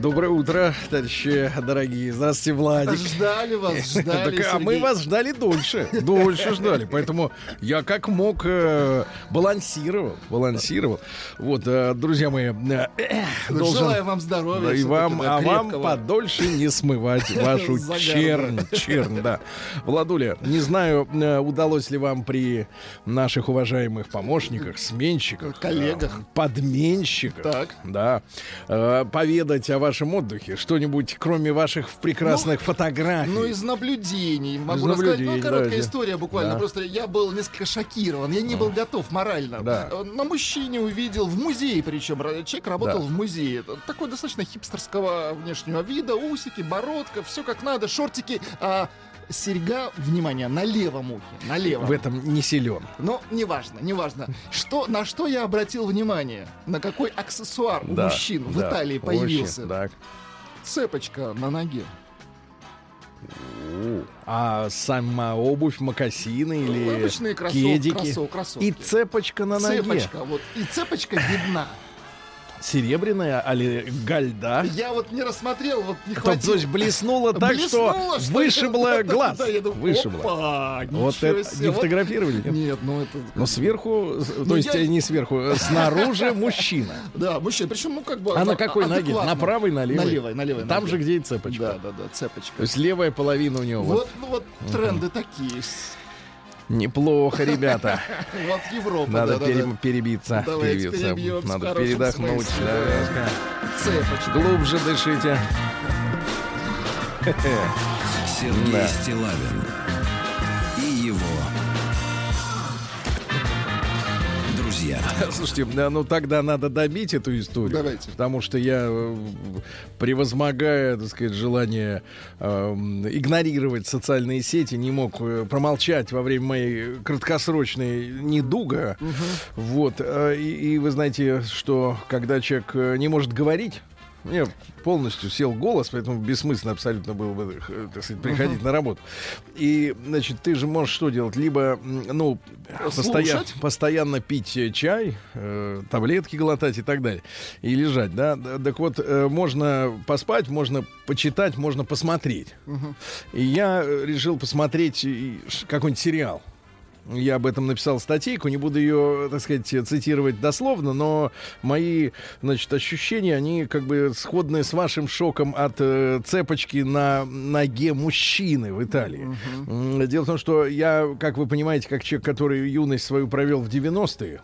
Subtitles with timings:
[0.00, 2.10] Доброе утро, товарищи дорогие.
[2.10, 2.94] Здравствуйте, Владик.
[2.94, 5.90] Ждали вас, ждали, Так, а мы вас ждали дольше.
[5.92, 6.88] Дольше ждали.
[6.90, 10.16] Поэтому я как мог э, балансировал.
[10.30, 11.00] Балансировал.
[11.38, 13.78] Вот, э, друзья мои, э, э, должен...
[13.80, 14.68] Желаю вам здоровья.
[14.68, 19.40] Да, и вам, да, а вам подольше не смывать вашу чернь, чернь, да.
[19.84, 22.66] Владуля, не знаю, э, удалось ли вам при
[23.04, 26.20] наших уважаемых помощниках, сменщиках, Коллегах.
[26.20, 27.68] э, подменщиках, Так.
[27.84, 28.22] да,
[28.66, 33.30] э, поведать о вашем отдыхе, что-нибудь, кроме ваших прекрасных фотографий.
[33.30, 35.10] Ну, из наблюдений могу Из рассказать.
[35.18, 36.52] наблюдений, Ну, короткая да, история буквально.
[36.52, 36.58] да.
[36.58, 38.32] Просто я был несколько шокирован.
[38.32, 39.60] Я не был готов морально.
[39.62, 39.90] Да.
[40.04, 42.18] На мужчине увидел, в музее причем.
[42.44, 43.04] Человек работал Да.
[43.06, 43.64] в музее.
[43.86, 46.14] Такой достаточно хипстерского внешнего вида.
[46.14, 47.88] Усики, бородка, все как надо.
[47.88, 48.40] Шортики.
[48.60, 48.88] А
[49.30, 51.24] серьга, внимание, на левом ухе.
[51.48, 51.86] На левом.
[51.86, 52.82] в этом не силен.
[52.98, 54.26] Но неважно, неважно.
[54.50, 56.46] Что, на что я обратил внимание?
[56.66, 59.66] На какой аксессуар у Да, мужчин в да, Италии очень, появился?
[59.66, 59.92] так.
[60.62, 61.84] Цепочка на ноге.
[64.26, 67.90] А сама обувь, мокасины или Обычные кроссов- кедики.
[68.12, 68.64] кроссов- кроссовки.
[68.66, 69.82] И цепочка на ноге.
[69.82, 70.40] Цепочка, вот.
[70.56, 71.68] И цепочка видна.
[72.60, 74.64] Серебряная, али гальда.
[74.74, 76.54] Я вот не рассмотрел, вот не То, хватило.
[76.54, 77.68] есть блеснула так, что
[78.18, 79.02] что вышибло ли?
[79.08, 79.38] глаз.
[79.38, 81.68] Да, я думаю, опа, Вот это себе.
[81.68, 82.36] не фотографировали?
[82.36, 82.52] нет?
[82.52, 83.18] Нет, ну это...
[83.34, 86.94] Но сверху, с- то Ну, есть я- э, не сверху, э, снаружи мужчина.
[87.14, 88.36] Да, мужчина, причем, ну как бы...
[88.36, 89.14] А на а- какой ноге?
[89.14, 90.04] На правой, на левой?
[90.04, 91.78] На левой, на левой Там же, где и цепочка.
[91.82, 92.52] Да, да, да, цепочка.
[92.56, 93.82] То есть левая половина у него.
[93.82, 95.62] Вот, ну вот тренды такие.
[96.70, 98.00] Неплохо, ребята.
[98.48, 99.76] Вот Европа, Надо да, пере- да, да.
[99.82, 100.44] перебиться.
[100.46, 101.48] Перебиться.
[101.48, 102.46] Надо передохнуть.
[102.60, 104.32] Да.
[104.32, 105.36] Глубже дышите.
[108.40, 108.88] Сергей Да.
[108.88, 109.64] Стилавин
[114.80, 115.00] друзья.
[115.30, 117.70] Слушайте, да, ну тогда надо добить эту историю.
[117.70, 118.10] Давайте.
[118.10, 119.16] Потому что я, э,
[119.98, 122.02] превозмогая, так сказать, желание
[122.38, 128.96] эм, игнорировать социальные сети, не мог э, промолчать во время моей краткосрочной недуга.
[129.56, 129.94] Вот.
[129.98, 133.82] э, и, и вы знаете, что когда человек э, не может говорить,
[134.28, 134.46] меня
[134.84, 139.00] полностью сел голос, поэтому бессмысленно абсолютно было бы, э, так сказать, приходить на работу.
[139.56, 141.36] И, значит, ты же можешь что делать?
[141.36, 142.38] Либо, ну,
[142.84, 143.54] постоя- Слушать.
[143.60, 147.22] постоянно пить э, чай, э, таблетки глотать и так далее,
[147.62, 148.36] и лежать, да?
[148.36, 152.54] Так вот, э, можно поспать, можно почитать, можно посмотреть.
[153.32, 155.06] И я э, решил посмотреть
[155.66, 156.42] какой-нибудь сериал.
[157.12, 161.32] Я об этом написал статейку, не буду ее, так сказать, цитировать дословно, но
[161.62, 162.10] мои,
[162.42, 168.72] значит, ощущения, они как бы сходны с вашим шоком от э, цепочки на ноге мужчины
[168.72, 169.28] в Италии.
[169.66, 173.60] М, Дело в том, что я, как вы понимаете, как человек, который юность свою провел
[173.60, 174.40] в 90-е,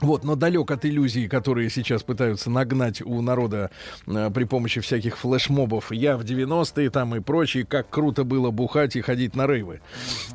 [0.00, 3.70] вот, но далек от иллюзий, которые сейчас пытаются нагнать у народа
[4.06, 5.90] э, при помощи всяких флешмобов.
[5.92, 9.80] Я в 90-е там и прочее, как круто было бухать и ходить на рейвы.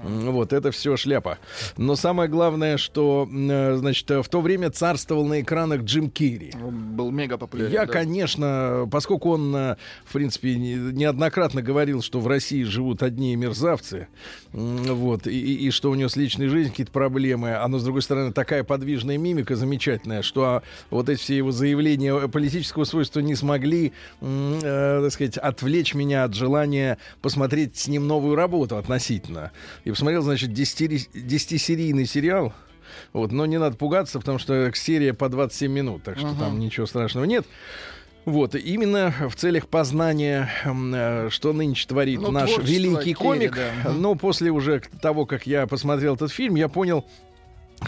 [0.03, 1.38] Вот, это все шляпа.
[1.77, 6.51] Но самое главное, что, э, значит, э, в то время царствовал на экранах Джим Керри.
[6.63, 7.71] Он был мега популярен.
[7.71, 7.91] Я, да.
[7.94, 14.07] конечно, поскольку он, э, в принципе, не- неоднократно говорил, что в России живут одни мерзавцы,
[14.53, 17.83] вот, и, и- и что у него с личной жизнью какие-то проблемы, а но, с
[17.83, 23.19] другой стороны, такая подвижная мимика замечательная, что а, вот эти все его заявления политического свойства
[23.19, 29.51] не смогли, э, так сказать, отвлечь меня от желания посмотреть с ним новую работу относительно.
[29.84, 32.53] И посмотрел, значит, 10 10-серийный сериал,
[33.13, 36.85] вот, но не надо пугаться, потому что серия по 27 минут, так что там ничего
[36.85, 37.45] страшного нет.
[38.23, 43.56] Вот, именно в целях познания, э, что нынче творит Ну, наш великий Керри, комик.
[43.56, 43.92] да.
[43.92, 47.03] Но после уже того, как я посмотрел этот фильм, я понял,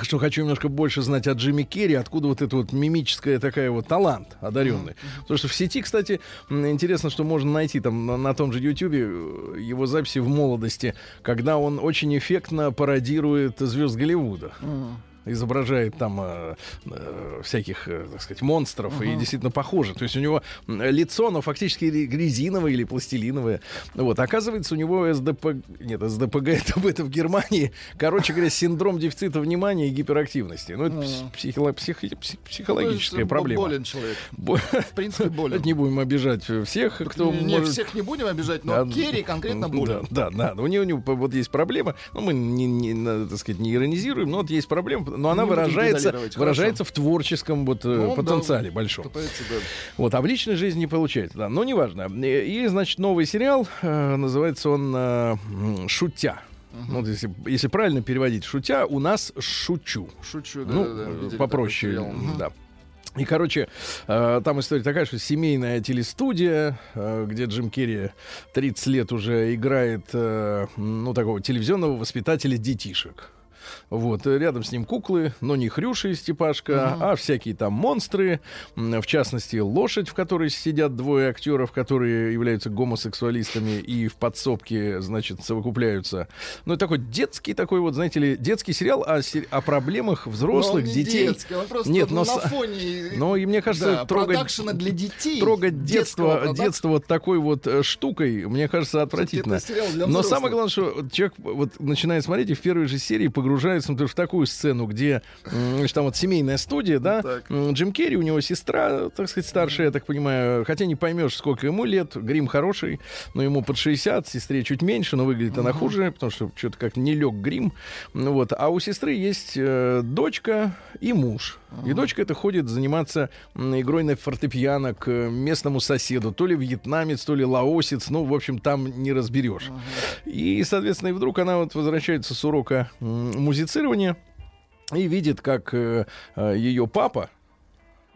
[0.02, 3.88] что хочу немножко больше знать о Джимми Керри, откуда вот это вот мимическая такая вот
[3.88, 4.96] талант одаренный.
[5.22, 6.20] Потому что в сети, кстати,
[6.50, 10.96] интересно, что можно найти там на, на том же Ютубе э, его записи в молодости,
[11.22, 14.52] когда он очень эффектно пародирует звезд Голливуда.
[14.62, 14.98] Мгм.
[15.26, 16.56] Изображает там э,
[16.86, 19.94] э, всяких, э, так сказать, монстров, и действительно похоже.
[19.94, 23.62] То есть у него лицо, но фактически ре- резиновое или пластилиновое.
[23.96, 25.48] Вот, оказывается, у него СДП...
[25.80, 27.72] Нет, СДПГ это, это в Германии.
[27.98, 30.74] Короче говоря, синдром дефицита внимания и гиперактивности.
[30.74, 33.64] Ну, это пс- психоло- психи- псих- психологическая есть, проблема.
[33.64, 34.18] Болен человек.
[34.32, 35.62] Бо- В принципе, болен.
[35.66, 37.70] Не будем обижать всех, кто не, может...
[37.74, 40.06] всех не будем обижать, но Да, Керри конкретно болен.
[40.10, 40.62] Да, да, да.
[40.62, 41.96] У него, у него вот есть проблема.
[42.14, 45.13] Ну, мы не, не, так сказать, не иронизируем, но вот есть проблема.
[45.18, 49.06] Но она выражается, выражается в творческом вот, э, Ну, да, потенциале большом.
[49.06, 49.56] Пытается, да.
[49.98, 51.50] Вот, а в личной жизни не получается, да.
[51.50, 52.08] Но неважно.
[52.24, 55.36] И, значит, новый сериал, э, называется он э,
[55.88, 56.42] «Шутя».
[56.90, 60.10] Ну, вот если, если правильно переводить «шутя», у нас «шучу».
[60.24, 61.12] Шучу, да, Ну, да, да.
[61.12, 62.00] Видели попроще.
[62.00, 62.38] Мгм.
[62.38, 62.52] да.
[63.16, 63.68] И, короче,
[64.08, 68.10] там история такая, что семейная телестудия, где Джим Керри
[68.56, 73.30] 30 лет уже играет, ну, такого телевизионного воспитателя детишек.
[73.90, 78.40] Вот, э, рядом с ним куклы, но не Хрюша и Степашка, а всякие там монстры,
[78.76, 85.44] в частности, лошадь, в которой сидят двое актеров, которые являются гомосексуалистами и в подсобке, значит,
[85.44, 86.28] совокупляются.
[86.66, 90.84] Ну, это такой детский такой вот, знаете ли, детский сериал о, о проблемах Но взрослых,
[90.84, 91.28] он не детей.
[91.28, 95.40] детский, он просто Нет, но на фоне Но и мне кажется, да, трогать, для детей.
[95.40, 99.60] трогать детство, детство вот такой вот э, штукой, мне кажется, отвратительно.
[99.96, 103.53] Но самое главное, что человек вот начинает смотреть и в первой же серии погружается
[103.92, 107.50] например, в такую сцену, где значит, там вот семейная студия, да, Так.
[107.50, 111.36] м, Джим Керри, у него сестра, так сказать, старшая, я так понимаю, хотя не поймешь,
[111.36, 113.00] сколько ему лет, грим хороший,
[113.34, 116.98] но ему под 60, сестре чуть меньше, но выглядит она хуже, потому что что-то как
[116.98, 117.74] не лег грим.
[118.14, 118.54] Ну Вот.
[118.58, 121.60] А у сестры есть э, дочка и муж.
[121.86, 127.26] И дочка это ходит заниматься игрой на фортепиано к э, местному соседу, то ли вьетнамец,
[127.26, 129.72] то ли лаосец, ну, в общем, там не разберешь.
[130.26, 134.18] И, соответственно, и вдруг она вот возвращается с урока музицирования
[134.94, 136.06] и видит, как э,
[136.38, 137.30] ее папа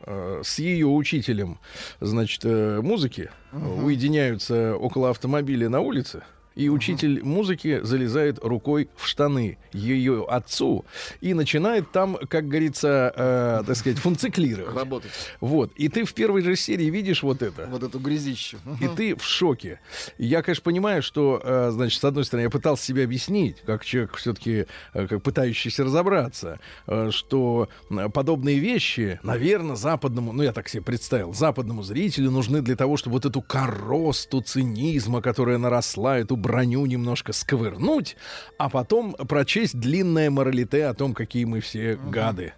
[0.05, 1.59] э, с ее учителем,
[1.99, 6.23] значит, э, музыки уединяются около автомобиля на улице.
[6.57, 10.85] И учитель музыки залезает рукой в штаны ее отцу
[11.21, 14.75] и начинает там, как говорится, э, так сказать, функциклировать.
[14.75, 15.11] Работать.
[15.39, 15.71] Вот.
[15.75, 17.67] И ты в первой же серии видишь вот это.
[17.67, 18.57] Вот эту грязищу.
[18.81, 19.79] И ты в шоке.
[20.17, 24.15] Я, конечно, понимаю, что, э, значит, с одной стороны, я пытался себе объяснить, как человек
[24.15, 30.81] все-таки, как пытающийся разобраться, э, что э, подобные вещи, наверное, западному, ну, я так себе
[30.81, 36.85] представил, западному зрителю нужны для того, чтобы вот эту коросту цинизма, которая наросла, эту броню
[36.85, 38.15] немножко сковырнуть,
[38.57, 42.53] а потом прочесть длинное моралите о том, какие мы все гады.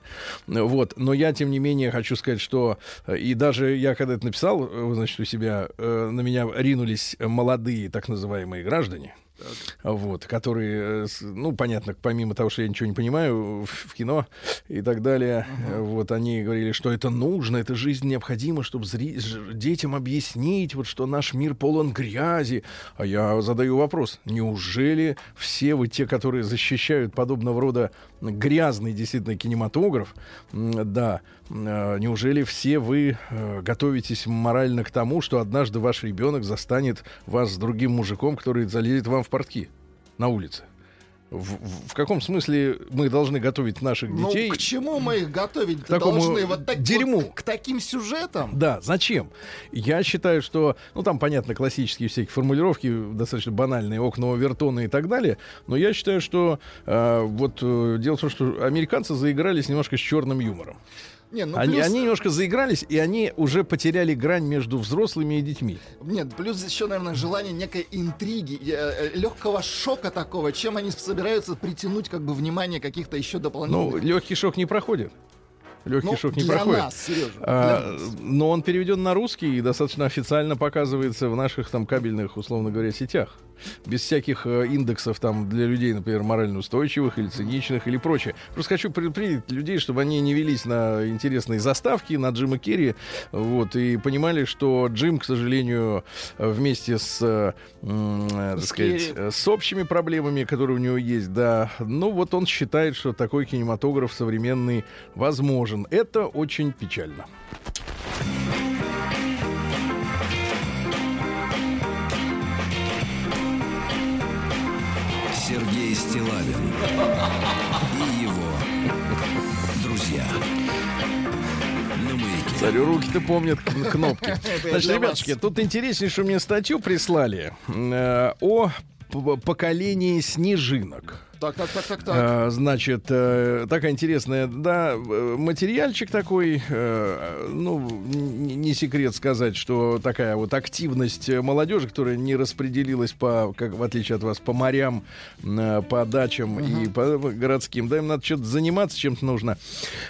[0.45, 0.93] Вот.
[0.95, 2.77] Но я, тем не менее, хочу сказать, что
[3.07, 7.15] э, и даже я когда это написал, э, значит, у себя, э, на меня ринулись
[7.19, 9.15] молодые так называемые граждане.
[9.83, 14.25] Вот, которые, э, ну, понятно, помимо того, что я ничего не понимаю в, кино
[14.67, 19.19] и так далее, э, вот они говорили, что это нужно, это жизнь необходима, чтобы зри-
[19.53, 22.63] детям объяснить, вот что наш мир полон грязи.
[22.97, 27.91] А я задаю вопрос: неужели все вы те, которые защищают подобного рода
[28.21, 30.15] грязный действительно кинематограф,
[30.51, 37.03] да, э, неужели все вы э, готовитесь морально к тому, что однажды ваш ребенок застанет
[37.25, 39.69] вас с другим мужиком, который залезет вам в портки
[40.17, 40.63] на улице?
[41.29, 44.49] В, в- каком смысле мы должны готовить наших Ну, детей?
[44.49, 46.45] к чему мы их готовить такому должны?
[46.47, 47.19] Вот так, дерьму.
[47.19, 48.57] вот к таким сюжетам?
[48.57, 49.29] Да, зачем?
[49.71, 55.07] Я считаю, что, ну там, понятно, классические всякие формулировки, достаточно банальные, окна Овертона и так
[55.07, 55.37] далее,
[55.67, 59.99] но я считаю, что э, вот э, дело в том, что американцы заигрались немножко с
[59.99, 60.77] черным юмором.
[61.31, 65.41] Не, ну они, плюс- они немножко заигрались, и они уже потеряли грань между взрослыми и
[65.41, 65.77] детьми.
[66.01, 68.59] Нет, плюс еще, наверное, желание некой интриги,
[69.13, 74.03] легкого шока такого, чем они собираются притянуть как бы внимание каких-то еще Ну, дополнительных.
[74.03, 75.11] легкий шок не проходит.
[75.85, 76.79] Легкий Ну, шок не для проходит.
[76.79, 78.01] нас, Сережа, А, для нас.
[78.19, 82.91] но он переведен на русский и достаточно официально показывается в наших там кабельных, условно говоря,
[82.91, 83.37] сетях.
[83.85, 88.35] Без всяких э, индексов там для людей, например, морально устойчивых или циничных или прочее.
[88.53, 92.95] Просто хочу предупредить людей, чтобы они не велись на интересные заставки, на Джима Керри,
[93.31, 96.03] вот, и понимали, что Джим, к сожалению,
[96.37, 102.11] э, вместе с, э, так сказать, с общими проблемами, которые у него есть, да, ну
[102.11, 104.83] вот он считает, что такой кинематограф современный
[105.15, 105.87] возможен.
[105.89, 107.25] Это очень печально.
[116.09, 116.73] Стилавин
[117.99, 118.51] и его
[119.83, 120.25] друзья.
[122.59, 123.59] Царю руки-то помнят
[123.91, 124.35] кнопки.
[124.67, 128.71] Значит, ребятушки, тут интереснейшую мне статью прислали э, о
[129.45, 131.28] поколении снежинок.
[131.39, 132.15] Так, так, так, так, так.
[132.17, 140.01] А, значит, э, такая интересная, да, э, материальчик такой, э, ну, не секрет сказать, что
[140.03, 145.05] такая вот активность молодежи, которая не распределилась по, как в отличие от вас, по морям,
[145.41, 149.57] э, по дачам и по городским, да, им надо что-то заниматься, чем-то нужно.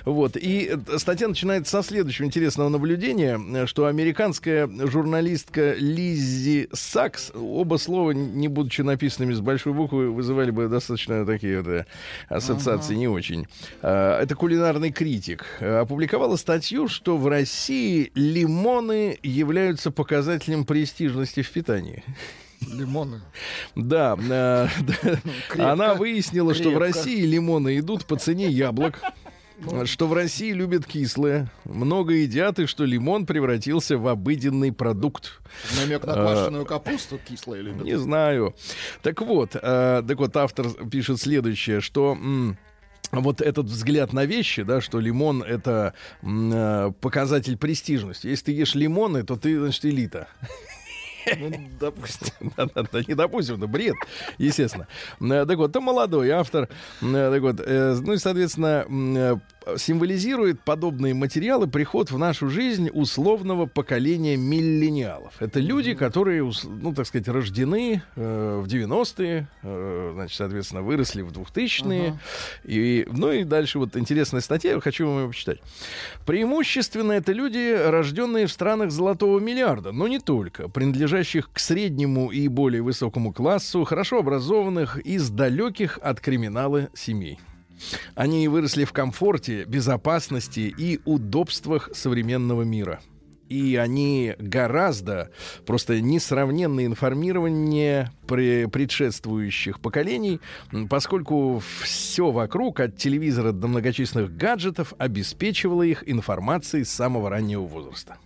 [0.05, 8.11] Вот, и статья начинается со следующего интересного наблюдения, что американская журналистка Лиззи Сакс, оба слова,
[8.11, 11.85] не будучи написанными с большой буквы, вызывали бы достаточно такие вот э,
[12.27, 13.47] ассоциации не очень.
[13.81, 15.45] А, Это кулинарный критик.
[15.61, 22.03] Опубликовала статью, что в России лимоны являются показателем престижности в питании.
[22.67, 23.21] Лимоны.
[23.75, 24.67] Да, э,
[25.55, 25.71] да.
[25.71, 26.77] Она выяснила, что в.
[26.77, 29.01] России лимоны идут по цене яблок.
[29.85, 35.41] Что в России любят кислое, много едят, и что лимон превратился в обыденный продукт.
[35.79, 37.83] Намек на квашеную капусту кислая любят.
[37.83, 38.55] Не знаю.
[39.01, 42.17] Так вот, э, так вот, автор пишет следующее, что.
[43.11, 45.93] вот этот взгляд на вещи, да, что лимон это
[47.01, 48.27] показатель престижности.
[48.27, 50.27] Если ты ешь лимоны, то ты, значит, элита.
[51.37, 52.53] Ну, допустим.
[52.57, 53.95] Да-да-да, не допустим, это бред,
[54.37, 54.87] естественно.
[55.21, 56.69] Э, Так вот, это молодой автор.
[57.01, 59.39] Э, Так вот, э, ну и, соответственно,
[59.77, 65.33] символизирует подобные материалы приход в нашу жизнь условного поколения миллениалов.
[65.39, 71.31] Это люди, которые, ну, так сказать, рождены э, в 90-е, э, значит, соответственно, выросли в
[71.31, 72.19] 2000-е.
[72.63, 75.59] И, ну и дальше вот интересная статья, я хочу вам ее почитать.
[76.25, 82.47] Преимущественно это люди, рожденные в странах золотого миллиарда, но не только, принадлежащих к среднему и
[82.47, 87.39] более высокому классу, хорошо образованных, из далеких от криминала семей.
[88.15, 92.99] Они выросли в комфорте, безопасности и удобствах современного мира.
[93.49, 95.31] И они гораздо,
[95.65, 100.39] просто несравненно информирование пре- предшествующих поколений,
[100.87, 108.17] поскольку все вокруг, от телевизора до многочисленных гаджетов, обеспечивало их информацией с самого раннего возраста.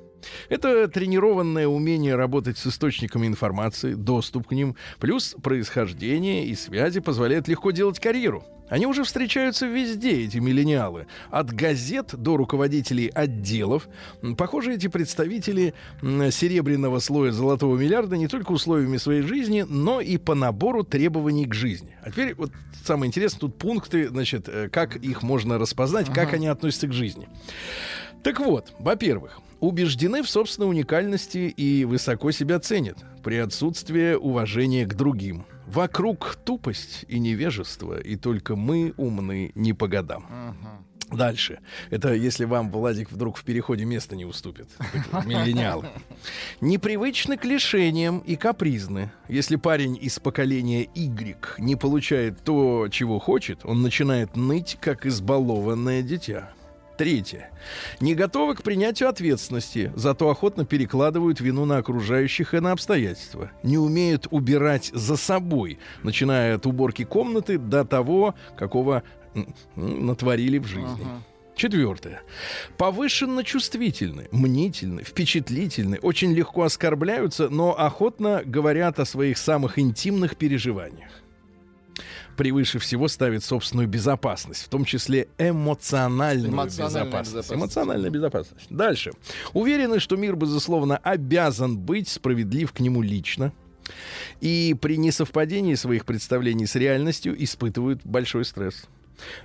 [0.50, 7.48] Это тренированное умение работать с источниками информации, доступ к ним, плюс происхождение и связи позволяют
[7.48, 8.44] легко делать карьеру.
[8.70, 11.06] Они уже встречаются везде, эти миллениалы.
[11.30, 13.88] От газет до руководителей отделов.
[14.38, 20.34] Похоже, эти представители серебряного слоя золотого миллиарда не только условиями своей жизни, но и по
[20.34, 21.96] набору требований к жизни.
[22.01, 22.51] А теперь вот
[22.84, 27.27] самое интересное, тут пункты, значит, э, как их можно распознать, как они относятся к жизни.
[28.24, 34.93] Так вот, во-первых, убеждены в собственной уникальности и высоко себя ценят при отсутствии уважения к
[34.93, 35.46] другим.
[35.67, 40.25] Вокруг тупость и невежество, и только мы умны не по годам.
[41.10, 41.60] Дальше.
[41.91, 44.67] Это если вам, Владик, вдруг в переходе место не уступит.
[45.25, 45.88] Миллениалы.
[46.62, 49.12] Непривычны к лишениям и капризны.
[49.29, 56.01] Если парень из поколения Y не получает то, чего хочет, он начинает ныть, как избалованное
[56.01, 56.53] дитя.
[56.97, 57.50] Третье.
[58.00, 63.51] Не готовы к принятию ответственности, зато охотно перекладывают вину на окружающих и на обстоятельства.
[63.63, 69.03] Не умеют убирать за собой, начиная от уборки комнаты до того, какого
[69.75, 71.07] натворили в жизни.
[71.55, 72.21] Четвертое.
[72.77, 81.23] Повышенно чувствительны, мнительны, впечатлительны, очень легко оскорбляются, но охотно говорят о своих самых интимных переживаниях.
[82.37, 87.31] Превыше всего ставит собственную безопасность, в том числе эмоциональную Эмоциональная безопасность.
[87.31, 87.61] безопасность.
[87.61, 88.67] Эмоциональная безопасность.
[88.69, 89.11] Дальше.
[89.53, 93.53] Уверены, что мир, безусловно, обязан быть справедлив к нему лично.
[94.41, 98.85] И при несовпадении своих представлений с реальностью испытывают большой стресс.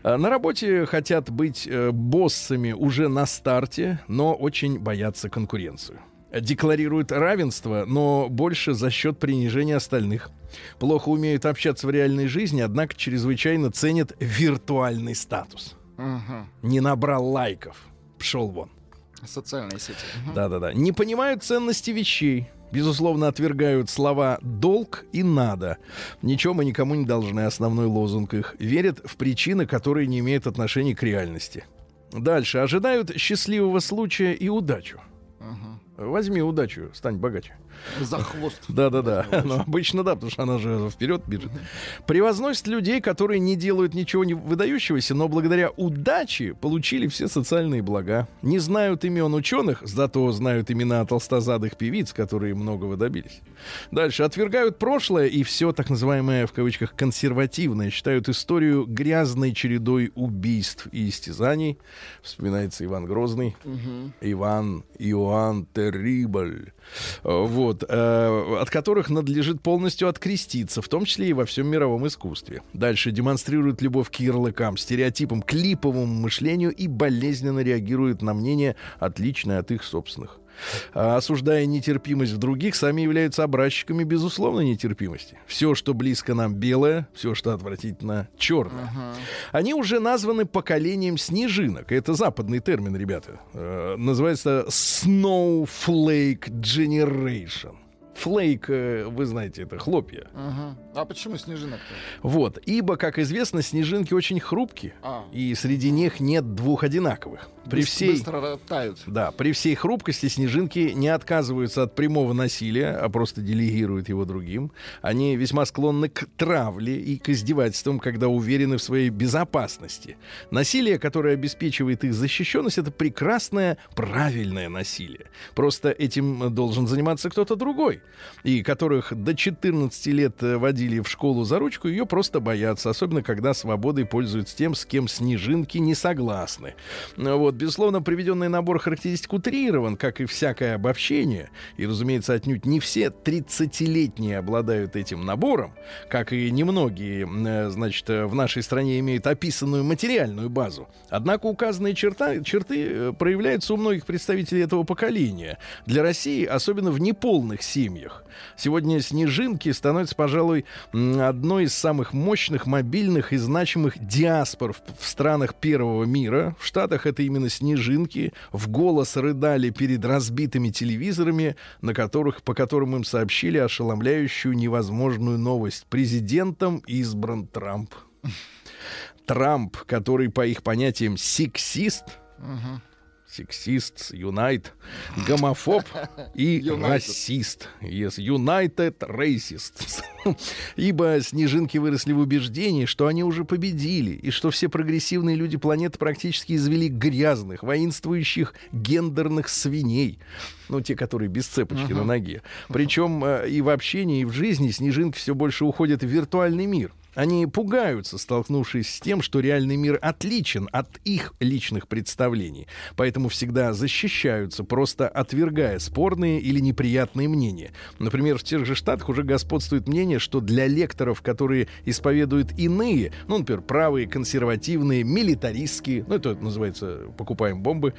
[0.02, 5.98] А На работе хотят быть э, боссами уже на старте, но очень боятся конкуренцию.
[6.32, 10.30] Декларируют равенство, но больше за счет принижения остальных.
[10.78, 15.76] Плохо умеют общаться в реальной жизни, однако чрезвычайно ценят виртуальный статус.
[15.96, 16.48] Мгм.
[16.62, 17.76] Не набрал лайков.
[18.18, 18.70] Пшел вон.
[19.26, 19.98] Социальные сети.
[20.34, 20.72] Да-да-да.
[20.72, 22.48] Не понимают ценности вещей.
[22.70, 25.78] Безусловно, отвергают слова «долг» и «надо».
[26.20, 28.56] Ничего мы никому не должны, основной лозунг их.
[28.58, 31.64] Верят в причины, которые не имеют отношения к реальности.
[32.12, 32.58] Дальше.
[32.58, 35.00] Ожидают счастливого случая и удачу.
[35.40, 35.80] Мгм.
[35.96, 37.56] Возьми удачу, стань богаче.
[38.00, 38.60] За хвост.
[38.68, 39.26] Да-да-да.
[39.48, 41.50] Ну, обычно да, потому что она же вперед бежит.
[42.06, 48.28] Превозносит людей, которые не делают ничего не выдающегося, но благодаря удаче получили все социальные блага.
[48.42, 53.40] Не знают имен ученых, зато знают имена толстозадых певиц, которые многого добились.
[53.90, 54.22] Дальше.
[54.22, 57.90] Отвергают прошлое и все так называемое, в кавычках, консервативное.
[57.90, 61.78] Считают историю грязной чередой убийств и истязаний.
[62.22, 63.56] Вспоминается Иван Грозный.
[64.20, 66.72] Иван, Иоанн, terrible.
[67.22, 72.62] Вот, э, от которых надлежит полностью откреститься, в том числе и во всем мировом искусстве.
[72.72, 79.70] Дальше демонстрирует любовь к ярлыкам, стереотипам, клиповому мышлению и болезненно реагирует на мнение, отличное от
[79.70, 80.38] их собственных.
[80.92, 85.38] А, осуждая нетерпимость в других, сами являются образчиками безусловной нетерпимости.
[85.46, 88.84] Все, что близко нам белое, все, что отвратительно черное.
[88.84, 89.14] Uh-huh.
[89.52, 91.92] Они уже названы поколением снежинок.
[91.92, 93.40] Это западный термин, ребята.
[93.54, 97.76] Э, называется Snowflake Generation.
[98.18, 100.26] Флейк, э, вы знаете, это хлопья.
[100.34, 100.76] Ага.
[100.98, 101.94] А почему снежинок-то?
[102.28, 102.58] Вот.
[102.66, 104.94] Ибо, как известно, снежинки очень хрупкие.
[105.00, 105.24] А.
[105.32, 107.48] И среди них нет двух одинаковых.
[107.70, 108.98] При всей, быстро тают.
[109.06, 114.72] Да, при всей хрупкости снежинки не отказываются от прямого насилия, а просто делегируют его другим.
[115.02, 120.16] Они весьма склонны к травле и к издевательствам, когда уверены в своей безопасности.
[120.50, 125.26] Насилие, которое обеспечивает их защищенность, это прекрасное, правильное насилие.
[125.54, 128.00] Просто этим должен заниматься кто-то другой.
[128.44, 133.54] И которых до 14 лет водили в школу за ручку, ее просто боятся, особенно когда
[133.54, 136.74] свободой пользуются тем, с кем снежинки не согласны.
[137.16, 141.50] Вот, безусловно, приведенный набор характеристик утрирован, как и всякое обобщение.
[141.76, 145.74] И, разумеется, отнюдь не все 30-летние обладают этим набором,
[146.08, 150.88] как и немногие, э, значит, в нашей стране имеют описанную материальную базу.
[151.10, 155.58] Однако указанные черта, черты э, проявляются у многих представителей этого поколения.
[155.86, 158.24] Для России, особенно в неполных семьях.
[158.56, 166.04] Сегодня снежинки становятся, пожалуй, одной из самых мощных, мобильных и значимых диаспор в странах первого
[166.04, 166.56] мира.
[166.58, 172.96] В Штатах это именно снежинки в голос рыдали перед разбитыми телевизорами, на которых, по которым
[172.96, 175.86] им сообщили ошеломляющую невозможную новость.
[175.86, 177.94] Президентом избран Трамп.
[179.26, 182.04] Трамп, который, по их понятиям, сексист,
[182.38, 182.80] uh-huh
[183.30, 184.74] сексист, юнайт,
[185.26, 185.84] гомофоб
[186.34, 187.68] и расист.
[187.80, 190.02] Yes, United Racist.
[190.76, 195.98] Ибо снежинки выросли в убеждении, что они уже победили, и что все прогрессивные люди планеты
[195.98, 200.18] практически извели грязных, воинствующих гендерных свиней.
[200.68, 201.96] Ну, те, которые без цепочки uh-huh.
[201.96, 202.42] на ноге.
[202.68, 206.92] Причем э, и в общении, и в жизни снежинки все больше уходят в виртуальный мир.
[207.18, 213.72] Они пугаются, столкнувшись с тем, что реальный мир отличен от их личных представлений, поэтому всегда
[213.72, 217.72] защищаются, просто отвергая спорные или неприятные мнения.
[217.98, 223.38] Например, в тех же Штатах уже господствует мнение, что для лекторов, которые исповедуют иные, ну,
[223.38, 227.94] например, правые, консервативные, милитаристские, ну, это называется «покупаем бомбы»,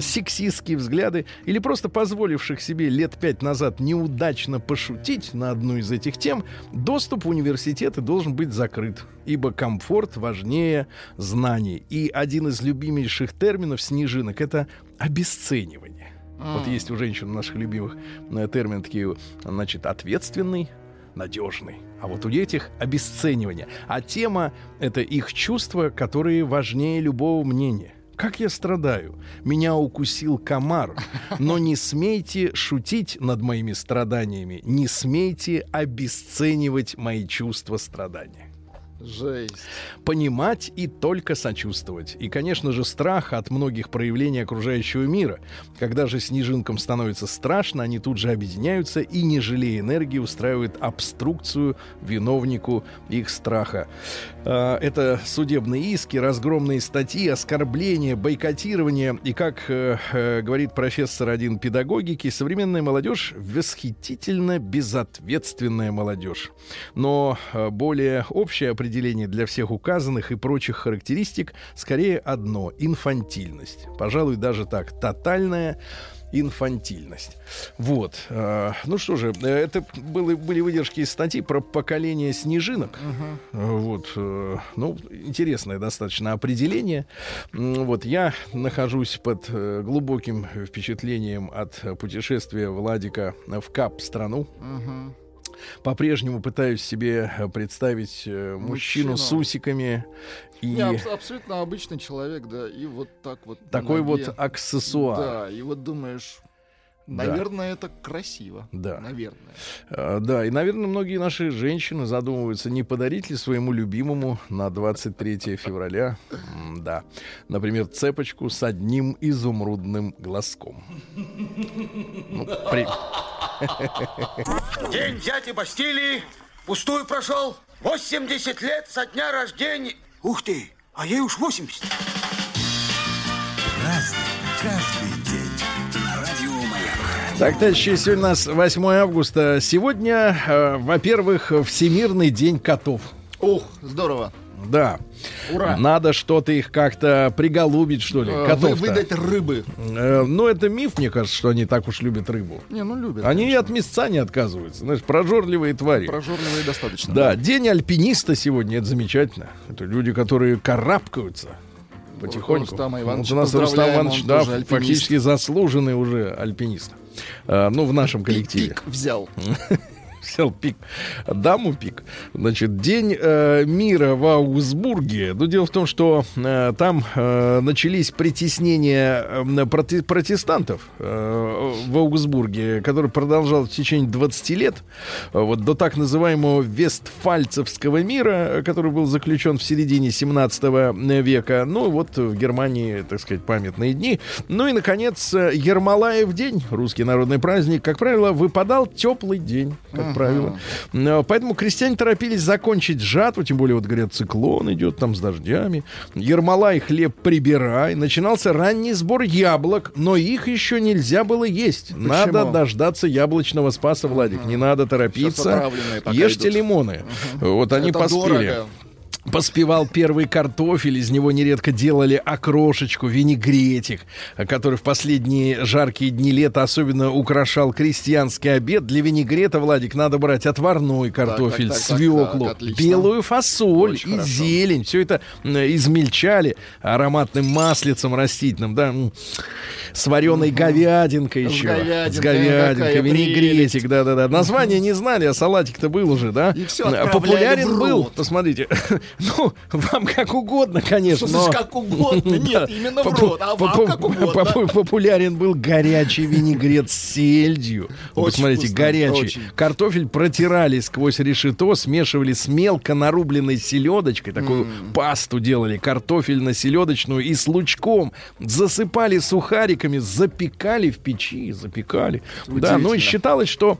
[0.00, 6.16] сексистские взгляды, или просто позволивших себе лет пять назад неудачно пошутить на одну из этих
[6.16, 10.86] тем, доступ в университеты должен быть закрыт, ибо комфорт важнее
[11.16, 11.84] знаний.
[11.90, 16.12] И один из любимейших терминов снежинок— это обесценивание.
[16.38, 16.58] Mm.
[16.58, 17.96] Вот есть у женщин наших любимых
[18.30, 19.14] э, термины такие,
[19.44, 20.70] значит, ответственный,
[21.14, 21.76] надежный.
[22.00, 23.68] А вот у этих обесценивание.
[23.86, 27.94] А тема— это их чувства, которые важнее любого мнения.
[28.16, 29.18] Как я страдаю?
[29.44, 30.94] Меня укусил комар.
[31.38, 34.60] Но не смейте шутить над моими страданиями.
[34.64, 38.43] Не смейте обесценивать мои чувства страдания.
[39.06, 39.56] Жесть.
[40.04, 42.16] Понимать и только сочувствовать.
[42.18, 45.40] И, конечно же, страх от многих проявлений окружающего мира.
[45.78, 51.76] Когда же снежинкам становится страшно, они тут же объединяются и, не жалея энергии, устраивают обструкцию
[52.02, 53.88] виновнику их страха.
[54.44, 59.18] А, это судебные иски, разгромные статьи, оскорбления, бойкотирование.
[59.24, 66.52] И, как э, э, говорит профессор один педагогики, современная молодежь восхитительно безответственная молодежь.
[66.94, 73.88] Но э, более общее определение определение для всех указанных и прочих характеристик скорее одно— инфантильность.
[73.98, 75.80] Пожалуй, даже так, тотальная
[76.32, 77.36] инфантильность.
[77.76, 78.14] Вот.
[78.28, 82.96] Э, ну что же, это были, были выдержки из статьи про поколение снежинок.
[83.52, 83.78] Uh-huh.
[83.78, 84.12] Вот.
[84.14, 87.06] Э, ну, интересное достаточно определение.
[87.52, 94.46] Вот я нахожусь под э, глубоким впечатлением от путешествия Владика в Кап-страну.
[94.60, 95.14] Uh-huh
[95.82, 99.16] по-прежнему пытаюсь себе э, представить э, мужчину, мужчину.
[99.16, 100.04] с усиками.
[100.60, 100.66] И...
[100.68, 103.58] Не, аб- абсолютно обычный человек, да, и вот так вот.
[103.70, 105.16] Такой вот аксессуар.
[105.18, 106.40] Да, и вот думаешь,
[107.06, 107.86] Наверное, да.
[107.86, 108.68] это красиво.
[108.72, 108.98] Да.
[109.00, 109.54] Наверное.
[109.90, 115.56] А, да, и, наверное, многие наши женщины задумываются, не подарить ли своему любимому на 23
[115.56, 116.16] февраля,
[116.78, 117.04] да,
[117.48, 120.82] например, цепочку с одним изумрудным глазком.
[121.14, 122.86] Ну, при...
[124.90, 126.22] День дяди Бастилии
[126.66, 127.56] пустую прошел.
[127.80, 129.94] 80 лет со дня рождения.
[130.22, 131.82] Ух ты, а ей уж 80.
[133.84, 134.18] Разный,
[134.62, 135.14] каждый
[137.38, 139.58] Так, товарищи, сегодня у нас 8 августа.
[139.60, 143.00] Сегодня, э, во-первых, Всемирный день котов.
[143.40, 144.32] Ух, здорово.
[144.68, 144.98] Да.
[145.52, 145.76] Ура.
[145.76, 149.64] Надо что-то их как-то приголубить, что ли, Э, котов вы- выдать рыбы.
[149.78, 152.62] ну, это миф, мне кажется, что они так уж любят рыбу.
[152.70, 153.24] Не, ну любят.
[153.24, 153.60] Они конечно.
[153.60, 154.80] от мясца не отказываются.
[154.80, 156.06] Знаешь, прожорливые твари.
[156.06, 157.14] Прожорливые достаточно.
[157.14, 159.48] Да, день альпиниста сегодня, это замечательно.
[159.70, 161.48] Это люди, которые карабкаются
[162.20, 162.70] потихоньку.
[162.70, 166.92] Рустама Ивановича Вот у нас Рустам Иванович, да, фактически заслуженный уже альпинист.
[167.46, 168.68] А, ну, в нашем коллективе.
[168.68, 169.28] пик взял.
[170.24, 170.76] Взял пик.
[171.26, 172.02] Даму пик.
[172.34, 175.32] Значит, День э, мира в Аугсбурге.
[175.34, 181.98] Ну, дело в том, что э, там э, начались притеснения э, проте- протестантов э, в
[181.98, 184.76] Аугсбурге, который продолжал в течение 20 лет.
[185.32, 190.62] э, Вот до так называемого Вестфальцевского мира, э, который был заключен в середине 17
[191.22, 191.64] века.
[191.66, 194.20] Ну, вот в Германии, так сказать, памятные дни.
[194.48, 200.13] Ну и, наконец, э, Ермолаев день, русский народный праздник, как правило, выпадал теплый день, как
[200.14, 200.58] правило.
[201.28, 205.84] Поэтому крестьяне торопились закончить жатву, тем более, вот говорят, циклон идет там с дождями.
[206.14, 207.94] Ермолай хлеб прибирай.
[207.94, 211.96] Начинался ранний сбор яблок, но их еще нельзя было есть.
[211.96, 214.44] Надо дождаться яблочного спаса, Владик.
[214.46, 215.70] Не надо торопиться.
[216.10, 216.54] Ешьте идут.
[216.56, 217.02] лимоны.
[217.40, 218.20] Вот они Это поспели.
[218.20, 218.66] дорого.
[219.32, 224.02] Поспевал первый картофель, из него нередко делали окрошечку, винегретик,
[224.36, 228.84] который в последние жаркие дни лета особенно украшал крестьянский обед.
[228.86, 232.82] Для винегрета, Владик, надо брать отварной картофель, так, так, так, свеклу, так, отлично.
[232.82, 234.28] белую фасоль Очень и хорошо.
[234.32, 234.84] зелень.
[234.84, 238.94] Все это измельчали ароматным маслицем растительным, да,
[239.94, 241.68] с вареной говядинкой С еще.
[241.68, 244.28] говядинкой, с говядинкой, винегретик, да-да-да.
[244.28, 246.50] Название не знали, а салатик-то был уже, да?
[246.50, 248.68] И М, отправляли Популярен был, посмотрите,
[249.18, 251.50] ну, вам как угодно, конечно, но...
[251.50, 252.34] как угодно?
[252.34, 253.40] Нет, именно в рот.
[253.40, 254.26] А вам как угодно.
[254.32, 257.88] попу- Популярен был горячий винегрет с сельдью.
[258.14, 259.40] Вот Очень Посмотрите, горячий.
[259.54, 264.32] Картофель протирали сквозь решето, смешивали с мелко нарубленной селедочкой.
[264.32, 268.12] Такую пасту делали, картофельно-селедочную и с лучком.
[268.40, 272.22] Засыпали сухариками, запекали в печи, запекали.
[272.46, 273.78] Да, ну и считалось, что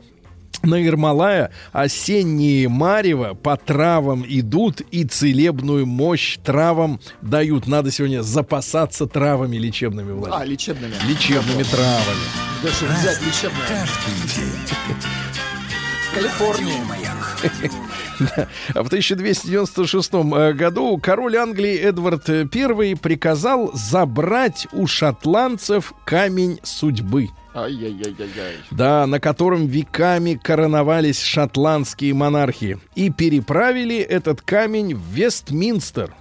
[0.63, 7.67] на Ермолая осенние марево по травам идут и целебную мощь травам дают.
[7.67, 10.45] Надо сегодня запасаться травами лечебными, А, Владимир.
[10.51, 10.93] лечебными.
[11.07, 12.25] Лечебными травами.
[12.61, 13.85] Где же взять лечебное?
[16.11, 16.81] В Калифорнии.
[18.73, 27.29] А В 1296 э, году король Англии Эдвард I приказал забрать у шотландцев камень судьбы.
[27.55, 28.57] Ай-яй-яй-яй-яй.
[28.71, 32.77] Да, на котором веками короновались шотландские монархи.
[32.95, 36.13] И переправили этот камень в Вестминстер.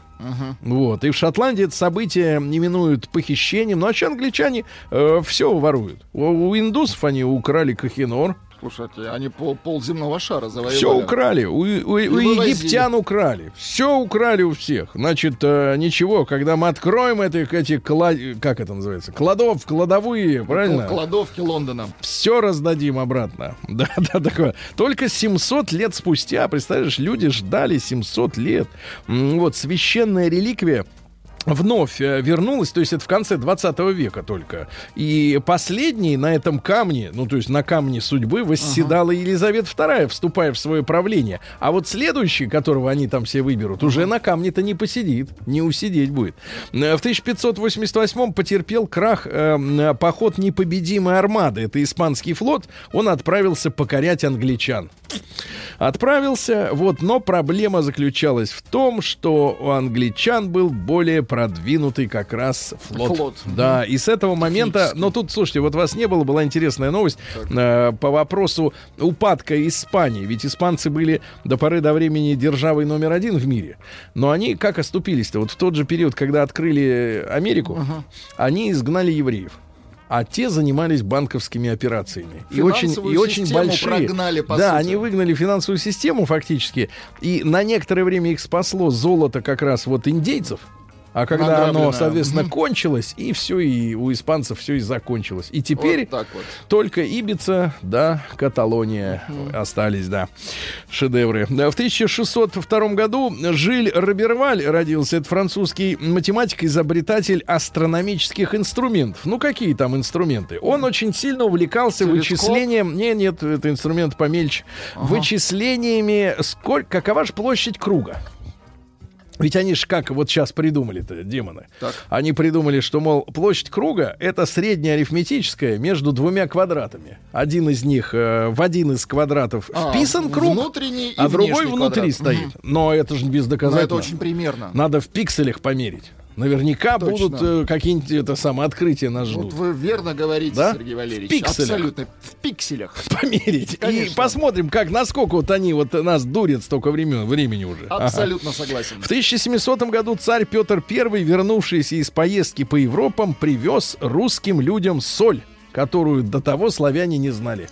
[0.62, 1.04] Вот.
[1.04, 3.80] И в Шотландии это событие именуют похищением.
[3.80, 6.06] Ну, а что англичане все воруют?
[6.12, 8.36] У, у индусов они украли Кахинор.
[8.70, 10.76] Слушайте, они пол, пол земного шара завоевали.
[10.76, 11.44] Все украли.
[11.44, 12.48] У, у- у вывозили.
[12.50, 13.52] египтян украли.
[13.56, 14.90] Все украли у всех.
[14.94, 20.86] Значит, э, ничего, когда мы откроем эти, эти кла- как это называется, кладов, кладовые, правильно?
[20.86, 21.88] Кл- Кладовки Лондона.
[22.00, 23.54] все раздадим обратно.
[23.68, 24.54] Да, да, такое.
[24.76, 28.68] Только 700 лет спустя, представляешь, люди ждали 700 лет.
[29.08, 30.84] Вот священная реликвия
[31.46, 34.68] вновь э, вернулась, то есть это в конце 20 века только.
[34.94, 40.52] И последний на этом камне, ну то есть на камне судьбы, восседала Елизавета II, вступая
[40.52, 41.40] в свое правление.
[41.60, 46.10] А вот следующий, которого они там все выберут, уже на камне-то не посидит, не усидеть
[46.10, 46.34] будет.
[46.72, 51.62] Э, В 1588 потерпел крах э, м, поход непобедимой армады.
[51.62, 52.64] Это испанский флот.
[52.92, 54.90] Он отправился покорять англичан.
[55.78, 62.74] Отправился, вот, но проблема заключалась в том, что у англичан был более продвинутый как раз
[62.80, 63.16] флот.
[63.16, 63.34] Флот.
[63.44, 67.18] Да, и с этого момента, но тут, слушайте, вот вас не было, была интересная новость
[67.50, 70.24] э, по вопросу упадка Испании.
[70.26, 73.78] Ведь испанцы были до поры до времени державой номер один в мире.
[74.14, 75.40] Но они как оступились-то?
[75.40, 77.84] Вот в тот же период, когда открыли Америку,
[78.36, 79.50] они изгнали евреев.
[80.08, 82.44] А те занимались банковскими операциями.
[82.52, 84.06] И очень, и очень большие.
[84.06, 84.86] прогнали, по да, сути.
[84.86, 86.90] они выгнали финансовую систему фактически.
[87.20, 90.60] И на некоторое время их спасло золото как раз вот индейцев.
[91.14, 95.48] А когда оно, соответственно, кончилось, и все, и у испанцев все и закончилось.
[95.52, 96.44] И теперь Вот так вот.
[96.68, 99.22] только Ибица, да, Каталония
[99.52, 100.28] остались, да,
[100.90, 101.46] шедевры.
[101.46, 105.18] В 1602 году Жиль Роберваль родился.
[105.18, 109.24] Это французский математик, изобретатель астрономических инструментов.
[109.24, 110.58] Ну, какие там инструменты?
[110.60, 112.16] Он очень сильно увлекался Телескоп?
[112.18, 112.96] вычислением...
[112.96, 114.64] Не, нет, это инструмент помельче.
[114.96, 118.20] Вычислениями, сколько, какова же площадь круга?
[119.38, 121.66] Ведь они же как вот сейчас придумали-то, демоны.
[121.80, 121.94] Так.
[122.08, 127.18] Они придумали, что, мол, площадь круга— это средняя арифметическая между двумя квадратами.
[127.32, 132.12] Один из них э, в один из квадратов А, вписан круг, внутренний а другой внутри
[132.12, 132.14] квадрат.
[132.14, 132.48] стоит.
[132.62, 133.86] Но это же без доказательств.
[133.86, 134.70] это очень примерно.
[134.74, 136.12] Надо в пикселях померить.
[136.36, 137.28] Наверняка Точно.
[137.28, 139.52] будут э, какие-нибудь это самое открытия нас ждут.
[139.52, 140.72] Вот вы верно говорите, Да?
[140.72, 141.30] Сергей Валерьевич.
[141.30, 141.70] В пикселях.
[141.70, 142.06] Абсолютно.
[142.20, 142.94] В пикселях.
[143.20, 143.74] Померить.
[143.74, 144.14] И Конечно.
[144.16, 147.86] посмотрим, как, насколько вот они вот нас дурят столько времен, времени уже.
[147.88, 148.06] Ага.
[148.06, 149.00] Абсолютно согласен.
[149.00, 155.40] В 1700 году царь Петр I, вернувшийся из поездки по Европам, привез русским людям соль,
[155.72, 157.68] которую до того славяне не знали.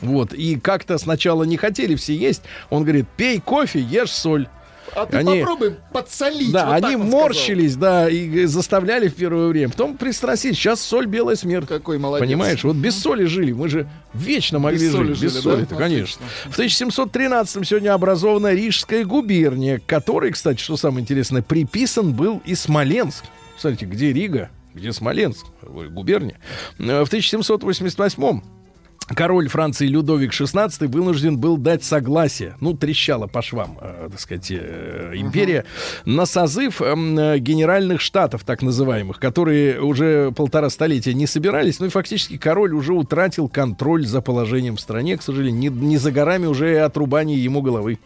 [0.00, 2.42] Вот, и как-то сначала не хотели все есть.
[2.70, 4.46] Он говорит, пей кофе, ешь соль.
[4.94, 6.52] А ты Они- попробуй подсолить.
[6.52, 7.06] Да, вот они сказал.
[7.20, 9.70] морщились, да, и заставляли в первое время.
[9.70, 10.56] Потом пристрастились.
[10.56, 11.66] Сейчас соль белая смерть.
[11.68, 12.26] Какой молодец.
[12.26, 13.52] Понимаешь, вот без соли жили.
[13.52, 15.22] Мы же вечно могли Без соли жить.
[15.22, 15.76] Без жили, соли, да?
[15.76, 16.24] конечно.
[16.44, 16.50] Отлично.
[16.50, 23.24] В 1713 сегодня образована Рижская губерния, которой, кстати, что самое интересное, приписан был и Смоленск.
[23.58, 26.38] Смотрите, где Рига, где Смоленск, губерния.
[26.78, 28.40] В 1788
[29.14, 34.50] Король Франции Людовик XVI вынужден был дать согласие, ну, трещала по швам, э, так сказать,
[34.50, 35.64] э, империя,
[36.04, 41.86] на созыв эм, э, генеральных штатов, так называемых, которые уже полтора столетия не собирались, ну
[41.86, 46.10] и фактически король уже утратил контроль за положением в стране, к сожалению, не, не за
[46.10, 47.98] горами уже и отрубание ему головы.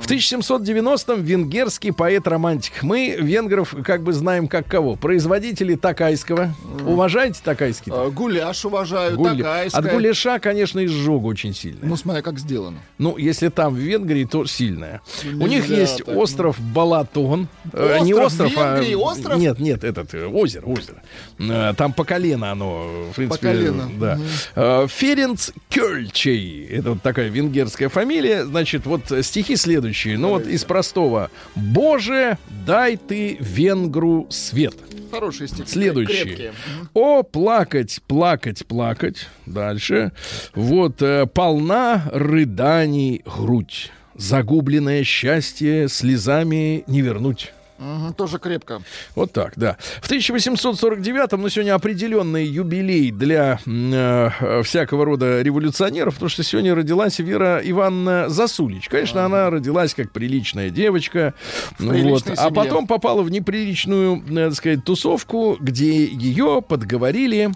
[0.00, 2.82] В 1790-м венгерский поэт-романтик.
[2.82, 4.94] Мы венгров как бы знаем как кого?
[4.94, 6.54] Производители Такайского.
[6.86, 7.90] Уважаете Такайский?
[7.92, 9.82] А, Гуляш уважаю, Гуль- такайская.
[9.82, 11.88] От гуляша, конечно, изжога очень сильная.
[11.88, 12.78] Ну, смотря как сделано.
[12.98, 15.00] Ну, если там в Венгрии, то сильная.
[15.24, 16.20] У них Нельзя есть так, ну.
[16.20, 17.48] остров Балатон.
[17.72, 18.98] Э, не Остров остров, в Венгрии, а...
[18.98, 19.38] остров?
[19.38, 21.02] Нет, нет, этот э, озеро, озеро.
[21.38, 23.46] Э, Там по колено оно, в принципе.
[23.46, 23.90] По колено.
[23.98, 24.18] Да.
[24.54, 26.66] Э, Ференц Кёльчей.
[26.66, 28.44] Это вот такая венгерская фамилия.
[28.44, 30.18] Значит, вот стихи следующие.
[30.18, 31.30] Ну, вот из простого.
[31.54, 34.74] «Боже, дай ты венгру свет».
[35.10, 35.68] Хорошие стихи.
[35.68, 36.24] Следующие.
[36.24, 36.52] Крепкие.
[36.94, 39.28] О, плакать, плакать, плакать.
[39.46, 40.05] Дальше.
[40.54, 43.90] Вот, э, полна рыданий грудь.
[44.14, 47.52] Загубленное счастье слезами не вернуть.
[47.78, 48.80] Мгм, Тоже крепко.
[49.14, 49.76] Вот так, да.
[50.00, 57.18] В 1849-м, ну, сегодня определенный юбилей для э, всякого рода революционеров, потому что сегодня родилась
[57.18, 58.88] Вера Ивановна Засулич.
[58.88, 61.34] Конечно, она родилась как приличная девочка,
[61.78, 67.50] вот, а потом попала в неприличную, э, так сказать, тусовку, где ее подговорили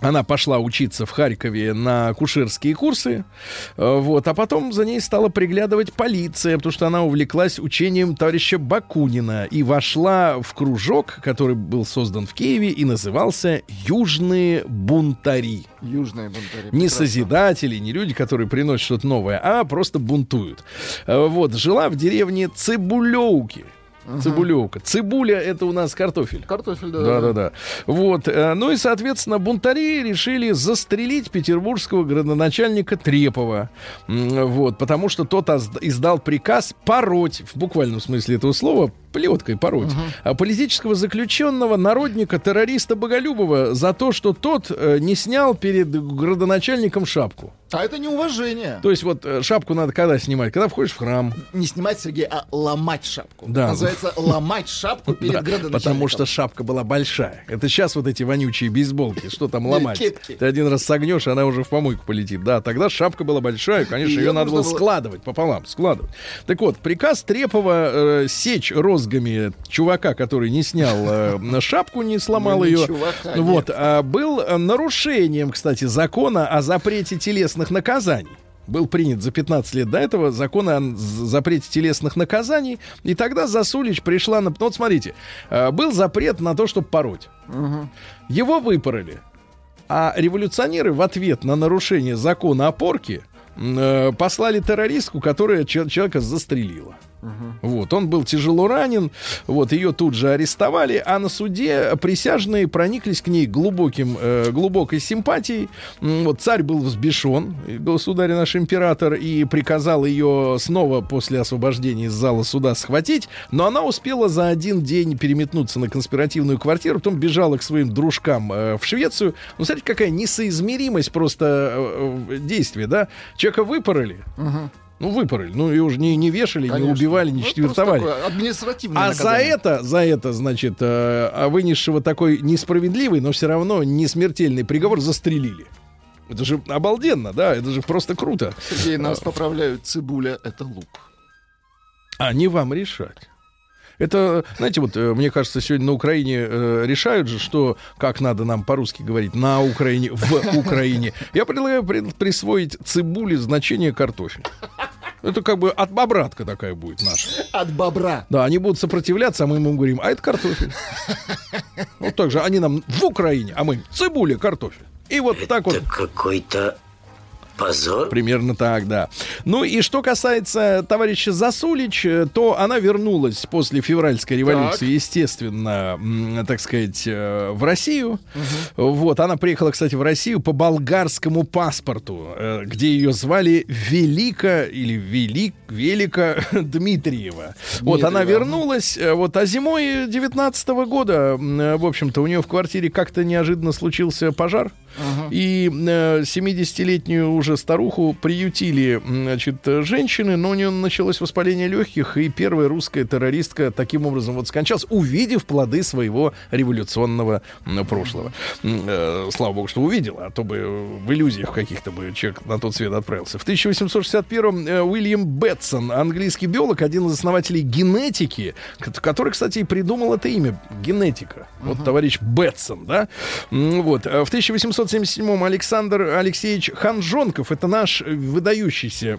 [0.00, 3.24] она пошла учиться в Харькове на кушерские курсы,
[3.76, 8.58] э, вот, а потом за ней стала приглядывать полиция, потому что она увлеклась учением товарища
[8.58, 15.64] Бакунина и вошла в кружок, который был создан в Киеве и назывался «Южные бунтари».
[15.82, 16.64] Южные бунтари.
[16.66, 16.88] Не прекрасно.
[16.90, 20.64] созидатели, не люди, которые приносят что-то новое, а просто бунтуют.
[21.06, 23.64] Э, Вот, жила в деревне Цибулевки.
[24.22, 24.80] Цибулевка.
[24.80, 26.44] Цибуля— это у нас картофель.
[26.46, 27.00] Картофель, да.
[27.02, 27.52] Да, да, да.
[27.86, 28.28] Вот.
[28.28, 33.70] э, Ну и, соответственно, бунтари решили застрелить петербургского градоначальника Трепова.
[34.06, 34.78] Вот.
[34.78, 35.48] Потому что тот
[35.80, 39.92] издал приказ пороть, в буквальном смысле этого слова, плеткой пороть,
[40.22, 47.06] а политического заключенного, народника, террориста Боголюбова за то, что тот э, не снял перед градоначальником
[47.06, 47.52] шапку.
[47.72, 48.80] А это неуважение.
[48.82, 50.52] То есть вот э, шапку надо когда снимать?
[50.52, 51.32] Когда входишь в храм.
[51.52, 53.46] Не снимать, Сергей, а ломать шапку.
[53.48, 53.68] Да.
[53.68, 57.44] Называется ломать шапку перед Да, потому что шапка была большая.
[57.48, 60.02] Это сейчас вот эти вонючие бейсболки, что там ломать?
[60.26, 62.42] Ты один раз согнешь, она уже в помойку полетит.
[62.44, 66.10] Да, тогда шапка была большая, конечно, ее надо было складывать пополам, складывать.
[66.46, 72.58] Так вот, приказ Трепова э, сечь розгами чувака, который не снял э, шапку, не сломал
[72.58, 72.86] Ну, не ее.
[72.86, 73.76] чувака, вот, нет.
[73.78, 78.28] а, был нарушением, кстати, закона о запрете телесных наказаний.
[78.68, 82.78] Был принят за 15 лет до этого закон о запрете телесных наказаний.
[83.02, 84.50] И тогда Засулич пришла на...
[84.50, 85.14] Ну, вот смотрите,
[85.48, 87.28] э, был запрет на то, чтобы пороть.
[88.28, 89.20] Его выпороли.
[89.88, 93.22] А революционеры в ответ на нарушение закона о порке
[93.56, 96.94] э, послали террористку, которая че- человека застрелила.
[97.62, 99.10] Вот, он был тяжело ранен,
[99.46, 105.00] вот, ее тут же арестовали, а на суде присяжные прониклись к ней глубоким, э, глубокой
[105.00, 105.68] симпатией.
[106.00, 112.12] Вот, царь был взбешен, и государь наш император, и приказал ее снова после освобождения из
[112.12, 117.56] зала суда схватить, но она успела за один день переметнуться на конспиративную квартиру, потом бежала
[117.56, 119.34] к своим дружкам э, в Швецию.
[119.58, 123.08] Ну, смотрите, какая несоизмеримость просто э, э, действия, да?
[123.36, 124.18] Человека выпороли,
[125.00, 125.52] ну, выпороли.
[125.54, 126.92] Ну, и уже не, не вешали, не Конечно.
[126.92, 128.04] убивали, не Ну, четвертовали.
[128.26, 129.54] административное А за наказание.
[129.54, 135.00] это, за это, значит, э, а вынесшего такой несправедливый, но все равно не смертельный приговор
[135.00, 135.66] застрелили.
[136.28, 137.54] Это же обалденно, да?
[137.54, 138.52] Это же просто круто.
[138.70, 141.12] Сергей, нас поправляют, цибуля— это лук.
[142.18, 143.28] А не вам решать.
[143.98, 148.44] Это, знаете, вот э, мне кажется, сегодня на Украине э, решают же, что как надо
[148.44, 151.12] нам по-русски говорить на Украине, в Украине.
[151.34, 154.44] Я предлагаю при- присвоить цибуле значение картофель.
[155.22, 157.28] Это как бы от обратка такая будет наша.
[157.52, 158.24] От бобра.
[158.30, 160.72] Да, они будут сопротивляться, а мы им говорим, а это картофель.
[161.98, 164.86] Вот так же они нам в Украине, а мы цибуля, картофель.
[165.08, 166.78] И вот так вот Это какой-то
[167.58, 168.08] позор.
[168.08, 169.08] Примерно так, да.
[169.44, 174.88] Ну и что касается товарища Засулич, э, то она вернулась после февральской революции, Так.
[174.88, 178.18] естественно, так сказать, э, в Россию.
[178.76, 184.94] Вот, она приехала, кстати, в Россию по болгарскому паспорту, э, где ее звали Велика или
[184.94, 187.54] Велик, Велика Дмитриева.
[187.80, 192.40] Вот она Дмитриева, вернулась, вот, а зимой 19 года, м, э, в общем-то, у нее
[192.42, 194.70] в квартире как-то неожиданно случился пожар.
[194.98, 195.28] Ага.
[195.30, 202.28] И э, 70-летнюю уже старуху приютили, значит, женщины, но у нее началось воспаление легких, и
[202.28, 207.42] первая русская террористка таким образом вот скончалась, увидев плоды своего революционного
[207.88, 208.32] прошлого.
[208.62, 212.74] Э, слава богу, что увидела, а то бы в иллюзиях каких-то бы человек на тот
[212.74, 213.38] свет отправился.
[213.38, 220.14] В 1861-м э, Уильям Бетсон, английский биолог, один из основателей генетики, который, кстати, и придумал
[220.14, 221.46] это имя, генетика.
[221.60, 221.84] Вот uh-huh.
[221.84, 223.08] товарищ Бетсон, да?
[223.50, 224.06] Вот.
[224.06, 229.18] А в 1800 1977-м Александр Алексеевич Ханжонков, это наш э, выдающийся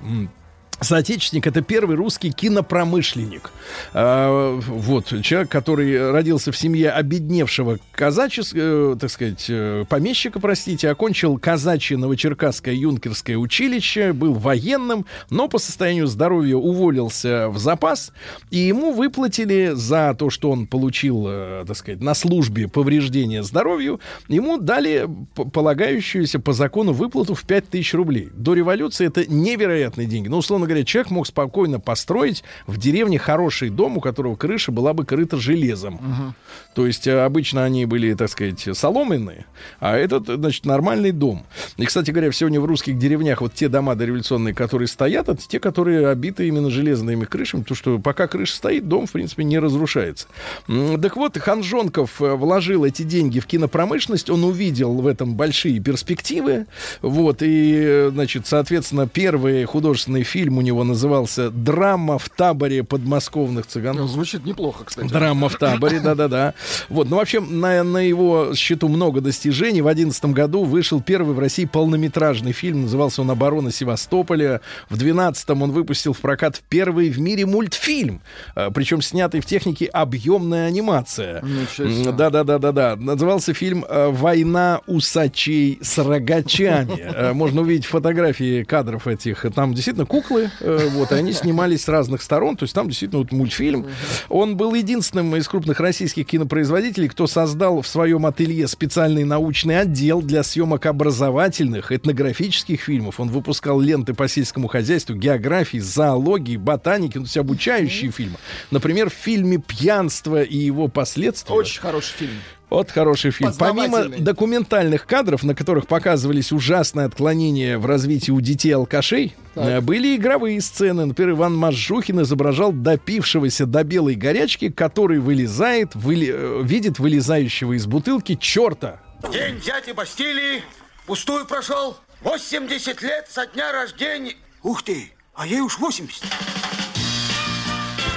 [0.81, 3.51] Соотечественник это первый русский кинопромышленник.
[3.93, 11.37] А, вот человек, который родился в семье обедневшего казаческого, так сказать, э, помещика, простите, окончил
[11.37, 18.13] казачье Новочеркасское юнкерское училище, был военным, но по состоянию здоровья уволился в запас,
[18.49, 23.99] и ему выплатили за то, что он получил, э, так сказать, на службе повреждения здоровью,
[24.29, 28.29] ему дали полагающуюся по закону выплату в 5000 рублей.
[28.33, 30.29] До революции это невероятные деньги.
[30.29, 34.93] Ну, условно говоря, человек мог спокойно построить в деревне хороший дом, у которого крыша была
[34.93, 36.36] бы крыта железом.
[36.73, 39.45] То есть э, обычно они были, так сказать, соломенные,
[39.79, 41.45] а этот, значит, нормальный дом.
[41.77, 45.60] И, кстати говоря, сегодня в русских деревнях вот те дома дореволюционные, которые стоят, это те,
[45.60, 50.27] которые обиты именно железными крышами, потому что пока крыша стоит, дом, в принципе, не разрушается.
[50.67, 56.67] Так вот, Ханжонков э, вложил эти деньги в кинопромышленность, он увидел в этом большие перспективы,
[57.01, 63.65] вот, и, э, значит, соответственно, первый художественный фильм у него назывался «Драма в таборе подмосковных
[63.65, 63.95] цыган».
[63.95, 65.07] Ну, Звучит неплохо, кстати.
[65.07, 66.53] Драма в таборе, да-да-да.
[66.89, 69.81] Вот, ну вообще на, на его счету много достижений.
[69.81, 74.59] В одиннадцатом году вышел первый в России полнометражный фильм, назывался он «Оборона Севастополя».
[74.89, 78.21] В двенадцатом он выпустил в прокат первый в мире мультфильм,
[78.55, 81.41] а, причем снятый в технике объемная анимация.
[81.77, 82.97] Да-да-да-да-да.
[82.97, 86.99] Назывался фильм э, «Война усачей с рогачами».
[86.99, 89.45] Э, Можно увидеть фотографии кадров этих.
[89.55, 92.57] Там действительно куклы, э, вот, и они снимались с разных сторон.
[92.57, 93.88] То есть там действительно вот мультфильм.
[94.29, 100.21] Он был единственным из крупных российских кинопроизводителей, кто создал в своем ателье специальный научный отдел
[100.21, 103.19] для съемок образовательных, этнографических фильмов.
[103.19, 108.38] Он выпускал ленты по сельскому хозяйству, географии, зоологии, ботаники, ну, то есть обучающие фильмы.
[108.71, 111.55] Например, в фильме «Пьянство и его последствия».
[111.55, 112.31] Очень хороший фильм.
[112.69, 113.51] Вот хороший фильм.
[113.58, 119.65] Помимо документальных кадров, на которых показывались ужасные отклонения в развитии у детей-алкашей, Так.
[119.65, 121.05] э, были игровые сцены.
[121.05, 127.88] Например, Иван Мажухин изображал допившегося до белой горячки, который вылезает, выли- э, видит вылезающего из
[127.88, 128.99] бутылки черта.
[129.34, 130.62] День дяди Бастилии
[131.08, 131.97] пустую прошел.
[132.21, 134.34] 80 лет со дня рождения.
[134.62, 136.23] Ух ты, а ей уж 80.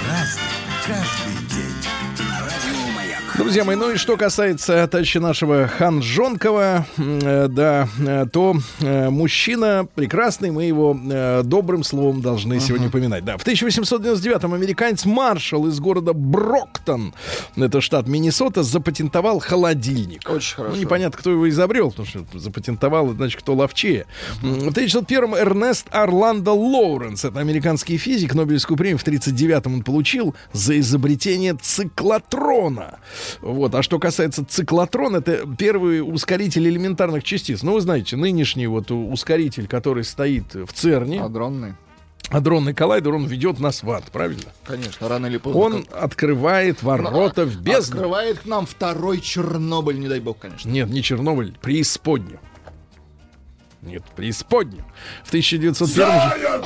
[0.07, 0.43] Разный,
[0.85, 1.22] каждый
[3.37, 9.87] Друзья мои, ну и что касается товарища нашего Ханжонкова, э, да, э, то э, мужчина
[9.95, 13.25] прекрасный, мы его э, добрым словом должны сегодня упоминать.
[13.25, 17.15] Да, в 1899-м американец Маршалл из города Броктон,
[17.55, 20.29] это штат Миннесота, запатентовал холодильник.
[20.29, 20.75] Очень хорошо.
[20.75, 24.05] Ну, непонятно, кто его изобрел, потому что запатентовал, значит, кто ловчее.
[24.43, 30.35] М, В 1901-м Эрнест Орландо Лоуренс, это американский физик, Нобелевскую премию в 1939-м он получил
[30.51, 32.99] за изобретение циклотрона.
[33.41, 33.73] Вот.
[33.75, 37.63] А что касается циклотрона, это первый ускоритель элементарных частиц.
[37.63, 41.73] Ну, вы знаете, нынешний вот ускоритель, который стоит в ЦЕРНе, Адронный.
[42.29, 44.51] адронный коллайдер, он ведет нас в ад, правильно?
[44.65, 45.61] Конечно, рано или поздно.
[45.61, 47.97] Он как- открывает ворота в бездну.
[47.97, 50.69] Открывает к нам второй Чернобыль, не дай бог, конечно.
[50.69, 52.39] Нет, не Чернобыль, преисподнюю.
[53.83, 54.85] Нет, преисподнем.
[55.23, 56.63] В 1901 же...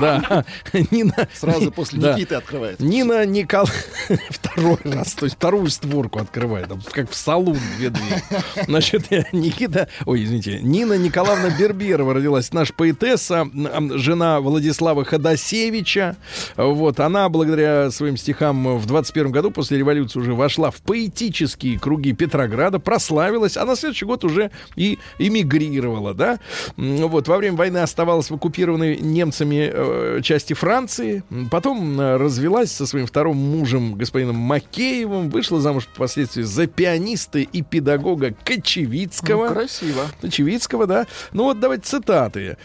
[0.00, 0.44] Да,
[0.90, 1.28] Нина...
[1.34, 2.14] Сразу после Да.
[2.14, 2.80] Никиты открывает.
[2.80, 3.66] Нина Никол...
[4.30, 8.22] Второй раз, то есть вторую створку открывает, как в салун две двери.
[8.66, 9.88] Значит, э, Никита...
[10.06, 10.60] Ой, извините.
[10.62, 12.52] Нина Николаевна Берберова родилась.
[12.52, 13.46] Наша поэтесса,
[13.94, 16.16] жена Владислава Ходосевича.
[16.56, 22.12] Вот, она, благодаря своим стихам, в 21 году после революции уже вошла в поэтические круги
[22.14, 26.38] Петрограда, прославилась, а на следующий год уже и эмигрировала, да.
[26.76, 32.86] Вот, во время войны оставалась в оккупированной немцами э, части Франции, потом э, развелась со
[32.86, 39.48] своим вторым мужем, господином Макеевым, вышла замуж впоследствии за пианиста и педагога Кочевицкого.
[39.48, 40.02] Ну, красиво.
[40.22, 41.06] Очевидского, да.
[41.32, 42.56] Ну вот давайте цитаты.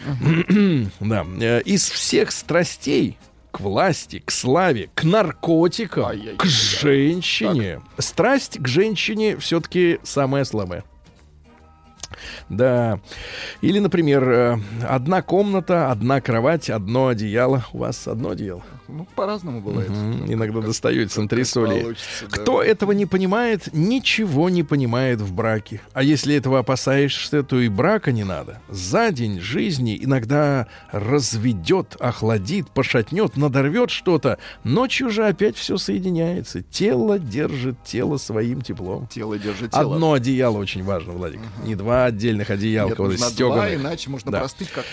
[1.00, 1.26] да.
[1.40, 3.18] Э, Из всех страстей
[3.50, 6.36] к власти, к славе, к наркотикам, Ай-яй-яй.
[6.36, 7.80] к женщине.
[7.98, 10.84] Страсть к женщине все-таки самая слабая.
[12.48, 13.00] Да.
[13.60, 14.58] Или, например, э,
[14.88, 17.64] одна комната, одна кровать, одно одеяло.
[17.72, 18.62] У вас одно одеяло?
[18.88, 19.88] Ну, по-разному бывает.
[19.90, 21.82] М, Иногда достают с антресолей.
[21.82, 22.36] получится, да.
[22.36, 25.80] Кто этого не понимает, ничего не понимает в браке.
[25.92, 28.60] А если этого опасаешься, то и брака не надо.
[28.68, 34.38] За день жизни иногда разведет, охладит, пошатнет, надорвет что-то.
[34.64, 36.62] Ночью же опять все соединяется.
[36.62, 39.06] Тело держит тело своим теплом.
[39.06, 39.94] Тело держит тело.
[39.94, 41.40] Одно одеяло очень важно, Владик.
[41.64, 44.40] Не два отдельных одеялка, Нет, вот нужно два, иначе можно Да.
[44.40, 44.84] простыть как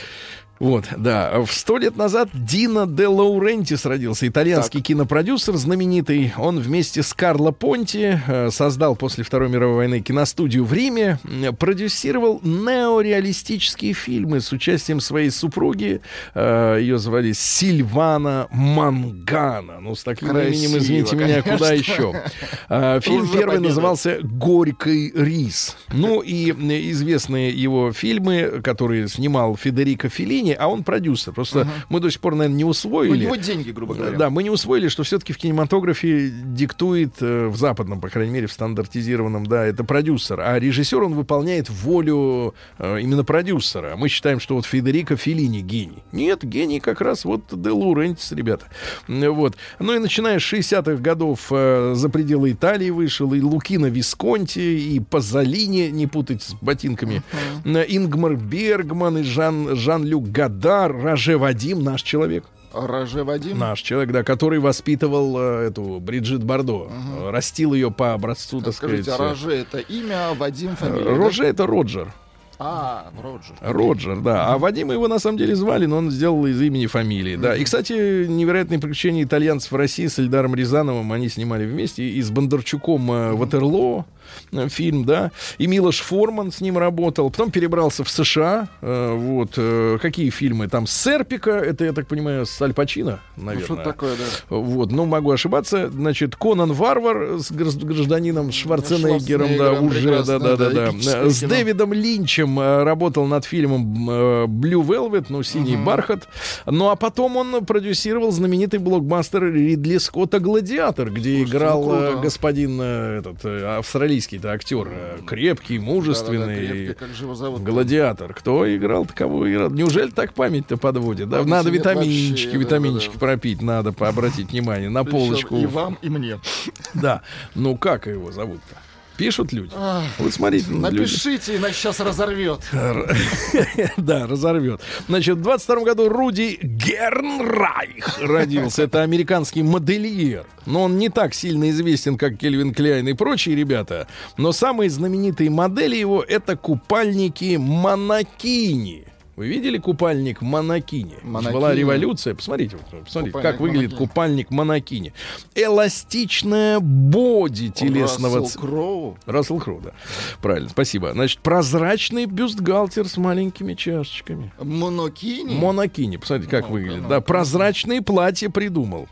[0.59, 1.39] Вот, да.
[1.41, 4.27] В сто лет назад Дино де Лаурентис родился.
[4.27, 6.33] Итальянский кинопродюсер знаменитый.
[6.37, 11.19] Он вместе с Карло Понти э, создал после Второй мировой войны киностудию в Риме.
[11.59, 16.01] Продюсировал неореалистические фильмы с участием своей супруги.
[16.33, 19.79] Э, Ее звали Сильвана Мангана.
[19.79, 21.91] Ну, с таким Красиво, именем, извините меня, куда конечно.
[21.91, 22.21] еще?
[22.69, 23.67] Э, Фильм Уже первый победа.
[23.69, 25.77] назывался «Горький рис».
[25.91, 26.51] Ну и
[26.91, 31.33] известные его фильмы, которые снимал Федерико Феллини, а он продюсер.
[31.33, 33.17] Просто мы до сих пор, наверное, не У усвоили.
[33.25, 34.17] него деньги, грубо говоря.
[34.17, 38.47] Да, мы не усвоили, что все-таки в кинематографе диктует э, в западном, по крайней мере,
[38.47, 43.95] в стандартизированном, да, это продюсер, а режиссер он выполняет волю э, именно продюсера.
[43.95, 46.03] Мы считаем, что вот Федерико Феллини гений.
[46.11, 48.65] Нет, гений как раз вот Де Лаурентис, ребята.
[49.07, 49.55] Вот.
[49.79, 54.99] Ну и начиная с 60-х годов э, за пределы Италии вышел и Лукино Висконти, и
[54.99, 57.21] Пазолини, не путать с ботинками,
[57.65, 62.43] Э, Ингмар Бергман и Жан, Жан-Люк Гадар, Роже Вадим, наш человек.
[62.71, 63.57] Роже Вадим.
[63.57, 68.75] Наш человек, да, который воспитывал э, эту Бриджит Бардо, э, растил ее по образцу, так
[68.75, 69.01] сказать.
[69.01, 71.05] Скажите, а э, Роже это имя, а Вадим фамилия?
[71.05, 71.15] да?
[71.15, 72.13] Роже это Роджер.
[72.59, 73.55] А, Роджер.
[73.61, 74.47] Роджер, да.
[74.47, 77.35] А Вадима его на самом деле звали, но он сделал из имени фамилии.
[77.35, 77.55] Да.
[77.55, 82.03] И, кстати, невероятные приключения итальянцев в России с Эльдаром Рязановым они снимали вместе.
[82.03, 84.05] И с Бондарчуком э, Ватерлоо
[84.51, 85.31] э, фильм, да.
[85.59, 87.29] И Милош Форман с ним работал.
[87.29, 88.67] Потом перебрался в США.
[88.81, 89.53] Э, Вот.
[89.57, 90.67] э, Какие фильмы?
[90.67, 93.65] Там Серпика, это, я так понимаю, с Аль Пачино, Ну, наверное.
[93.65, 94.55] что такое, да.
[94.55, 95.89] Вот, ну, могу ошибаться.
[95.91, 100.69] Значит, Конан Варвар с гражд- гражданином Шварценеггером, да, Шварценеггером, уже, да, да, прекрасно, да, да,
[100.71, 100.89] да.
[100.91, 101.49] эпическое С кино.
[101.49, 106.27] Дэвидом Линчем э, работал над фильмом э, Blue Velvet, ну, синий бархат.
[106.65, 112.19] Ну, а потом он продюсировал знаменитый блокбастер Ридли Скотта «Гладиатор», где играл ну, круто.
[112.21, 114.89] господин этот австралийский-то актер,
[115.25, 116.55] крепкий, мужественный.
[116.57, 117.61] крепкий, как же его зовут?
[117.61, 118.33] Гладиатор.
[118.33, 119.69] Кто играл, кого играл?
[119.69, 121.29] Неужели так память-то подводит?
[121.29, 121.37] Да?
[121.37, 123.25] Памяти Надо витаминчики, вообще, витаминчики да-да-да.
[123.25, 125.57] пропить, надо пообратить внимание на Причем полочку.
[125.57, 126.39] И вам, и мне.
[126.93, 127.21] Да.
[127.55, 128.75] Ну как его зовут-то?
[129.17, 129.71] Пишут люди.
[129.75, 130.79] Ах, Вот смотрите, люди.
[130.81, 132.59] Напишите, иначе сейчас разорвет.
[133.97, 134.81] Да, разорвет.
[135.07, 138.83] Значит, в 22 году Руди Гернрайх родился.
[138.83, 140.45] Это американский модельер.
[140.65, 144.07] Но он не так сильно известен, как Кельвин Кляйн и прочие ребята.
[144.37, 149.06] Но самые знаменитые модели его— это купальники Монакини.
[149.37, 151.13] Вы видели купальник Монакини?
[151.21, 151.53] Монакини.
[151.53, 152.33] Была революция.
[152.33, 152.75] Посмотрите,
[153.05, 154.07] посмотрите, Купальник как выглядит Монакини.
[154.07, 155.13] купальник Монакини.
[155.53, 159.17] Эластичная боди телесного Рассел ц- Кроу.
[159.27, 159.91] Рассел Кроу, да.
[160.41, 161.11] Правильно, спасибо.
[161.13, 164.51] Значит, прозрачный бюстгальтер с маленькими чашечками.
[164.59, 165.53] Монокини.
[165.53, 167.03] Монокини, посмотрите, как Ну, выглядит.
[167.03, 169.07] ну, Да, прозрачные платья придумал.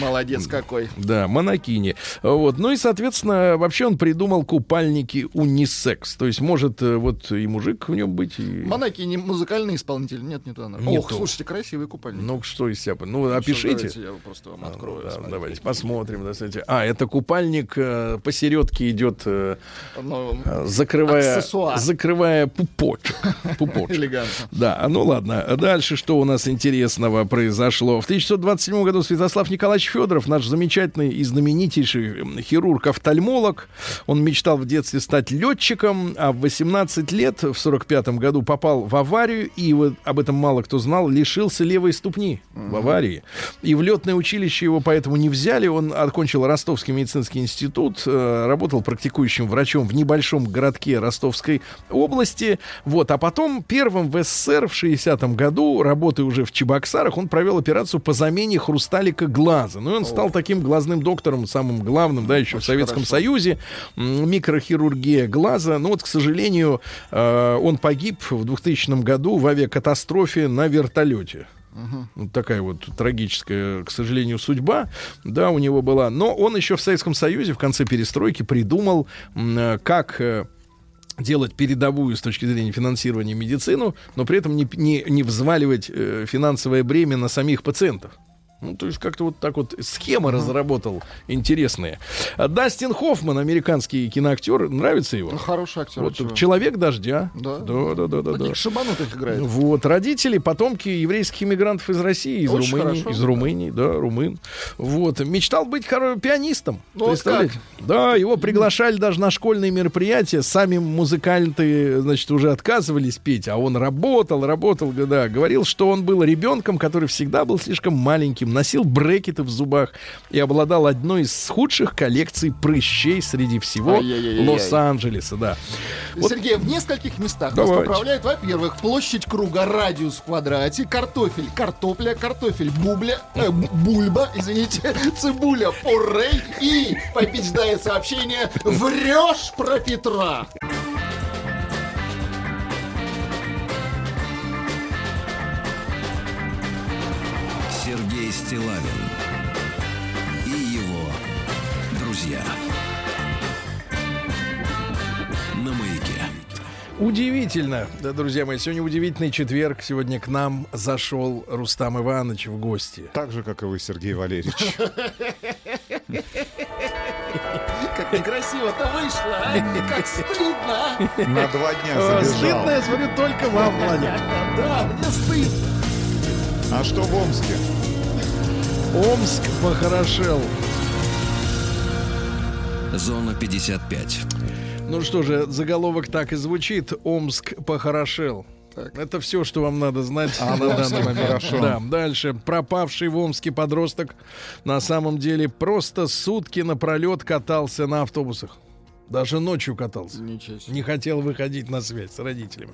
[0.00, 0.88] Молодец какой.
[0.96, 1.94] Да, монокини.
[2.24, 2.58] Вот.
[2.58, 6.16] Ну и, соответственно, вообще он придумал купальники унисекс.
[6.16, 8.42] То есть может э, вот и мужик в нем быть, и...
[8.42, 10.22] Монокини музыкальный исполнитель?
[10.22, 10.64] Нет, не то.
[10.66, 10.78] она.
[10.78, 11.16] Не Ох, то.
[11.16, 12.22] слушайте, красивый купальник.
[12.22, 12.96] Ну, что из себя?
[13.00, 13.74] Ну, Что, опишите.
[13.76, 15.02] давайте Я просто вам открою.
[15.04, 15.30] Да, смотрите.
[15.30, 16.24] давайте посмотрим.
[16.24, 16.62] да, кстати.
[16.66, 19.56] А, это купальник э, посередке идет, э,
[20.02, 21.78] Ну, э, закрывая, Аксессуар.
[21.78, 23.16] закрывая пупочек.
[23.58, 23.96] Пупочек.
[23.96, 24.48] элегантно.
[24.50, 25.42] Да, ну ладно.
[25.42, 28.00] А Дальше что у нас интересного произошло?
[28.00, 33.68] В 1927 году Святослав Николаевич Федоров, наш замечательный и знаменитейший хирург-офтальмолог,
[34.06, 38.94] он мечтал в детстве стать летчиком, а в 18 лет, в 45 году, попал в
[39.10, 43.22] аварию, и вот об этом мало кто знал, лишился левой ступни в аварии.
[43.62, 45.66] И в летное училище его поэтому не взяли.
[45.66, 52.58] Он окончил Ростовский медицинский институт, э, работал практикующим врачом в небольшом городке Ростовской области.
[52.84, 57.58] Вот, а потом первым в СССР в 60-м году, работая уже в Чебоксарах, он провел
[57.58, 59.80] операцию по замене хрусталика глаза.
[59.80, 63.10] Ну и он стал таким глазным доктором, самым главным, да, еще в Очень Советском хорошо.
[63.10, 63.58] Союзе.
[63.96, 65.78] Микрохирургия глаза.
[65.78, 66.80] Ну вот, к сожалению,
[67.10, 71.46] э, он погиб в 2000 году в авиакатастрофе на вертолете.
[72.14, 74.88] Вот такая вот трагическая, к сожалению, судьба,
[75.24, 76.10] да, у него была.
[76.10, 80.46] Но он еще в Советском Союзе в конце перестройки придумал, э, как э,
[81.18, 86.24] делать передовую с точки зрения финансирования медицину, но при этом не, не, не взваливать э,
[86.26, 88.18] финансовое бремя на самих пациентов.
[88.60, 91.98] Ну, то есть как-то вот так вот схемы разработал интересные.
[92.36, 95.30] А Дастин Хоффман, американский киноактер, нравится его?
[95.30, 96.02] Ну, хороший актер.
[96.02, 96.30] Вот, чего?
[96.30, 97.30] человек дождя.
[97.34, 97.58] Да.
[97.58, 98.32] да, да, да, да.
[98.32, 98.54] да.
[98.54, 99.40] Шибанутых играет.
[99.40, 103.16] Вот, родители, потомки еврейских иммигрантов из России, из Очень Румынии, хорошо.
[103.16, 104.38] из Румынии, да, румын.
[104.78, 106.80] Вот, мечтал быть хоро- пианистом.
[106.94, 107.60] Ну, вот представляете?
[107.80, 113.76] Да, его приглашали даже на школьные мероприятия, сами музыканты, значит, уже отказывались петь, а он
[113.76, 119.42] работал, работал, да, говорил, что он был ребенком, который всегда был слишком маленьким, носил брекеты
[119.42, 119.92] в зубах
[120.30, 124.00] и обладал одной из худших коллекций прыщей среди всего.
[124.50, 125.56] Лос-Анджелеса, да.
[126.16, 127.74] Вот Сергей, в нескольких местах Давайте.
[127.74, 134.94] нас поправляют, во-первых, площадь круга, радиус в квадрате, картофель, картопля, картофель, бубля, э, бульба, извините,
[135.18, 140.46] цибуля, поррей и побеждает сообщение «Врешь про Петра».
[148.30, 148.82] Сергей Стилавин
[150.46, 151.10] и его
[152.00, 152.40] друзья.
[155.56, 156.22] На маяке.
[156.98, 159.82] Удивительно, да, друзья мои, сегодня удивительный четверг.
[159.82, 163.10] Сегодня к нам зашел Рустам Иванович в гости.
[163.12, 164.76] Так же, как и вы, Сергей Валерьевич.
[167.96, 169.88] Как некрасиво-то вышло, а?
[169.94, 171.28] Как стыдно, а?
[171.28, 172.24] На два дня забежал.
[172.24, 174.08] Стыдно, я смотрю, только вам, Владик.
[174.56, 175.70] Да, мне стыдно.
[176.72, 177.79] А что в Омске?
[178.94, 180.40] Омск похорошел.
[182.94, 184.20] Зона 55.
[184.88, 186.92] Ну что же, заголовок так и звучит.
[187.04, 188.44] Омск похорошел.
[188.74, 188.96] Так.
[188.98, 191.26] Это все, что вам надо знать А, на данный момент.
[191.26, 191.60] хорошо.
[191.60, 192.34] Да, дальше.
[192.34, 194.14] Пропавший в Омске подросток
[194.64, 198.56] на самом деле просто сутки напролет катался на автобусах.
[199.10, 200.22] Даже ночью катался.
[200.22, 200.72] Ничего себе.
[200.72, 202.72] Не хотел выходить на связь с родителями.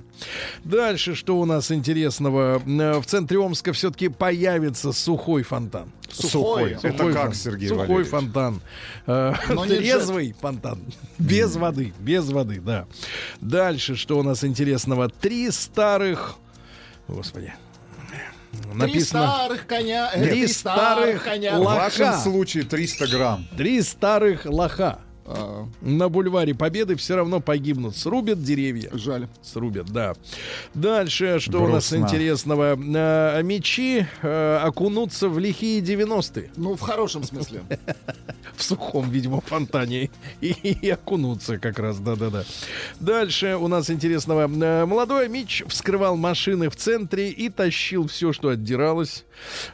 [0.65, 2.63] Дальше, что у нас интересного?
[2.65, 5.91] Э, В центре Омска все-таки появится сухой фонтан.
[6.13, 6.73] Сухой.
[6.73, 8.11] Это Сухой как, фон- Сергей Сухой Валерьевич?
[8.11, 8.61] фонтан.
[9.07, 10.83] Э, Но не Трезвый фонтан.
[11.19, 11.95] Без воды.
[12.01, 12.85] Без воды, да.
[13.41, 15.09] Дальше, что у нас интересного?
[15.09, 16.37] Три старых...
[17.09, 17.55] Господи.
[18.53, 19.27] Три Написано...
[19.27, 20.11] старых коня.
[20.15, 21.57] э, Три Три старых старых коня.
[21.57, 21.75] В Лоха.
[21.77, 23.47] вашем случае 300 грамм.
[23.57, 24.99] Три старых лоха.
[25.29, 27.97] А, На бульваре Победы все равно погибнут.
[27.97, 28.91] Срубят деревья.
[28.93, 29.29] Жаль.
[29.43, 30.15] Срубят, да.
[30.75, 31.97] Дальше, что у нас Грустно.
[31.97, 32.77] интересного?
[32.77, 36.51] Э, мечи э, окунутся в лихие 90-е.
[36.57, 37.63] Ну, в хорошем смысле.
[38.57, 40.09] В сухом, видимо, фонтане.
[40.41, 42.45] И, и окунутся как раз, да-да-да.
[43.01, 44.49] Дальше у нас интересного.
[44.49, 49.25] Э, Молодой Мич вскрывал машины в центре и тащил все, что отдиралось.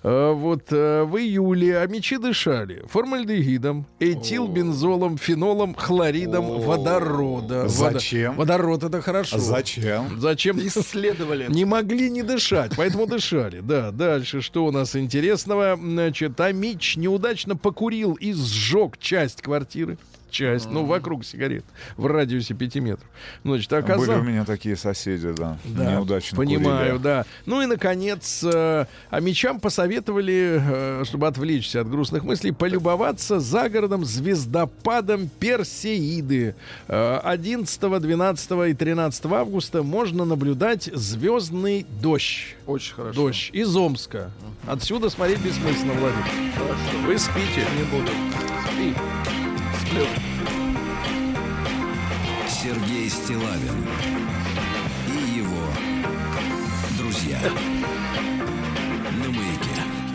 [0.02, 5.41] Вот в июле а мечи дышали формальдегидом, этилбензолом, фенолом,
[5.76, 7.64] хлоридом водорода.
[7.64, 8.36] Водо- Зачем?
[8.36, 9.38] Водород это хорошо.
[9.38, 10.20] Зачем?
[10.20, 10.58] Зачем?
[10.58, 11.46] Исследовали.
[11.48, 13.60] Не могли не дышать, поэтому дышали.
[13.60, 15.76] Да, дальше что у нас интересного?
[15.80, 19.98] Значит, Амич неудачно покурил и сжег часть квартиры.
[20.32, 21.64] Часть, ну, вокруг сигарет,
[21.96, 23.08] в радиусе 5 метров.
[23.44, 24.26] Значит, Были у оказалось...
[24.26, 25.58] меня такие соседи, да.
[25.64, 27.02] Да, Неудачно понимаю, курили.
[27.02, 27.26] да.
[27.44, 34.06] Ну и, наконец, э, а мечам посоветовали, э, чтобы отвлечься от грустных мыслей, полюбоваться загородом
[34.06, 36.54] звездопадом Персеиды.
[36.88, 42.56] Э, 11, 12 и 13 августа можно наблюдать звездный дождь.
[42.66, 43.14] Очень хорошо.
[43.14, 44.30] Дождь из Омска.
[44.66, 47.06] Отсюда смотреть бессмысленно, Владимир.
[47.06, 47.66] Вы спите.
[47.76, 48.10] Не буду.
[48.72, 48.94] Спи.
[49.92, 50.06] Сплю.
[52.48, 53.86] Сергей Стилавин
[55.06, 55.66] и его
[56.96, 57.81] друзья».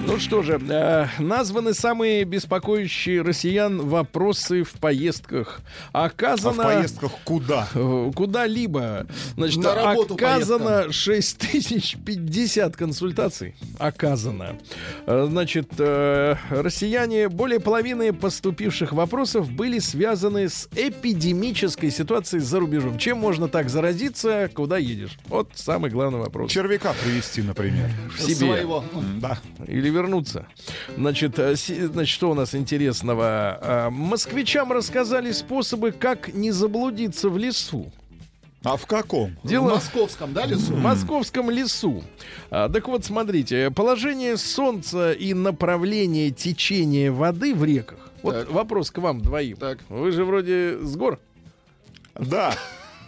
[0.08, 5.60] Ну что же, э, названы самые беспокоящие россиян вопросы в поездках.
[5.92, 6.64] А Оказано...
[6.64, 7.68] в поездках куда?
[7.76, 9.06] э, Куда-либо.
[9.36, 13.54] Значит, На работу оказано 6050 консультаций.
[13.80, 14.58] Оказано.
[15.06, 22.98] Э, Значит, э, россияне, более половины поступивших вопросов были связаны с эпидемической ситуацией за рубежом.
[22.98, 25.18] Чем можно так заразиться, куда едешь?
[25.28, 26.50] Вот самый главный вопрос.
[26.50, 27.90] Червяка привезти, например.
[28.16, 28.36] В себе.
[28.36, 28.86] Своего.
[29.20, 29.38] Да.
[29.68, 30.46] Или вернуться.
[30.96, 33.26] Значит, э, значит, что у нас интересного?
[33.62, 37.92] А, Москвичам рассказали способы, как не заблудиться в лесу.
[38.64, 39.36] А в каком?
[39.44, 40.74] В Дело московском, да, лесу?
[40.74, 42.04] в московском лесу.
[42.50, 48.00] А, так вот, смотрите, положение солнца и направление течения воды в реках.
[48.24, 48.52] Вот Так.
[48.52, 49.58] вопрос к вам двоим.
[49.58, 49.80] Так.
[49.90, 51.20] Вы же вроде с гор.
[52.16, 52.56] Да.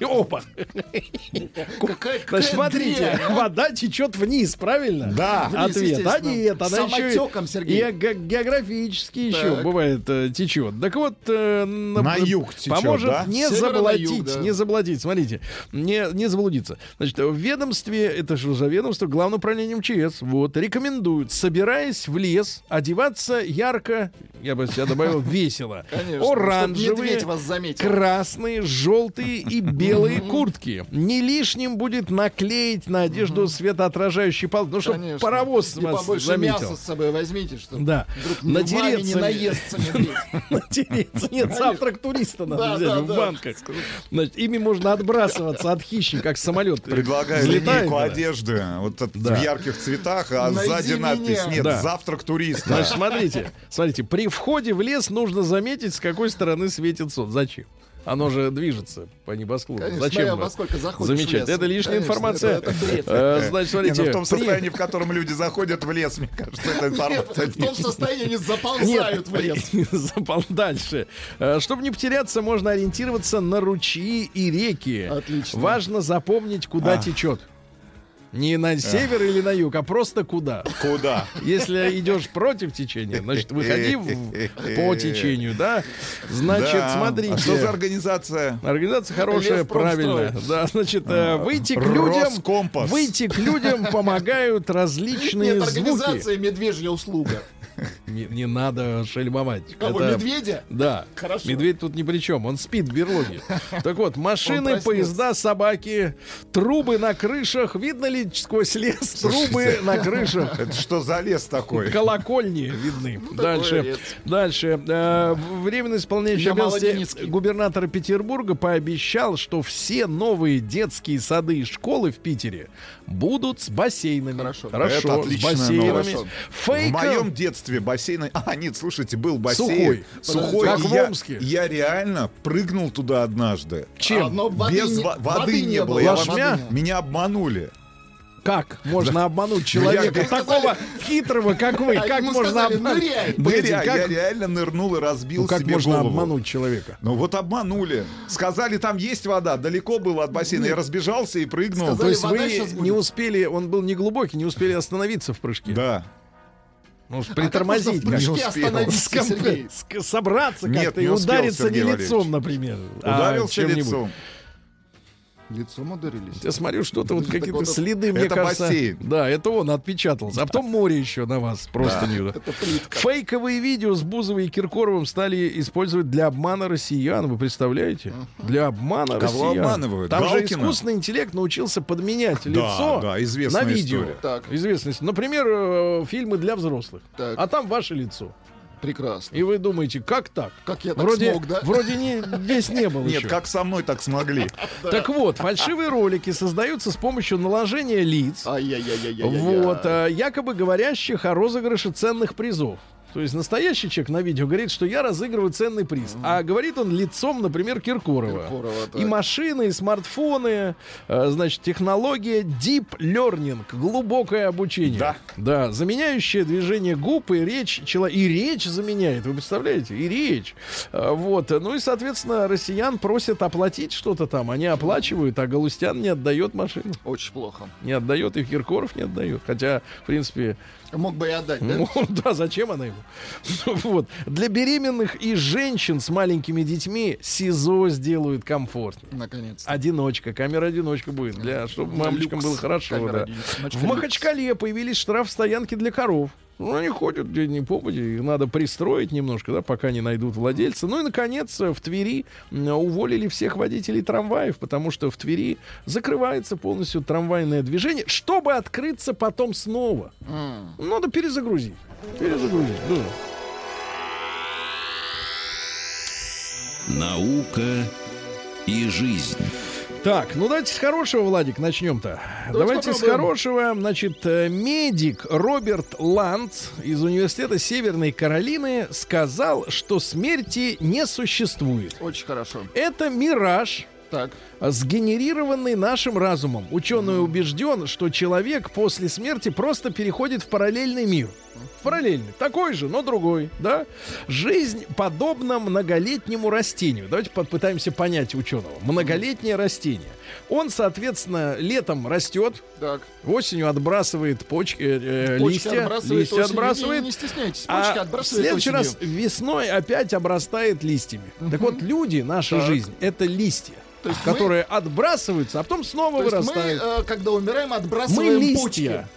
[0.02, 0.42] Опа!
[2.42, 3.34] Смотрите, а?
[3.34, 5.12] вода течет вниз, правильно?
[5.16, 5.52] Да.
[5.54, 6.06] Ответ.
[6.06, 7.30] А нет, она еще
[7.66, 10.76] и, географически еще бывает э, течет.
[10.82, 15.02] Так вот, э, на- юг течет, поможет не заблудить, не заблудить.
[15.02, 15.42] Смотрите,
[15.72, 16.78] не, заблудиться.
[16.98, 19.08] Значит, в ведомстве, это что за ведомство?
[19.08, 20.22] Главное управление МЧС.
[20.22, 25.86] Вот, рекомендуют, собираясь в лес, одеваться ярко, я бы себя добавил, весело.
[26.22, 27.20] Оранжевые,
[27.78, 29.89] красные, желтые и белые
[30.30, 30.86] куртки.
[30.92, 36.54] Не лишним будет наклеить на одежду светоотражающий пол, ну, чтобы паровоз И вас побольше заметил.
[36.62, 38.08] мяса с собой возьмите, чтобы Да.
[38.24, 39.78] вдруг не Натереться не наестся.
[40.50, 41.28] Натереться.
[41.32, 43.58] Нет, завтрак туриста надо взять в банках.
[44.12, 46.82] Значит, ими можно отбрасываться от хищника, как самолет.
[46.84, 52.68] Предлагаю линейку одежды вот в ярких цветах, а сзади надпись «Нет, завтрак туриста».
[52.70, 57.34] Значит, смотрите, смотрите, при входе в лес нужно заметить, с какой стороны светит солнце.
[57.34, 57.66] Зачем?
[58.06, 59.82] Оно же движется по небосклону.
[59.82, 60.38] Конечно, Зачем?
[60.40, 61.40] во сколько заходишь в Замечательно.
[61.48, 61.50] лес.
[61.50, 62.58] Это лишняя Конечно, информация.
[62.58, 63.06] это- это бред.
[63.08, 64.02] Э, Значит, Не, смотрите.
[64.04, 67.54] ну в том состоянии, в котором люди заходят в лес, мне кажется, эта информация В
[67.58, 69.70] том состоянии они заползают в лес.
[69.92, 71.08] Запол- Дальше.
[71.40, 75.04] Э, Чтобы не потеряться, можно ориентироваться на ручьи и реки.
[75.04, 75.60] Отлично.
[75.60, 77.42] Важно запомнить, куда течет.
[78.32, 80.64] Не на север или на юг, а просто куда.
[80.82, 81.26] Куда?
[81.42, 83.96] Если идешь против течения, значит, выходи
[84.76, 85.84] по течению, да?
[86.30, 87.34] Значит, смотрите.
[87.34, 88.60] А что за организация?
[88.64, 90.34] Организация хорошая, правильно.
[90.48, 92.90] Да, значит, э, выйти к людям, Роскомпас.
[92.90, 95.80] выйти к людям помогают различные Нет, звуки.
[95.80, 97.42] организация медвежья услуга.
[98.08, 99.76] Не, не надо шельмовать.
[99.78, 100.64] Кого, Это- медведя?
[100.70, 101.06] Да.
[101.16, 101.50] Хорошо.
[101.50, 102.46] Медведь тут ни при чем.
[102.46, 103.42] Он спит в берлоге.
[103.84, 106.16] Так вот, машины, поезда, собаки,
[106.52, 107.76] трубы на крышах.
[107.76, 110.60] Видно ли сквозь лес трубы на крышах?
[110.60, 111.92] Это что за лес такой?
[111.92, 113.20] Колокольни видны.
[113.20, 113.98] такой Дальше.
[114.26, 114.82] Дальше.
[114.88, 122.18] Э, Временно исполняющий обязанности губернатора Петербурга пообещал, что все новые детские сады и школы в
[122.18, 122.70] Питере
[123.08, 124.38] будут с бассейнами.
[124.38, 124.70] Хорошо.
[124.70, 125.22] Хорошо.
[125.22, 126.18] Это с бассейнами.
[126.50, 128.26] В моем детстве бассейн...
[128.34, 129.70] А, нет, слушайте, был бассейн.
[129.70, 130.04] Сухой.
[130.24, 130.68] Сухой.
[130.68, 131.38] Как и в я, Омске.
[131.42, 133.86] я реально прыгнул туда однажды.
[134.00, 134.26] Чем?
[134.26, 135.86] А, но воды Без не- во- воды, не было.
[135.86, 136.00] было.
[136.00, 137.70] Я вам- Меня обманули.
[138.42, 141.98] Как можно обмануть человека я- такого хитрого, как вы?
[141.98, 143.04] А Как можно сказали, обмануть?
[143.04, 143.34] «Ныряй».
[143.34, 146.08] Погодите, Ныряй, как- Я реально нырнул и разбил Ну как себе можно голову.
[146.10, 146.98] обмануть человека?
[147.02, 148.06] Ну вот обманули.
[148.30, 150.66] Сказали, там есть вода, далеко было от бассейна.
[150.68, 151.88] Я разбежался и прыгнул.
[151.96, 152.10] Сказали, То
[152.48, 155.74] есть вы не успели, он был не глубокий, не успели остановиться в прыжке.
[155.74, 156.06] Да.
[157.10, 158.04] Ну, А притормозить.
[158.04, 158.48] как успел.
[158.68, 159.68] остановиться, Ском- Сергей?
[160.02, 162.78] собраться как-то и удариться не лицом, например.
[163.02, 164.12] а Ударился лицом.
[165.50, 166.44] Лицом ударились.
[166.44, 168.66] Я смотрю, что-то вот какие-то вот, следы, мне это кажется.
[168.66, 168.98] бассейн.
[169.02, 170.44] Да, это он отпечатался.
[170.44, 172.30] А потом море еще на вас просто не.
[172.30, 173.00] Это плитка.
[173.00, 177.26] Фейковые видео с Бузовой и Киркоровым стали использовать для обмана россиян.
[177.28, 178.14] Вы представляете?
[178.38, 179.66] Для обмана Кого россиян.
[179.66, 180.12] обманывают?
[180.12, 180.62] Там же Галкина?
[180.62, 184.02] искусственный интеллект научился подменять лицо да, известная на видео.
[184.02, 184.18] история.
[184.22, 184.44] Так.
[184.52, 185.02] Известность.
[185.02, 187.02] Например, э, фильмы для взрослых.
[187.18, 187.40] Так.
[187.40, 188.32] А там ваше лицо.
[188.82, 189.36] Прекрасно.
[189.36, 190.52] И вы думаете, как так?
[190.66, 191.60] Как я так вроде, смог, да?
[191.64, 193.28] Вроде не, здесь не было Нет, еще.
[193.28, 194.48] как со мной, так смогли.
[194.82, 198.46] Так вот, фальшивые ролики создаются с помощью наложения лиц.
[198.48, 199.62] Ай-яй-яй-яй-яй.
[199.62, 202.80] Вот, а, якобы говорящих о розыгрыше ценных призов.
[203.14, 206.16] То есть настоящий человек на видео говорит, что я разыгрываю ценный приз.
[206.24, 208.44] А говорит он лицом, например, Киркорова.
[208.44, 209.02] Киркорова, так.
[209.02, 210.76] и машины, и смартфоны,
[211.08, 215.00] э, значит, технология Deep Learning, глубокое обучение.
[215.00, 215.16] Да.
[215.38, 218.20] Да, заменяющее движение губ и речь человека.
[218.20, 219.96] И речь заменяет, вы представляете?
[219.96, 220.56] И речь.
[220.92, 221.50] Э, Вот.
[221.50, 224.52] Ну и, соответственно, россиян просят оплатить что-то там.
[224.52, 226.94] Они оплачивают, а Галустян не отдает машину.
[227.06, 227.70] Очень плохо.
[227.82, 229.42] Не отдает, и Киркоров не отдает.
[229.46, 230.58] Хотя, в принципе,
[230.92, 231.78] Мог бы и отдать, да?
[231.78, 232.98] Ну, да, зачем она ему?
[233.66, 234.08] Вот.
[234.26, 239.12] Для беременных и женщин с маленькими детьми СИЗО сделают комфортнее.
[239.12, 239.64] Наконец.
[239.66, 243.08] Одиночка, камера-одиночка будет, для, чтобы мамочкам было хорошо.
[243.12, 243.26] Да.
[243.72, 243.84] В.
[243.84, 246.32] Махачкале появились штрафстоянки для коров.
[246.60, 250.88] Ну, они ходят где ни попади, их надо пристроить немножко, да, пока не найдут владельца.
[250.88, 257.02] Ну и, наконец, в Твери уволили всех водителей трамваев, потому что в Твери закрывается полностью
[257.02, 260.12] трамвайное движение, чтобы открыться потом снова.
[260.78, 261.76] Надо перезагрузить.
[262.20, 263.04] Перезагрузить, да.
[266.90, 267.86] Наука
[268.66, 269.38] и жизнь.
[270.04, 272.22] Так, ну давайте с хорошего, Владик, начнем-то.
[272.54, 273.20] Давайте, с попробуем.
[273.22, 273.74] хорошего.
[273.76, 281.98] Значит, э, медик Роберт Ландс из Университета Северной Каролины сказал, что смерти не существует.
[282.00, 282.60] Очень хорошо.
[282.74, 284.32] Это мираж, Так.
[284.62, 286.66] сгенерированный нашим разумом.
[286.72, 291.28] Ученый убежден, что человек после смерти просто переходит в параллельный мир.
[291.56, 292.34] В параллельный.
[292.38, 293.86] Такой же, но другой, да?
[294.28, 297.08] Жизнь подобна многолетнему растению.
[297.10, 298.72] Давайте попытаемся понять ученого.
[298.82, 300.08] Многолетнее растение.
[300.48, 303.02] Он, соответственно, летом растет, Так.
[303.26, 307.02] осенью отбрасывает почки, э, э, Почки листья, отбрасывает листья отбрасывает.
[307.02, 307.62] Не, не стесняйтесь.
[307.62, 308.74] Почки А в отбрасывает следующий осенью.
[308.74, 311.32] раз весной опять обрастает листьями.
[311.52, 312.68] Так вот, люди, наша Так.
[312.68, 316.82] жизнь, это листья, То есть мы- которые отбрасываются, а потом снова То есть мы, вырастают.
[316.84, 318.62] э, когда умираем, Мы, отбрасываем листья.
[318.64, 319.08] почки.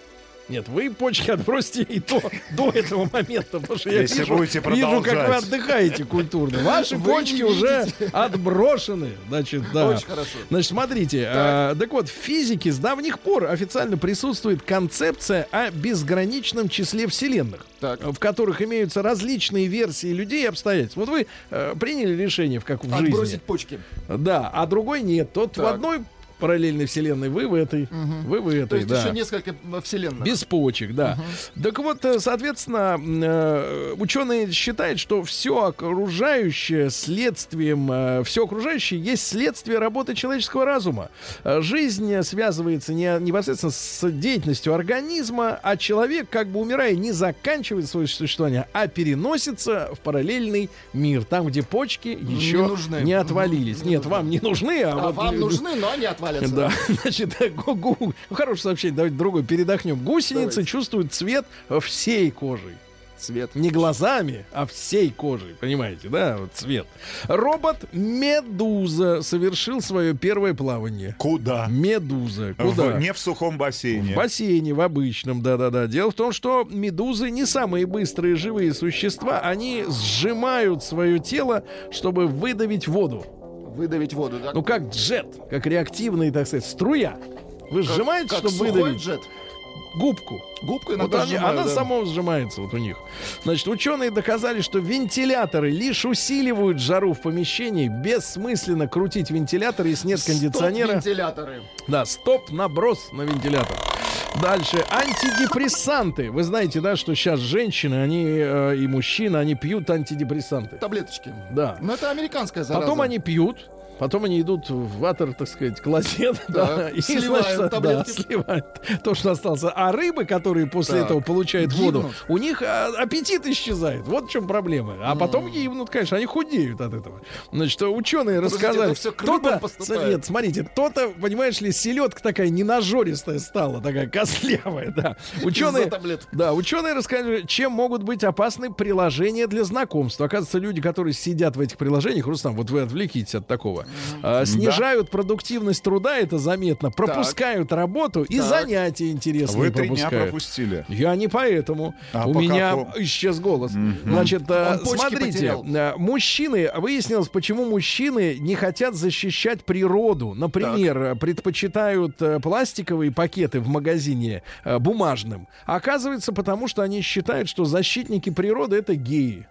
[0.49, 4.61] Нет, вы почки отбросьте и то до этого момента, потому что я Если вижу, будете
[4.61, 6.59] вижу, как вы отдыхаете культурно.
[6.62, 9.11] Ваши Вы почки уже отброшены.
[9.28, 9.88] Значит, да.
[9.88, 10.38] Очень хорошо.
[10.51, 16.68] Значит, смотрите, а, так вот, в физике с давних пор официально присутствует концепция о безграничном
[16.68, 18.01] числе вселенных, Так.
[18.03, 20.97] в которых имеются различные версии людей и обстоятельств.
[20.97, 23.07] Вот вы э, приняли решение в как в жизни.
[23.07, 23.80] Отбросить почки.
[24.09, 25.32] Да, а другой нет.
[25.32, 25.74] Тот в Так.
[25.74, 26.03] одной
[26.43, 27.88] параллельной вселенной, вы в этой,
[28.26, 29.01] вы в этой, То есть да.
[29.01, 30.24] еще несколько э, вселенных.
[30.24, 31.16] Без почек, да.
[31.62, 39.78] Так вот, э, соответственно, э, ученые считают, что все окружающее следствием, все окружающее есть следствие
[39.78, 41.11] работы человеческого разума.
[41.45, 47.88] Э, Жизнь связывается не, непосредственно с деятельностью организма, а человек, как бы умирая, не заканчивает
[47.88, 53.03] свое существование, а переносится в параллельный мир, там, где почки еще нужны.
[53.03, 53.82] не отвалились.
[53.84, 54.11] Не Нет, нужны.
[54.11, 56.07] вам не нужны, а, А вот вам нужны, но они
[56.38, 56.54] отвалятся.
[56.88, 59.96] да, значит, гу- гу- хорошее сообщение, давайте другой передохнем.
[60.02, 60.64] Гусеницы Давайте.
[60.70, 61.44] чувствуют цвет
[61.80, 62.74] всей кожей.
[63.18, 63.54] Цвет.
[63.54, 66.88] Не глазами, а всей кожей, понимаете, да, вот цвет.
[67.28, 71.14] Робот Медуза совершил свое первое плавание.
[71.18, 71.66] Куда?
[71.68, 72.54] Медуза.
[72.58, 72.96] Куда?
[72.96, 74.14] В- не в сухом бассейне.
[74.14, 75.86] В бассейне, в обычном, да-да-да.
[75.86, 79.38] Дело в том, что медузы не самые быстрые живые существа.
[79.38, 81.62] Они сжимают свое тело,
[81.92, 83.24] чтобы выдавить воду.
[83.74, 84.52] Выдавить воду, да?
[84.52, 87.18] Ну, как джет, как реактивный, так сказать, струя.
[87.70, 89.20] Вы сжимаете, как чтобы сухой выдавить джет.
[89.95, 90.43] Губку.
[90.62, 91.70] Вот иногда они- сжимаю, она да.
[91.74, 92.99] сама сжимается вот у них.
[93.45, 97.88] Значит, ученые доказали, что вентиляторы лишь усиливают жару в помещении.
[97.88, 101.01] Бессмысленно крутить вентилятор, если нет кондиционера.
[101.01, 101.62] Стоп-вентиляторы.
[101.88, 103.76] Да, стоп, наброс на вентилятор.
[104.40, 104.84] Дальше.
[104.90, 106.30] Антидепрессанты.
[106.30, 110.76] Вы знаете, да, что сейчас женщины, они э, и мужчины, они пьют антидепрессанты.
[110.76, 111.32] Таблеточки.
[111.51, 111.76] Да.
[111.80, 112.86] Но это американская зараза.
[112.86, 113.68] Потом они пьют,
[113.99, 118.66] потом они идут в ватер, так сказать, клозет, Да, да, и сливают значит, да, сливают
[119.05, 119.62] то, что осталось.
[119.64, 122.24] А рыбы, которые после Так, этого получают воду, гибнут.
[122.28, 124.07] у них а, аппетит исчезает.
[124.07, 124.97] Вот в чем проблема.
[125.03, 127.20] А потом гибнут, конечно, они худеют от этого.
[127.53, 129.61] Значит, ученые Подождите, рассказали, кто-то,
[130.09, 135.16] нет, смотрите, кто-то, понимаешь ли, селедка такая ненажористая стала, такая костлявая, да.
[135.43, 135.90] Ученые,
[136.32, 140.26] да, ученые рассказали, чем могут быть опасны приложения для знакомства.
[140.26, 143.86] Оказывается, люди, которые сидят в этих приложениях, Рустам, вот вы отвлекитесь от такого,
[144.22, 148.47] а, снижают продуктивность труда, это заметно, пропускают работу и Так.
[148.49, 150.22] занятия интересные Вы три дня пропускают.
[150.24, 150.84] пропустили.
[150.88, 151.95] Я не поэтому.
[152.12, 152.93] А У по меня какому?
[152.99, 153.72] исчез голос.
[154.05, 155.64] Значит, э, смотрите, потерял.
[155.66, 160.34] э, мужчины, выяснилось, почему мужчины не хотят защищать природу.
[160.34, 165.49] Например, э, предпочитают э, пластиковые пакеты в магазине э, бумажным.
[165.66, 169.47] Оказывается, потому что они считают, что защитники природы это геи.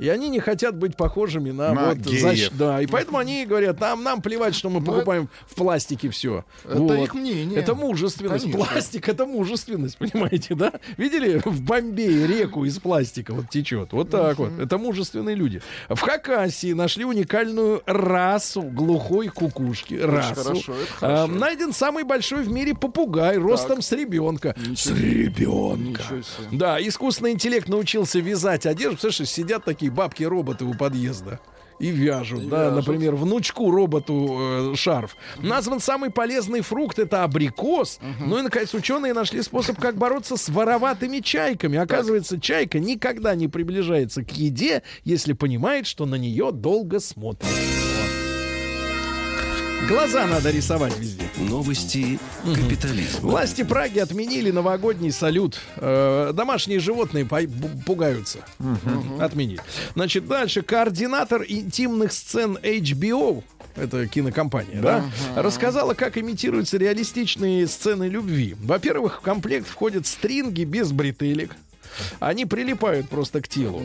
[0.00, 2.50] И они не хотят быть похожими на, На вот геев.
[2.54, 6.44] Да, и поэтому они говорят, нам, нам плевать, что мы Ну, покупаем в пластике все.
[6.64, 7.58] Это их мнение.
[7.58, 8.44] Это мужественность.
[8.44, 8.64] Конечно.
[8.64, 10.72] Пластик это мужественность, понимаете, да?
[10.96, 13.92] Видели в Бомбее реку из пластика вот течет?
[13.92, 14.58] Вот так вот.
[14.58, 15.60] Это мужественные люди.
[15.88, 19.94] В Хакасии нашли уникальную расу глухой кукушки.
[19.94, 20.34] расу.
[20.34, 21.26] хорошо, это хорошо.
[21.26, 24.54] найден самый большой в мире попугай ростом с ребенка.
[24.74, 26.02] С ребенка.
[26.02, 26.58] Ничего себе.
[26.58, 28.98] Да, искусственный интеллект научился вязать одежду.
[28.98, 31.40] Слышишь, сидят такие бабки-роботы у подъезда.
[31.78, 35.16] и вяжут, да, например, внучку роботу э, шарф.
[35.38, 38.00] Назван самый полезный фрукт это абрикос.
[38.20, 41.78] Ну и наконец ученые нашли способ, как бороться с вороватыми чайками.
[41.78, 47.48] Оказывается, чайка никогда не приближается к еде, если понимает, что на нее долго смотрят.
[49.88, 51.24] Глаза надо рисовать везде.
[51.36, 53.30] Новости капитализма.
[53.30, 55.60] Власти Праги отменили новогодний салют.
[55.76, 57.26] Э, домашние животные
[57.86, 58.38] пугаются.
[59.18, 59.60] Отменили.
[59.94, 60.62] Значит, дальше.
[60.62, 63.42] Координатор интимных сцен HBO,
[63.76, 65.04] это кинокомпания, да,
[65.34, 68.56] рассказала, как имитируются реалистичные сцены любви.
[68.62, 71.56] Во-первых, в комплект входят стринги без бретелек.
[72.20, 73.82] Они прилипают просто к телу.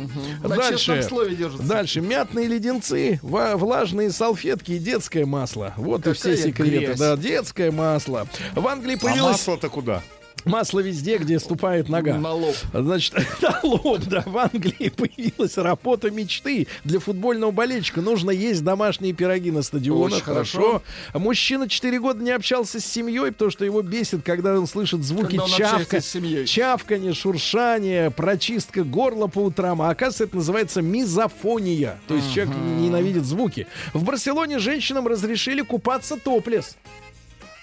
[1.03, 1.67] Слове держатся.
[1.67, 5.73] Дальше мятные леденцы, ва- влажные салфетки и детское масло.
[5.77, 6.85] Вот и все Какая секреты.
[6.85, 6.99] грязь.
[6.99, 8.27] Да, детское масло.
[8.55, 10.01] В Англии А появилось масло-то куда?
[10.45, 12.17] Масло везде, где ступает нога.
[12.17, 12.55] На лоб.
[12.73, 18.01] Значит, на лоб, да, в Англии появилась работа мечты для футбольного болельщика.
[18.01, 20.17] Нужно есть домашние пироги на стадионах.
[20.17, 20.81] Очень хорошо.
[21.13, 25.37] Мужчина 4 года не общался с семьей, потому что его бесит, когда он слышит звуки
[25.37, 26.01] он чавка,
[26.45, 29.81] чавканье, шуршание, прочистка горла по утрам.
[29.81, 31.99] А оказывается, это называется мизофония.
[32.07, 33.67] То есть человек ненавидит звуки.
[33.93, 36.77] В Барселоне женщинам разрешили купаться топлес.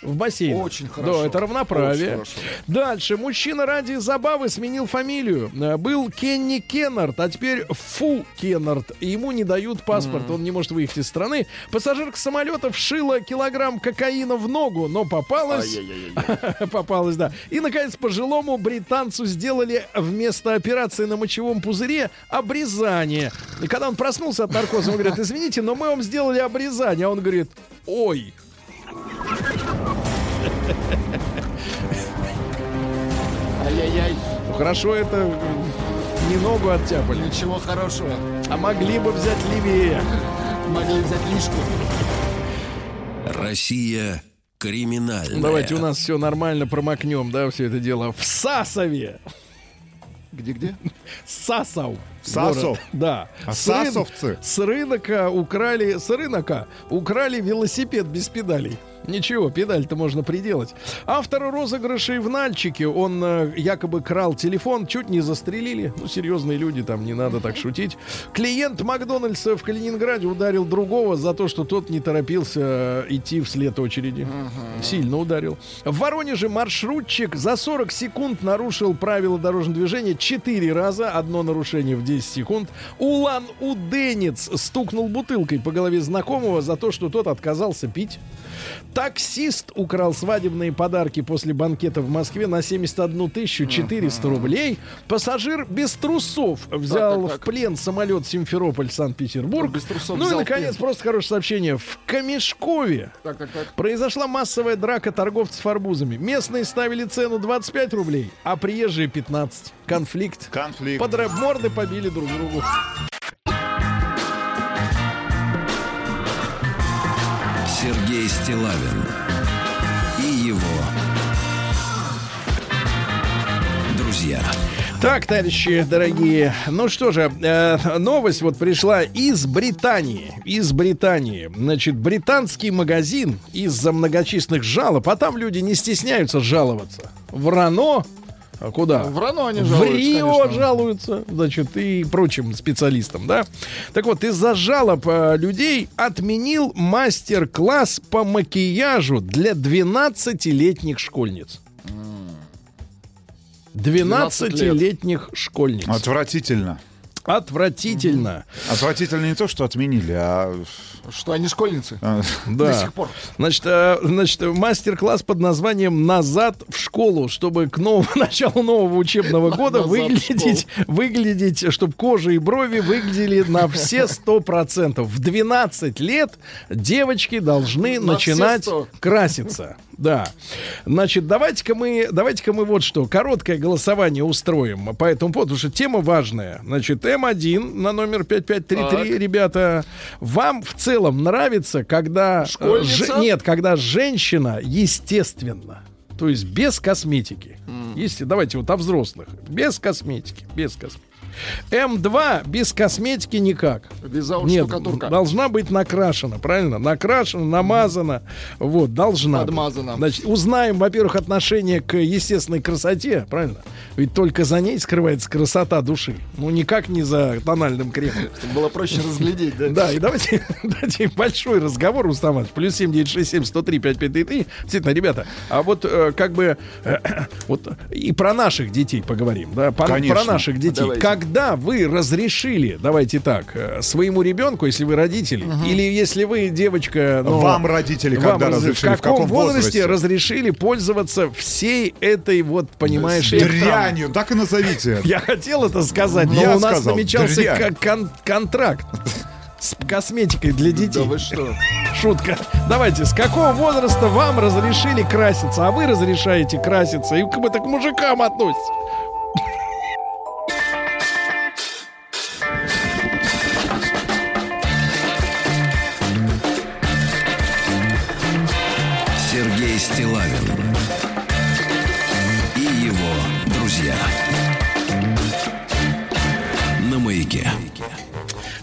[0.02, 0.56] В бассейне.
[0.56, 1.20] Очень хорошо.
[1.20, 2.22] Да, это равноправие.
[2.66, 3.16] Дальше.
[3.16, 5.50] Мужчина ради забавы сменил фамилию.
[5.54, 8.92] Э, Был Кенни Кеннард, а теперь Фу Кеннард.
[9.00, 11.46] Ему не дают паспорт, он не может выехать из страны.
[11.70, 15.78] Пассажирка самолета вшила килограмм кокаина в ногу, но попалась.
[16.72, 17.32] попалась, да.
[17.50, 23.30] И, наконец, пожилому британцу сделали вместо операции на мочевом пузыре обрезание.
[23.62, 27.06] И когда он проснулся от наркоза, он говорит, извините, но мы вам сделали обрезание.
[27.06, 27.50] А он говорит,
[27.86, 28.34] ой,
[33.66, 34.14] Ай-яй-яй.
[34.48, 35.30] ну хорошо это
[36.28, 37.26] не ногу оттяпали.
[37.26, 38.10] Ничего хорошего.
[38.48, 40.00] А могли бы взять левее.
[40.68, 41.54] Могли взять лишку.
[43.26, 44.22] Россия
[44.58, 45.40] криминальная.
[45.40, 48.12] Давайте у нас все нормально промокнем, да, все это дело.
[48.12, 49.18] В Сасове.
[50.32, 50.74] Где-где?
[51.26, 51.96] Сасов.
[52.22, 52.62] Сасов?
[52.62, 52.80] Город.
[52.92, 53.28] Да.
[53.46, 54.38] А С рын- сасовцы?
[54.40, 58.78] С рынка украли, с рынка украли велосипед без педалей.
[59.06, 60.74] Ничего, педаль-то можно приделать.
[61.06, 65.92] Автора розыгрышей в Нальчике, он э, якобы крал телефон, чуть не застрелили.
[65.98, 67.98] Ну, серьезные люди, там не надо так шутить.
[68.32, 73.78] Клиент Макдональдса в Калининграде ударил другого за то, что тот не торопился э, идти вслед
[73.78, 74.26] очереди.
[74.82, 75.58] Сильно ударил.
[75.84, 81.10] В Воронеже маршрутчик за 40 секунд нарушил правила дорожного движения 4 раза.
[81.10, 82.68] Одно нарушение в 10 секунд.
[82.98, 88.18] Улан-Уденец стукнул бутылкой по голове знакомого за то, что тот отказался пить.
[88.94, 94.78] Таксист украл свадебные подарки после банкета в Москве на 71 тысячу 400 рублей.
[95.08, 97.40] Пассажир без трусов взял так, так.
[97.40, 99.72] в плен самолет Симферополь-Санкт-Петербург.
[100.08, 100.86] Ну и, наконец, плен.
[100.86, 101.76] просто хорошее сообщение.
[101.78, 103.72] В Камешкове Так, так, так.
[103.74, 106.16] Произошла массовая драка торговцев арбузами.
[106.16, 109.72] Местные ставили цену 25 рублей, а приезжие 15.
[109.86, 110.48] Конфликт.
[110.50, 110.98] Конфликт.
[111.00, 112.62] Подраб морды побили друг другу.
[117.82, 119.04] Сергей Стилавин
[120.20, 120.60] и его
[123.98, 124.40] друзья.
[125.00, 130.32] Так, товарищи дорогие, ну что же, э, новость вот пришла из Британии.
[130.44, 131.50] Из Британии.
[131.52, 137.10] Значит, британский магазин из-за многочисленных жалоб, а там люди не стесняются жаловаться.
[137.32, 138.04] В Рано,
[138.62, 139.02] а куда?
[139.02, 140.60] В Рано они в жалуются, Рио конечно.
[140.60, 143.44] жалуются, значит, и прочим специалистам, да?
[143.92, 151.60] Так вот, из-за жалоб э, людей отменил мастер-класс по макияжу для 12-летних школьниц.
[153.74, 155.88] 12-летних школьниц.
[155.88, 156.78] Отвратительно.
[157.24, 158.44] Отвратительно.
[158.70, 160.54] Отвратительно не то, что отменили, а...
[161.10, 161.98] Что они школьницы.
[162.00, 162.72] а, Да.
[162.72, 163.08] До сих пор.
[163.36, 169.50] Значит, э, значит, мастер-класс под названием «Назад в школу», чтобы к новому началу нового учебного
[169.50, 175.08] года выглядеть, выглядеть, чтобы кожа и брови выглядели на все сто процентов.
[175.08, 176.34] В 12 лет
[176.70, 178.88] девочки должны На начинать 100.
[179.00, 179.76] краситься.
[179.98, 180.26] Да.
[180.86, 185.70] Значит, давайте-ка мы, давайте-ка мы вот что, короткое голосование устроим по этому поводу, потому что
[185.70, 186.60] тема важная.
[186.64, 189.20] Значит, М1 на номер 5533, Так.
[189.20, 189.84] ребята,
[190.20, 192.42] вам в целом нравится, когда...
[192.44, 193.04] э, Школьница?
[193.06, 195.82] же- нет, когда женщина естественно,
[196.18, 197.58] то есть без косметики.
[197.96, 199.28] Если, давайте вот о взрослых.
[199.48, 201.02] Без косметики, без косметики.
[201.70, 203.84] М2 без косметики никак.
[204.02, 205.08] Вязал Нет, штукатурка.
[205.08, 206.78] должна быть накрашена, правильно?
[206.78, 208.22] Накрашена, намазана.
[208.58, 209.38] Вот, должна.
[209.38, 209.46] быть.
[209.48, 209.96] Подмазана.
[209.96, 213.62] Значит, узнаем, во-первых, отношение к естественной красоте, правильно?
[213.96, 216.16] Ведь только за ней скрывается красота души.
[216.36, 218.28] Ну, никак не за тональным кремом.
[218.38, 219.68] Чтобы было проще разглядеть, да?
[219.68, 222.52] Да, и давайте, давайте большой разговор, Рустам Иванович.
[222.52, 224.46] Плюс 7967 103 5533.
[224.62, 226.96] Действительно, ребята, а вот э, как бы э,
[227.48, 230.14] вот и про наших детей поговорим, да, Конечно.
[230.14, 230.80] про наших детей.
[230.80, 231.00] Давайте.
[231.22, 237.22] Когда вы разрешили, давайте так, э, своему ребенку, если вы родители, или если вы девочка,
[237.24, 239.86] ну, Вам родители вам когда раз- разрешили, в каком, возрасте, возрасте?
[239.86, 245.00] разрешили пользоваться всей этой вот, понимаешь, Дрянью, так и назовите.
[245.04, 247.74] я хотел это сказать, но Я у нас сказал, намечался дрянь.
[247.76, 248.84] кон- контракт
[249.60, 250.98] с косметикой для детей.
[250.98, 251.54] Да вы что?
[252.00, 252.36] Шутка.
[252.68, 257.62] Давайте, с какого возраста вам разрешили краситься, а вы разрешаете краситься, и как бы так
[257.62, 258.58] к мужикам относитесь?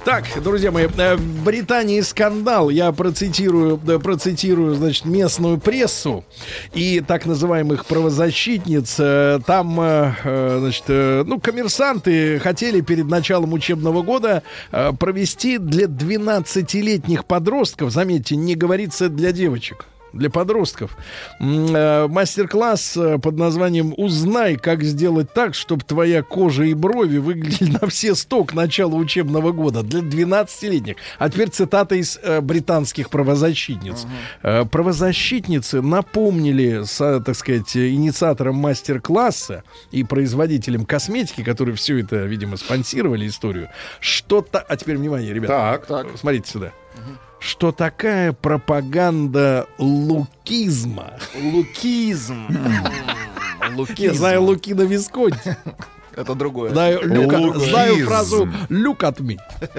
[0.10, 2.72] Так, друзья мои, э, в Британии скандал.
[2.72, 6.26] Я процитирую, э, процитирую, значит, местную прессу
[6.74, 8.96] и так называемых правозащитниц.
[8.98, 14.42] Э, Там, э, э, значит, э, ну, коммерсанты хотели перед началом учебного года
[14.72, 20.98] э, провести для 12-летних подростков, заметьте, не говорится для девочек, для подростков.
[21.40, 27.78] Э, Мастер-класс э, под названием «Узнай, как сделать так, чтобы твоя кожа и брови выглядели
[27.82, 30.96] на все сто к началу учебного года» для 12-летних.
[31.18, 34.06] А теперь цитата из э, британских правозащитниц.
[34.44, 43.28] Э, правозащитницы напомнили, так сказать, инициаторам мастер-класса и производителям косметики, которые все это, видимо, спонсировали
[43.28, 44.60] историю, что-то...
[44.60, 45.82] А теперь внимание, ребята.
[45.88, 46.08] Так.
[46.16, 46.74] Смотрите сюда.
[47.40, 51.14] Что такая пропаганда лукизма?
[51.42, 52.48] Лукизм.
[52.52, 54.14] Я Лукизм.
[54.16, 55.56] знаю Лукина Висконти.
[56.20, 56.72] Это другое.
[56.72, 57.70] Знаю, at- Лукизм.
[57.70, 59.38] знаю фразу look at me.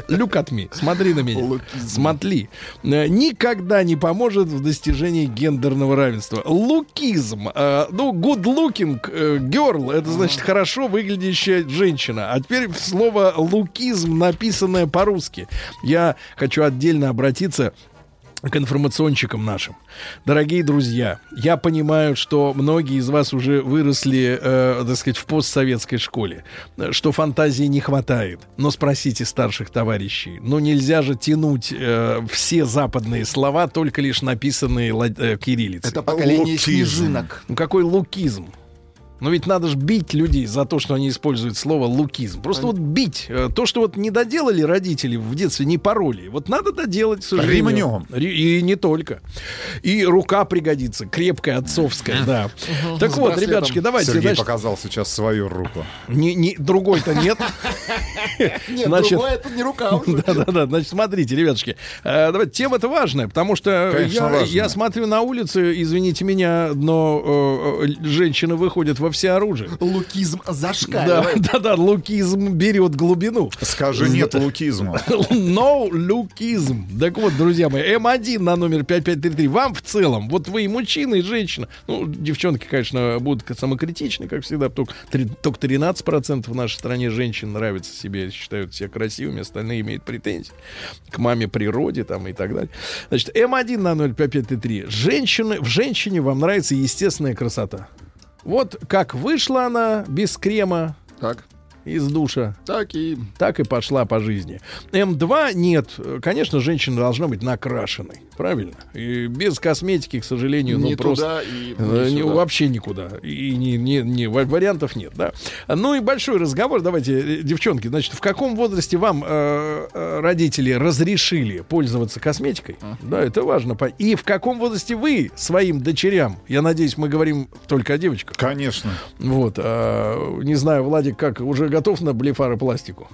[0.09, 0.69] Look at me.
[0.73, 1.45] Смотри на меня.
[1.45, 1.87] Лукизм.
[1.89, 2.49] Смотри.
[2.83, 6.43] Э, Никогда не поможет в достижении гендерного равенства.
[6.47, 7.49] Лукизм.
[7.55, 9.93] э, Ну, good looking э, girl.
[9.93, 12.33] Это значит хорошо выглядящая женщина.
[12.33, 15.47] А теперь слово лукизм, написанное по-русски.
[15.83, 17.75] Я хочу отдельно обратиться
[18.43, 19.77] к информационщикам нашим.
[20.25, 25.99] Дорогие друзья, я понимаю, что многие из вас уже выросли, э, так сказать, в постсоветской
[25.99, 26.45] школе,
[26.91, 28.41] что фантазии не хватает.
[28.57, 30.39] Но спросите старших товарищей.
[30.43, 35.91] Ну нельзя же тянуть э, все западные слова, только лишь написанные э, кириллицей.
[35.91, 36.63] Это поколение Лукизм.
[36.63, 37.45] снежинок.
[37.49, 38.47] Ну какой лукизм?
[39.21, 42.43] Но ведь надо же бить людей за то, что они используют слово лукизм.
[42.43, 43.27] Просто вот бить.
[43.29, 46.29] Э, То, что вот не доделали родители в детстве, не пороли.
[46.29, 47.69] Вот надо доделать, к сожалению.
[47.71, 48.07] Ремнем.
[48.11, 49.21] Ре- И не только.
[49.83, 52.51] И рука пригодится, крепкая, отцовская, да.
[52.99, 55.85] Так вот, ребятушки, давайте, Сергей значит, показал сейчас свою руку.
[56.09, 57.39] не- не- другой-то нет.
[58.69, 60.01] Нет, другое это не рука.
[60.07, 63.71] Да-да-да, значит, смотрите, ребятушки, э, давайте, тема-то важная, потому что
[64.47, 69.71] я, смотрю на улице, извините меня, но э, женщины выходят во всеоружие.
[69.81, 71.41] Лукизм Да, зашкаливает.
[71.41, 73.51] да, да, лукизм берет глубину.
[73.61, 74.97] Скажи нет лукизму.
[75.31, 76.87] No лукизм.
[76.99, 79.49] Так вот, друзья мои, М1 на номер 5533.
[79.49, 81.69] Вам в целом, вот вы и мужчина, и женщина.
[81.87, 84.69] Ну, девчонки, конечно, будут самокритичны, как всегда.
[84.69, 84.95] Только,
[85.43, 90.53] только 13% в нашей стране женщин нравятся себе, считают себя красивыми, остальные имеют претензии
[91.11, 92.71] к маме природе там и так далее.
[93.09, 94.85] Значит, М1 на 05533.
[94.89, 97.89] Женщины, в женщине вам нравится естественная красота.
[98.45, 101.45] Вот как вышла она без крема Так,
[101.85, 103.19] из душа, так и...
[103.39, 104.61] так и пошла по жизни.
[104.93, 105.91] М2 нет.
[106.23, 108.23] Конечно, женщина должна быть накрашенной.
[108.41, 108.73] Правильно?
[108.95, 111.25] И без косметики, к сожалению, ну Не просто...
[111.27, 112.33] туда и э, не не- сюда.
[112.35, 113.09] вообще никуда.
[113.23, 115.33] И не, не, не- ва- вариантов нет, да.
[115.69, 116.81] Ну и большой разговор.
[116.81, 122.79] Давайте, э, девчонки, значит, в каком возрасте вам э, э, родители разрешили пользоваться косметикой?
[123.03, 123.77] Да, это важно.
[123.99, 128.91] И в каком возрасте вы своим дочерям, я надеюсь, мы говорим только о девочках, Конечно.
[129.19, 133.07] вот, а, не знаю, Владик, как уже готов на блефаропластику?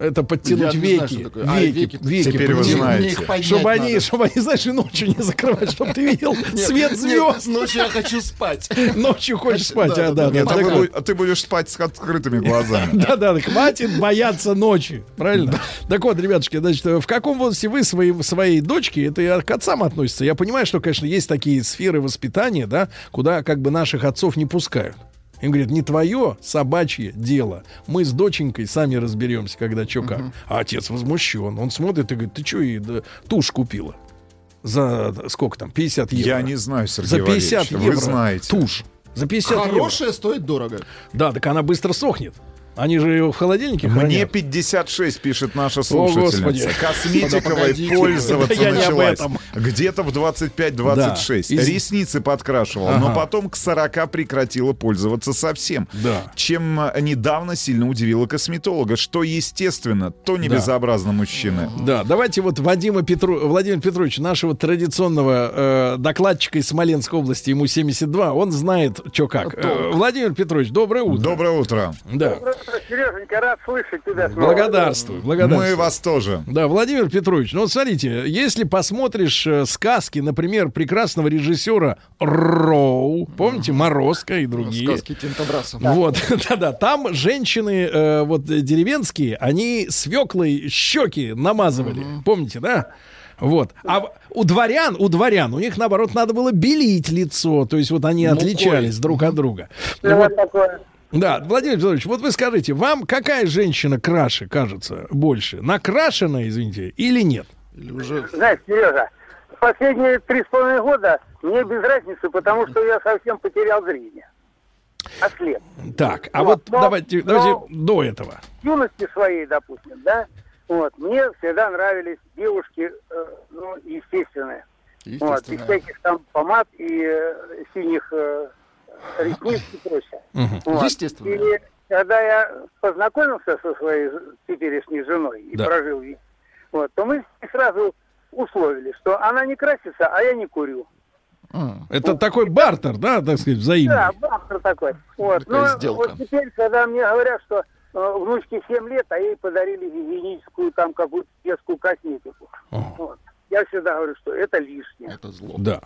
[0.00, 1.44] Это подтянуть Я веки, знаю, что такое.
[1.46, 1.98] А, веки, веки.
[2.00, 3.02] веки, Теперь вы знаете.
[3.02, 4.00] Мне их поднять Чтобы они, надо.
[4.00, 7.46] чтобы они, знаешь, и ночью не закрывать, чтобы ты видел свет звезд.
[7.46, 8.70] Ночью я хочу спать.
[8.96, 12.90] Ночью хочешь спать, а, да, ты, будешь спать с открытыми глазами.
[13.10, 15.60] Да, да, хватит бояться ночи, правильно?
[15.88, 20.24] Так вот, ребятушки, значит, в каком возрасте вы своей дочке, это и к отцам относится.
[20.24, 24.46] Я понимаю, что, конечно, есть такие сферы воспитания, да, куда как бы наших отцов не
[24.46, 24.96] пускают.
[25.40, 27.64] Им говорят, не твое собачье дело.
[27.86, 30.22] Мы с доченькой сами разберемся, когда что как.
[30.46, 31.58] А отец возмущен.
[31.58, 33.96] Он смотрит и говорит, ты что, и да, тушь купила?
[34.62, 35.70] За сколько там?
[35.70, 36.26] 50 евро.
[36.26, 38.48] Я не знаю, Сергей За 50 Валерьевич, евро Вы знаете.
[38.50, 38.84] тушь.
[39.14, 39.68] За 50 евро.
[39.70, 40.80] Хорошее стоит дорого.
[41.12, 42.34] Да, так она быстро сохнет.
[42.80, 44.32] Они же ее в холодильнике Мне хранят.
[44.32, 46.12] 56, пишет наша Господи.
[46.12, 46.68] слушательница.
[46.80, 47.94] Косметиковой Погодите.
[47.94, 49.18] пользоваться Да началась
[49.54, 50.84] где-то в 25-26.
[51.48, 51.54] Да.
[51.62, 53.14] Из- Ресницы подкрашивала, но Ага.
[53.16, 55.88] потом к 40 прекратила пользоваться совсем.
[55.92, 56.32] Да.
[56.34, 60.56] Чем э, недавно сильно удивила косметолога, что, естественно, то не Да.
[60.56, 61.68] безобразно мужчины.
[61.84, 63.46] Да, давайте вот Вадима Петру...
[63.46, 69.54] Владимир Петрович, нашего традиционного э, докладчика из Смоленской области, ему 72, он знает, что как.
[69.62, 71.22] Э, Владимир Петрович, доброе утро.
[71.22, 71.94] Доброе утро.
[72.10, 72.38] Да,
[72.88, 74.46] Сереженька, рад слышать тебя снова.
[74.46, 75.70] благодарствую, благодарствую.
[75.70, 76.42] Мы вас тоже.
[76.46, 83.72] Да, Владимир Петрович, ну вот смотрите, если посмотришь э, сказки, например, прекрасного режиссера Роу, помните,
[83.72, 84.86] Морозко и другие.
[84.86, 85.78] Сказки Тинтобраса.
[85.80, 86.16] Вот,
[86.48, 92.92] да-да, там женщины э, вот э, деревенские, они свеклой щеки намазывали, помните, да?
[93.40, 93.70] Вот.
[93.84, 97.64] А у дворян, у дворян, у них, наоборот, надо было белить лицо.
[97.64, 99.68] То есть вот они отличались друг от друга.
[100.02, 100.80] Ну, вот, такое.
[101.12, 105.60] Да, Владимир Петрович, вот вы скажите, вам какая женщина краше кажется больше?
[105.62, 107.46] Накрашенная, извините, или нет?
[107.74, 109.08] Или уже Знаешь, Сережа,
[109.58, 114.28] последние три с половиной года мне без разницы, потому что я совсем потерял зрение.
[115.20, 115.62] Ослеп.
[115.96, 118.40] Так, а Вот, вот но- давайте, но- давайте до этого.
[118.62, 120.26] В юности своей, допустим, да,
[120.68, 124.64] вот, мне всегда нравились девушки, э, ну, естественные.
[125.18, 127.34] Вот, без всяких там помад и э,
[127.74, 128.48] синих э,
[129.18, 130.20] ресниц и прочее.
[130.64, 130.82] Вот.
[130.84, 131.28] Естественно.
[131.28, 134.10] И когда я познакомился со своей
[134.46, 135.66] теперешней женой и Да.
[135.66, 136.18] прожил век,
[136.72, 137.94] вот, то мы сразу
[138.32, 140.86] условили, что она не красится, а я не курю.
[141.52, 143.96] М, Это такой бартер, да, так сказать, взаимный.
[143.96, 144.94] Да, бахтер такой.
[145.18, 145.44] Вот.
[145.44, 145.96] Такая Но сделка.
[146.10, 150.92] вот теперь, когда мне говорят, что э, внучке 7 лет, а ей подарили гигиеническую там
[150.94, 152.48] какую-то детскую косметику.
[152.70, 152.78] О.
[152.98, 153.18] Вот.
[153.50, 155.12] Я всегда говорю, что это лишнее.
[155.12, 155.56] Это зло.
[155.58, 155.80] Да.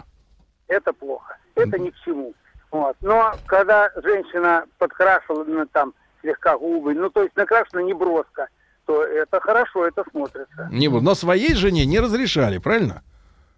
[0.69, 2.35] это плохо, это ни к чему.
[2.75, 2.97] Вот.
[3.03, 8.49] Но когда женщина подкрашивала ну, там слегка губы, ну то есть накрашена не броско,
[8.85, 10.68] то это хорошо, это смотрится.
[10.72, 13.05] Не, но своей жене не разрешали, правильно?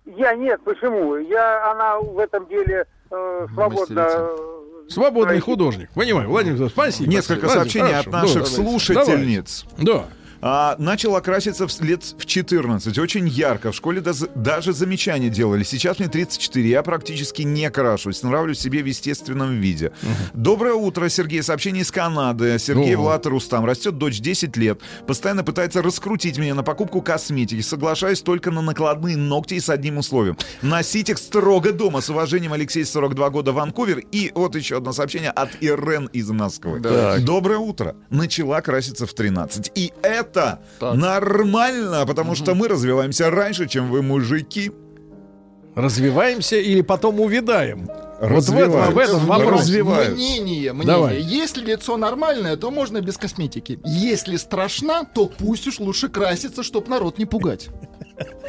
[0.05, 1.17] Я нет, почему?
[1.17, 4.03] Я, она в этом деле э, свободно...
[4.03, 4.37] Мастерица.
[4.39, 5.89] э, Свободный художник.
[5.95, 7.11] Понимаю, Владимир спасибо.
[7.11, 9.65] Несколько Владимир, сообщений хорошо, от наших да, слушательниц.
[9.79, 10.05] Да.
[10.41, 12.99] А, начал окраситься в лет в 14.
[12.99, 13.73] Очень ярко.
[13.73, 15.63] В школе даз- даже замечания делали.
[15.63, 16.69] Сейчас мне 34.
[16.69, 18.23] Я практически не крашусь.
[18.23, 19.93] Нравлюсь себе в естественном виде.
[20.35, 21.43] Доброе утро, Сергей.
[21.43, 22.59] Сообщение из Канады.
[22.59, 23.05] Сергей Ого.
[23.05, 23.65] Влад Рустам.
[23.65, 24.81] Растет дочь 10 лет.
[25.07, 27.61] Постоянно пытается раскрутить меня на покупку косметики.
[27.61, 30.37] Соглашаюсь только на накладные ногти и с одним условием.
[30.63, 32.01] Носить их строго дома.
[32.01, 33.99] С уважением, Алексей, 42 года, Ванкувер.
[34.13, 36.81] И вот еще одно сообщение от Ирен из Москвы.
[36.81, 37.25] Так.
[37.25, 37.97] Доброе утро.
[38.11, 39.73] Начала краситься в 13.
[39.75, 40.95] И это Так.
[40.95, 44.73] нормально, потому что мы развиваемся раньше, чем вы, мужики.
[45.75, 47.89] Развиваемся или потом увядаем?
[48.21, 49.69] Вот в этом, в этом вопрос.
[49.69, 50.73] Мнение, мнение.
[50.87, 51.21] Давай.
[51.21, 53.79] Если лицо нормальное, то можно без косметики.
[53.85, 57.69] Если страшна, то пусть уж лучше краситься, чтоб народ не пугать.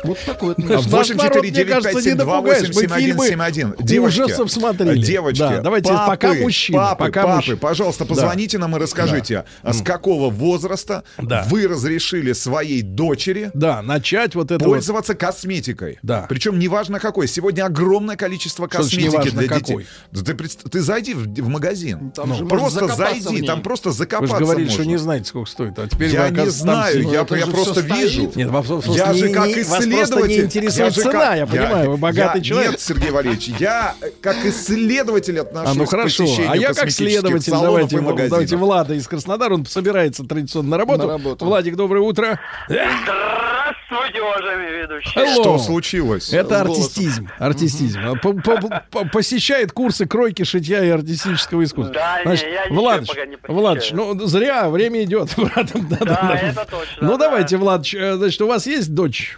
[0.03, 0.77] Вот такое вот мнение.
[0.77, 2.67] Наш 8 народ, 4 мне 9 кажется, 5 не 7 2 напугаешь.
[2.67, 3.75] 8 Мы 7 1 фильмы 7 1.
[3.79, 5.01] Девочки, ужасов смотрели.
[5.01, 7.57] Девочки, Да, давайте папы, пока мужчины, Папы, пока папы, мужчины.
[7.57, 11.45] пожалуйста, позвоните нам и расскажите, а с какого возраста Да.
[11.49, 14.71] вы разрешили своей дочери Да, начать вот это вот.
[14.75, 15.97] пользоваться косметикой.
[16.03, 16.25] Да.
[16.29, 17.27] Причем неважно какой.
[17.27, 19.87] Сегодня огромное количество косметики для какой?
[20.13, 20.23] детей.
[20.61, 22.11] Ты, ты зайди в, в магазин.
[22.11, 24.83] Там можно просто закопаться зайди, там просто Вы же закопаться говорили, можно.
[24.83, 25.79] что не знаете, сколько стоит.
[25.79, 28.31] А теперь Я не знаю, я, я просто вижу.
[28.35, 28.49] Нет,
[28.95, 32.37] Я же как не- вас просто не интересует я цена, как- я понимаю, вы богатый
[32.37, 32.71] я- человек.
[32.71, 36.23] Нет, Сергей Валерьевич, я как исследователь отношусь А, ну к хорошо.
[36.23, 41.03] посещению А я как следователь, давайте, давайте Влада из Краснодара, он собирается традиционно на работу.
[41.07, 41.45] На работу.
[41.45, 42.39] Владик, доброе утро.
[42.67, 45.13] Здравствуйте, уважаемые ведущие.
[45.25, 45.41] Hello.
[45.41, 46.33] Что случилось?
[46.33, 47.29] Это артистизм.
[47.39, 47.99] Артистизм.
[48.03, 51.93] А по- по- по- Посещает курсы кройки, шитья и артистического искусства.
[51.93, 53.37] Да, не, Значит, я ничего Владыч, пока не.
[53.47, 55.87] Владыч, ну зря, время идет, братом.
[55.89, 57.17] Да, Да, это точно, Ну да.
[57.17, 59.37] давайте, Владыч, э, значит, у вас есть дочь?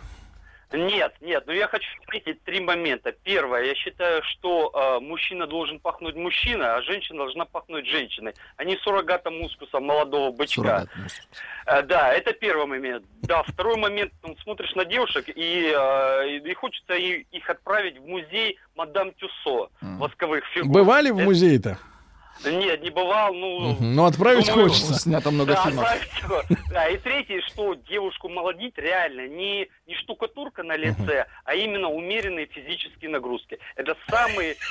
[0.72, 3.12] Нет, нет, но я хочу отметить три момента.
[3.24, 8.64] Первое, я считаю, что э, мужчина должен пахнуть мужчиной, а женщина должна пахнуть женщиной, а
[8.64, 10.86] не суррогатом мускуса молодого бычка.
[11.66, 13.04] Э, да, это первый момент.
[13.24, 18.60] Да, второй момент, ну, смотришь на девушек, и, э, и- хочется их отправить в музей
[18.76, 20.72] Мадам Тюссо восковых фигур.
[20.72, 21.78] Бывали в Это- музее-то?
[22.46, 23.72] Нет, не бывал, ну...
[23.72, 23.96] Мгм.
[23.96, 24.94] Ну, отправить думаю, хочется.
[25.00, 25.88] Снято много Да, фильмов.
[26.72, 32.46] Да, и третье, что девушку молодить реально не, не штукатурка на лице, а именно умеренные
[32.48, 33.60] физические нагрузки.
[33.76, 34.56] Это самые...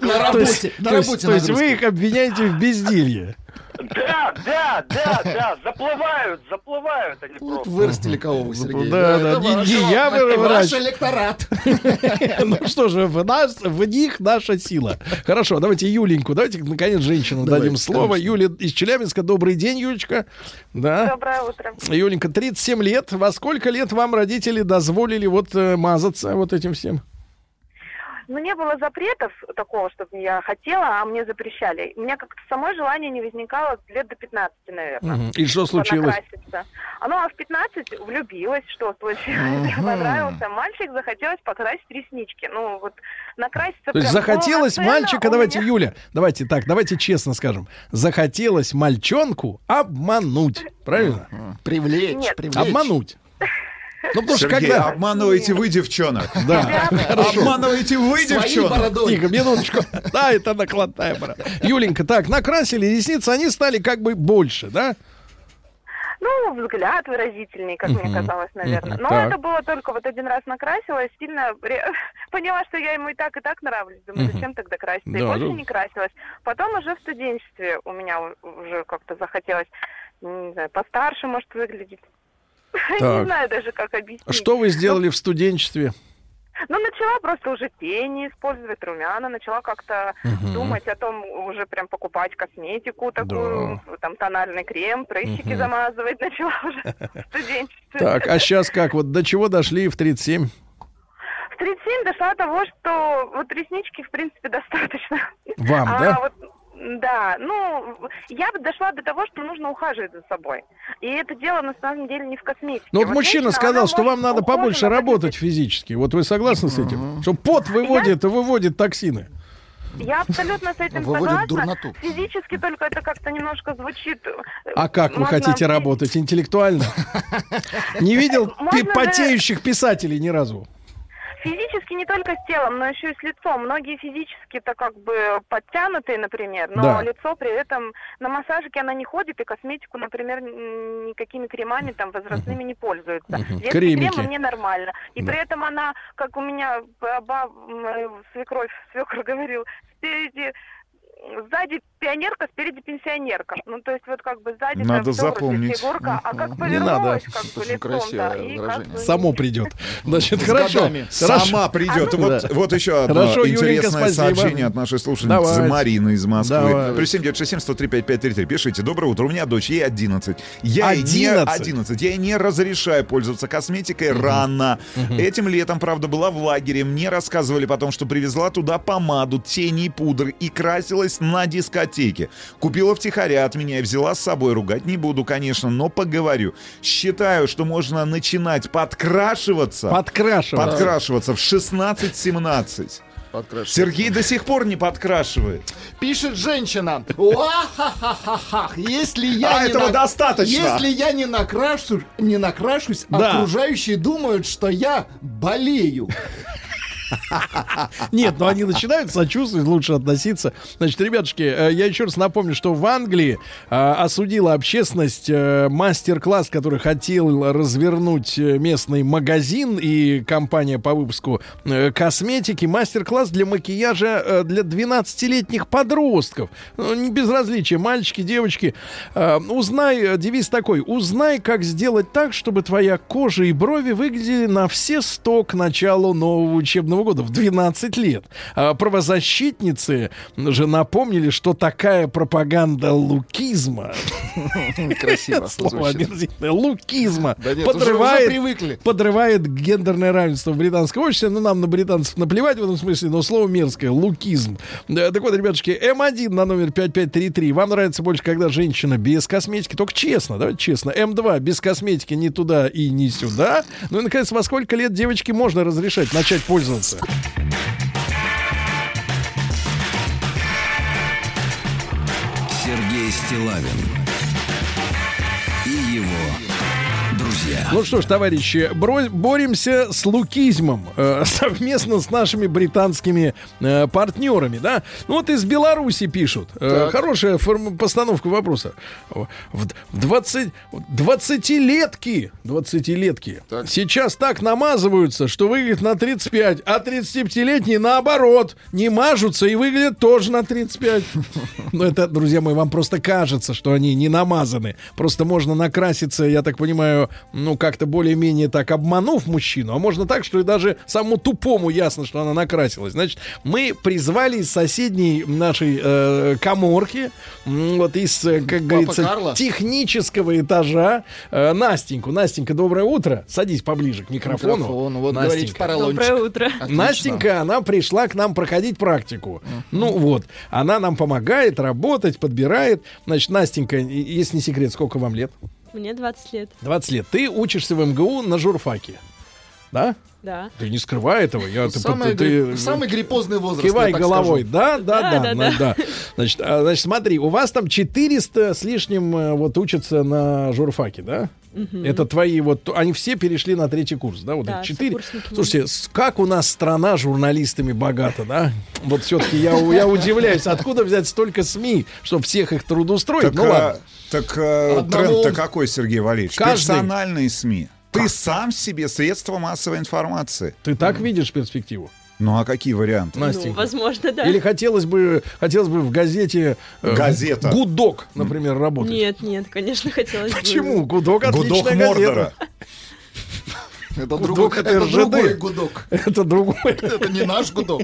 [0.00, 3.36] На работе, на то есть- работе то есть вы их обвиняете в безделье.
[3.76, 7.70] Да, да, да, да, заплывают, заплывают они Вот просто.
[7.70, 8.88] вырастили кого вы, Сергей.
[8.88, 10.72] Да, да, это не- ваш- не я ваш врач.
[10.74, 11.48] электорат.
[12.44, 14.98] Ну что же, в, нас, в них наша сила.
[15.26, 18.12] Хорошо, давайте Юленьку, давайте наконец женщину Давайте, дадим слово.
[18.14, 18.26] конечно.
[18.26, 20.26] Юля из Челябинска, добрый день, Юлечка.
[20.72, 21.06] Да.
[21.06, 21.74] Доброе утро.
[21.88, 23.12] Юленька, 37 лет.
[23.12, 27.02] Во сколько лет вам родители дозволили вот э, мазаться вот этим всем?
[28.34, 31.92] Ну, не было запретов такого, чтобы я хотела, а мне запрещали.
[31.94, 35.14] У меня как-то самое желание не возникало лет до 15, наверное.
[35.16, 35.30] Мгм.
[35.36, 36.16] И что случилось?
[36.16, 36.64] Понакраситься.
[36.98, 39.72] А ну, а в 15 влюбилась, что случилось?
[39.76, 42.50] Понравился мальчик, захотелось покрасить реснички.
[42.52, 42.94] Ну, вот
[43.36, 47.68] накраситься То есть захотелось мальчика, давайте, меня- Юля, давайте так, давайте честно скажем.
[47.92, 50.64] Захотелось мальчонку обмануть.
[50.84, 51.28] Правильно?
[51.62, 52.34] Привлечь, Нет.
[52.34, 52.56] привлечь.
[52.56, 53.16] Обмануть.
[54.14, 54.88] Ну, потому что Сергей, когда...
[54.90, 56.28] обманываете вы девчонок.
[56.46, 57.40] Да, хорошо.
[57.40, 58.70] Обманываете вы Своей девчонок.
[58.70, 59.14] бородой.
[59.16, 59.78] Тихо, минуточку.
[60.12, 61.44] Да, это накладная борода.
[61.62, 64.94] Юленька, так, накрасили ресницы, они стали как бы больше, да?
[66.20, 68.96] Ну, взгляд выразительный, как мне казалось, наверное.
[68.98, 69.28] Но Так.
[69.28, 71.52] это было только вот один раз накрасилась, сильно
[72.30, 74.00] поняла, что я ему и так, и так нравлюсь.
[74.06, 75.10] Думаю, зачем тогда краситься?
[75.10, 75.52] И Да, больше да.
[75.52, 76.12] не красилась.
[76.42, 79.66] Потом уже в студенчестве у меня уже как-то захотелось,
[80.22, 82.00] не знаю, постарше, может, выглядеть.
[82.98, 83.20] Так.
[83.20, 84.34] Не знаю даже, как объяснить.
[84.34, 85.92] Что вы сделали в студенчестве?
[86.68, 90.52] Ну, начала просто уже тени использовать, румяна, начала как-то Мгм.
[90.52, 95.58] думать о том, уже прям покупать косметику такую, там тональный крем, прыщики Мгм.
[95.58, 96.82] замазывать начала уже
[97.14, 97.98] в студенчестве.
[97.98, 98.94] Так, а сейчас как?
[98.94, 100.46] Вот до чего дошли в 37?
[101.50, 105.20] В 37 дошла до того, что вот реснички, в принципе, достаточно.
[105.56, 106.18] Вам, а да?
[106.20, 106.32] вот
[107.00, 107.96] да, ну,
[108.28, 110.62] я бы дошла до того, что нужно ухаживать за собой.
[111.00, 112.88] И это дело, на самом деле, не в косметике.
[112.92, 115.92] Ну вот мужчина женщина, сказал, что вам надо побольше работать физически.
[115.94, 117.22] Вот вы согласны с этим?
[117.22, 119.28] Что пот выводит, выводит токсины.
[119.96, 121.46] Я абсолютно с этим Выводит согласна.
[121.46, 121.94] дурноту.
[122.00, 124.20] Физически только это как-то немножко звучит...
[124.26, 126.16] э, А как вы можно- хотите работать?
[126.16, 126.82] Интеллектуально?
[128.00, 128.52] Не видел
[128.94, 130.66] потеющих писателей ни разу.
[131.44, 133.64] Физически не только с телом, но еще и с лицом.
[133.64, 137.02] Многие физически-то как бы подтянутые, например, но Да.
[137.02, 142.62] лицо при этом на массажике она не ходит, и косметику, например, никакими кремами там возрастными
[142.62, 143.26] не пользуется.
[143.28, 144.08] Детские Кремики.
[144.08, 144.92] кремы мне нормально.
[145.14, 145.32] И Да.
[145.32, 149.64] при этом она, как у меня баба, моя свекровь, свекр говорил,
[149.98, 150.52] спереди
[151.48, 153.56] сзади пионерка, спереди пенсионерка.
[153.66, 155.78] Ну, то есть вот как бы сзади Надо запомнить.
[155.78, 157.18] фигурка, а как Не надо.
[157.32, 158.92] как бы Очень лицом, красивое да, как выражение.
[158.92, 158.98] бы...
[158.98, 159.72] Само придет.
[160.04, 160.78] Значит, С хорошо.
[160.80, 161.06] годами.
[161.18, 161.46] Хорошо.
[161.46, 162.14] Сама придет.
[162.14, 162.48] А, ну- вот, Да.
[162.52, 164.14] вот еще одно Хорошо, интересное спасибо.
[164.34, 165.62] сообщение от нашей слушательницы Давайте.
[165.70, 166.56] Марины из Москвы.
[166.58, 166.92] Давай.
[166.94, 168.44] Плюс 7967 103 5533.
[168.46, 168.82] Пишите.
[168.82, 169.24] Доброе утро.
[169.24, 170.36] У меня дочь, ей 11.
[170.62, 171.60] Я ей не 11?
[171.60, 172.02] 11.
[172.02, 174.78] Я ей не разрешаю пользоваться косметикой рано.
[175.18, 176.84] Этим летом, правда, была в лагере.
[176.84, 181.93] Мне рассказывали потом, что привезла туда помаду, тени и пудр и красилась на дискотеке.
[182.60, 184.52] Купила втихаря от меня и взяла с собой.
[184.54, 186.54] Ругать не буду, конечно, но поговорю.
[186.82, 189.88] Считаю, что можно начинать подкрашиваться.
[189.90, 190.64] Подкрашивать.
[190.70, 193.00] Подкрашиваться в 16-17.
[193.32, 193.68] Подкрашивать.
[193.68, 195.62] Сергей до сих пор не подкрашивает.
[195.98, 197.04] Пишет женщина.
[198.76, 200.52] Если я А не этого на- достаточно.
[200.52, 203.32] Если я не накрашу, не накрашусь, Да.
[203.32, 206.08] окружающие думают, что я болею.
[208.12, 210.52] Нет, но они начинают сочувствовать, лучше относиться.
[210.78, 213.38] Значит, ребятушки, э, я еще раз напомню, что в Англии
[213.70, 221.40] э, осудила общественность э, мастер-класс, который хотел развернуть местный магазин и компания по выпуску
[221.94, 222.66] косметики.
[222.66, 226.50] Мастер-класс для макияжа для 12-летних подростков.
[226.76, 228.74] Ну, не безразличие, мальчики, девочки.
[229.14, 235.02] Узнай, девиз такой, узнай, как сделать так, чтобы твоя кожа и брови выглядели на все
[235.02, 238.24] сто к началу нового учебного года в 12 лет.
[238.54, 243.92] А правозащитницы же напомнили, что такая пропаганда лукизма,
[245.00, 251.28] Красиво слово омерзительное, лукизма, подрывает, подрывает гендерное равенство в британском обществе.
[251.28, 254.58] Ну, нам на британцев наплевать в этом смысле, но слово мерзкое, лукизм.
[254.86, 257.52] Так вот, ребятушки, М1 на номер 5533.
[257.52, 259.74] Вам нравится больше, когда женщина без косметики?
[259.74, 260.90] Только честно, давайте честно.
[260.90, 263.64] М2 без косметики ни туда и ни сюда.
[263.90, 266.83] Ну и, наконец, во сколько лет девочке можно разрешать начать пользоваться?
[272.62, 274.03] Сергей Стилавин
[277.44, 277.68] друзья.
[277.72, 284.58] Ну что ж, товарищи, бро- боремся с лукизмом э, совместно с нашими британскими э, партнерами,
[284.58, 284.82] да?
[285.08, 286.48] Ну вот из Беларуси пишут.
[286.60, 286.92] Э, Так.
[286.92, 288.72] хорошая форм- постановка вопроса.
[289.10, 289.66] В, в
[290.00, 293.68] 20, 20-летки, 20-летки Так.
[293.68, 300.32] сейчас так намазываются, что выглядят на 35, а 35-летние наоборот не мажутся и выглядят тоже
[300.32, 301.02] на 35.
[301.72, 304.76] Но это, друзья мои, вам просто кажется, что они не намазаны.
[304.96, 310.24] Просто можно накраситься, я так понимаю, ну как-то более-менее так обманув мужчину, а можно так,
[310.24, 312.92] что и даже самому тупому ясно, что она накрасилась.
[312.92, 317.10] Значит, мы призвали из соседней нашей э, коморки,
[317.44, 319.34] вот из, э, как говорится, Карло?
[319.34, 322.12] технического этажа э, Настеньку.
[322.12, 323.24] Настенька, доброе утро.
[323.28, 324.56] Садись поближе к микрофону.
[324.56, 325.34] Микрофон, вот Настенька.
[325.34, 326.00] говорите поролончик.
[326.00, 326.46] Доброе утро.
[326.46, 326.84] Отлично.
[326.84, 329.42] Настенька, она пришла к нам проходить практику.
[329.72, 332.82] Ну вот, она нам помогает работать, подбирает.
[333.06, 335.32] Значит, Настенька, если не секрет, сколько вам лет?
[335.74, 336.50] Мне 20 лет.
[336.62, 337.06] 20 лет.
[337.10, 338.94] Ты учишься в МГУ на журфаке.
[339.72, 339.96] Да?
[340.22, 340.48] Да.
[340.58, 341.44] Ты не скрывай этого.
[341.46, 343.62] Я, ты- Самый, ты- гри- ты- самый гриппозный возраст.
[343.68, 344.40] Кивай я так головой.
[344.40, 344.52] скажу.
[344.52, 345.74] Да, да, Да, да, да, да, да.
[345.76, 345.84] да.
[346.16, 351.02] Значит, а, значит, смотри, у вас там 400 с лишним э, вот учатся на журфаке,
[351.02, 351.28] да?
[351.84, 354.34] Это твои вот, они все перешли на третий курс, да?
[354.34, 354.96] Вот Да, четыре.
[355.32, 358.52] Слушайте, как у нас страна журналистами богата, да?
[358.84, 363.24] Вот все-таки я, я удивляюсь, откуда взять столько СМИ, чтобы всех их трудоустроить?
[363.24, 363.80] Так, ну а, ладно.
[364.10, 366.36] так а, Одному- тренд-то какой, Сергей Валерьевич?
[366.36, 366.68] Каждый.
[366.68, 367.68] Персональные СМИ.
[367.92, 370.54] Ты сам себе средство массовой информации.
[370.64, 371.90] Ты так видишь перспективу,
[372.24, 373.18] Ну а какие варианты?
[373.18, 373.58] Ну, Настенька?
[373.58, 374.26] возможно, да.
[374.26, 377.50] Или хотелось бы, хотелось бы в газете э, Газета.
[377.50, 378.92] Гудок, например, работать?
[378.92, 380.38] Нет, нет, конечно, хотелось бы.
[380.38, 380.86] Почему?
[380.86, 381.86] Гудок отличная Гудок газета.
[381.86, 382.32] Мордора.
[383.96, 385.86] Это, Гудок другой, это другой гудок.
[385.90, 386.56] Это другое.
[386.64, 387.82] Это не наш гудок.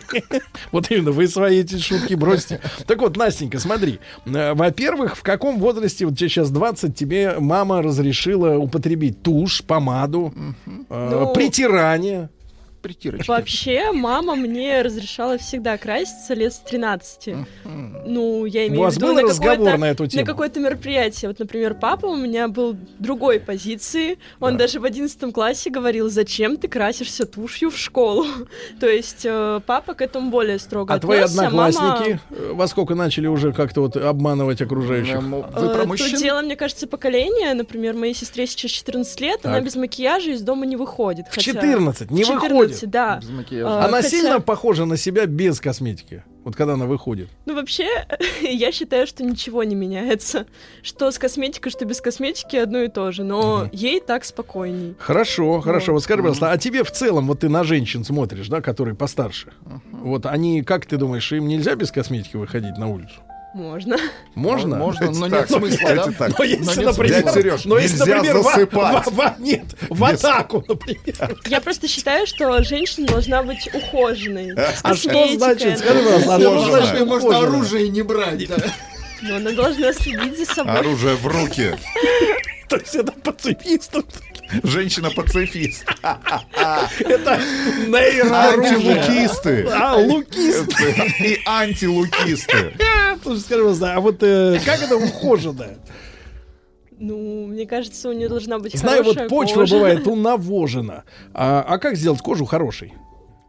[0.73, 2.61] Вот именно, вы свои эти шутки бросьте.
[2.87, 4.01] Так вот, Настенька, смотри.
[4.25, 10.33] Э, Во-первых, в каком возрасте, вот тебе сейчас 20, тебе мама разрешила употребить тушь, помаду,
[10.67, 12.31] э, Ну, притирание.
[12.83, 13.29] Притирочки.
[13.29, 17.35] Вообще, мама мне разрешала всегда краситься лет с 13.
[18.07, 20.23] Ну, я имею У вас в виду был на разговор какое-то- на эту тему?
[20.23, 21.29] На какое-то мероприятие.
[21.29, 24.19] Вот, например, папа у меня был другой позиции.
[24.41, 28.25] Он даже в 11 классе говорил, зачем ты красишься тушью в школу?
[28.81, 31.21] То есть э, папа к этому более строго А твои.
[31.21, 35.21] Мама- одноклассники э, во сколько начали уже как-то вот обманывать окружающих?
[35.21, 36.19] Вы Э, про Тут мужчин?
[36.19, 37.53] дело, мне кажется, поколение.
[37.55, 39.65] Например, моей сестре сейчас 14 лет, она Так.
[39.65, 41.27] без макияжа из дома не выходит.
[41.27, 42.70] В хотя- 14 не В 14, выходит.
[42.87, 43.19] Да.
[43.21, 43.69] Без макияжа.
[43.69, 46.25] А, Она хотя- сильно похожа на себя без косметики.
[46.45, 47.29] Вот когда она выходит.
[47.45, 47.87] Ну, вообще,
[48.43, 50.47] я считаю, что ничего не меняется.
[50.83, 53.25] Что с косметикой, что без косметики одно и то же.
[53.25, 54.95] Но ей так спокойней.
[54.99, 55.93] Хорошо, хорошо.
[55.93, 55.97] Вот.
[55.99, 59.53] Вот скажи, пожалуйста, а тебе в целом, вот ты на женщин смотришь, да, которые постарше.
[59.93, 63.21] Вот они, как ты думаешь, им нельзя без косметики выходить на улицу?
[63.55, 63.97] Можно.
[64.37, 64.77] Можно?
[64.77, 66.13] Можно, Это но так, нет смысла, это да?
[66.29, 66.39] так.
[66.39, 67.31] Но если, Но нет например.
[67.33, 69.07] Серёж, но если, нельзя например, засыпать.
[69.07, 71.37] в- в- нет, в атаку, например.
[71.47, 74.53] Я просто считаю, что женщина должна быть ухоженной.
[74.83, 75.79] А что значит?
[75.79, 77.39] Скажи, пожалуйста, ухоженная?
[77.39, 78.57] оружие не брать, да.
[79.23, 80.73] Но она должна следить за собой.
[80.79, 81.77] Оружие в руки.
[82.69, 83.97] То есть это пацифист.
[84.63, 85.85] Женщина-пацифист.
[87.01, 87.41] Это.
[87.93, 89.67] Антилукисты.
[89.73, 90.69] А, лукист.
[91.21, 92.73] И антилукисты.
[93.23, 95.79] Слушай, скажи, а вот э, как это ухоженная?
[96.99, 99.75] Ну, мне кажется, у нее должна быть Знаю, вот почва кожа.
[99.77, 101.05] бывает унавожена.
[101.33, 102.93] А, а как сделать кожу хорошей?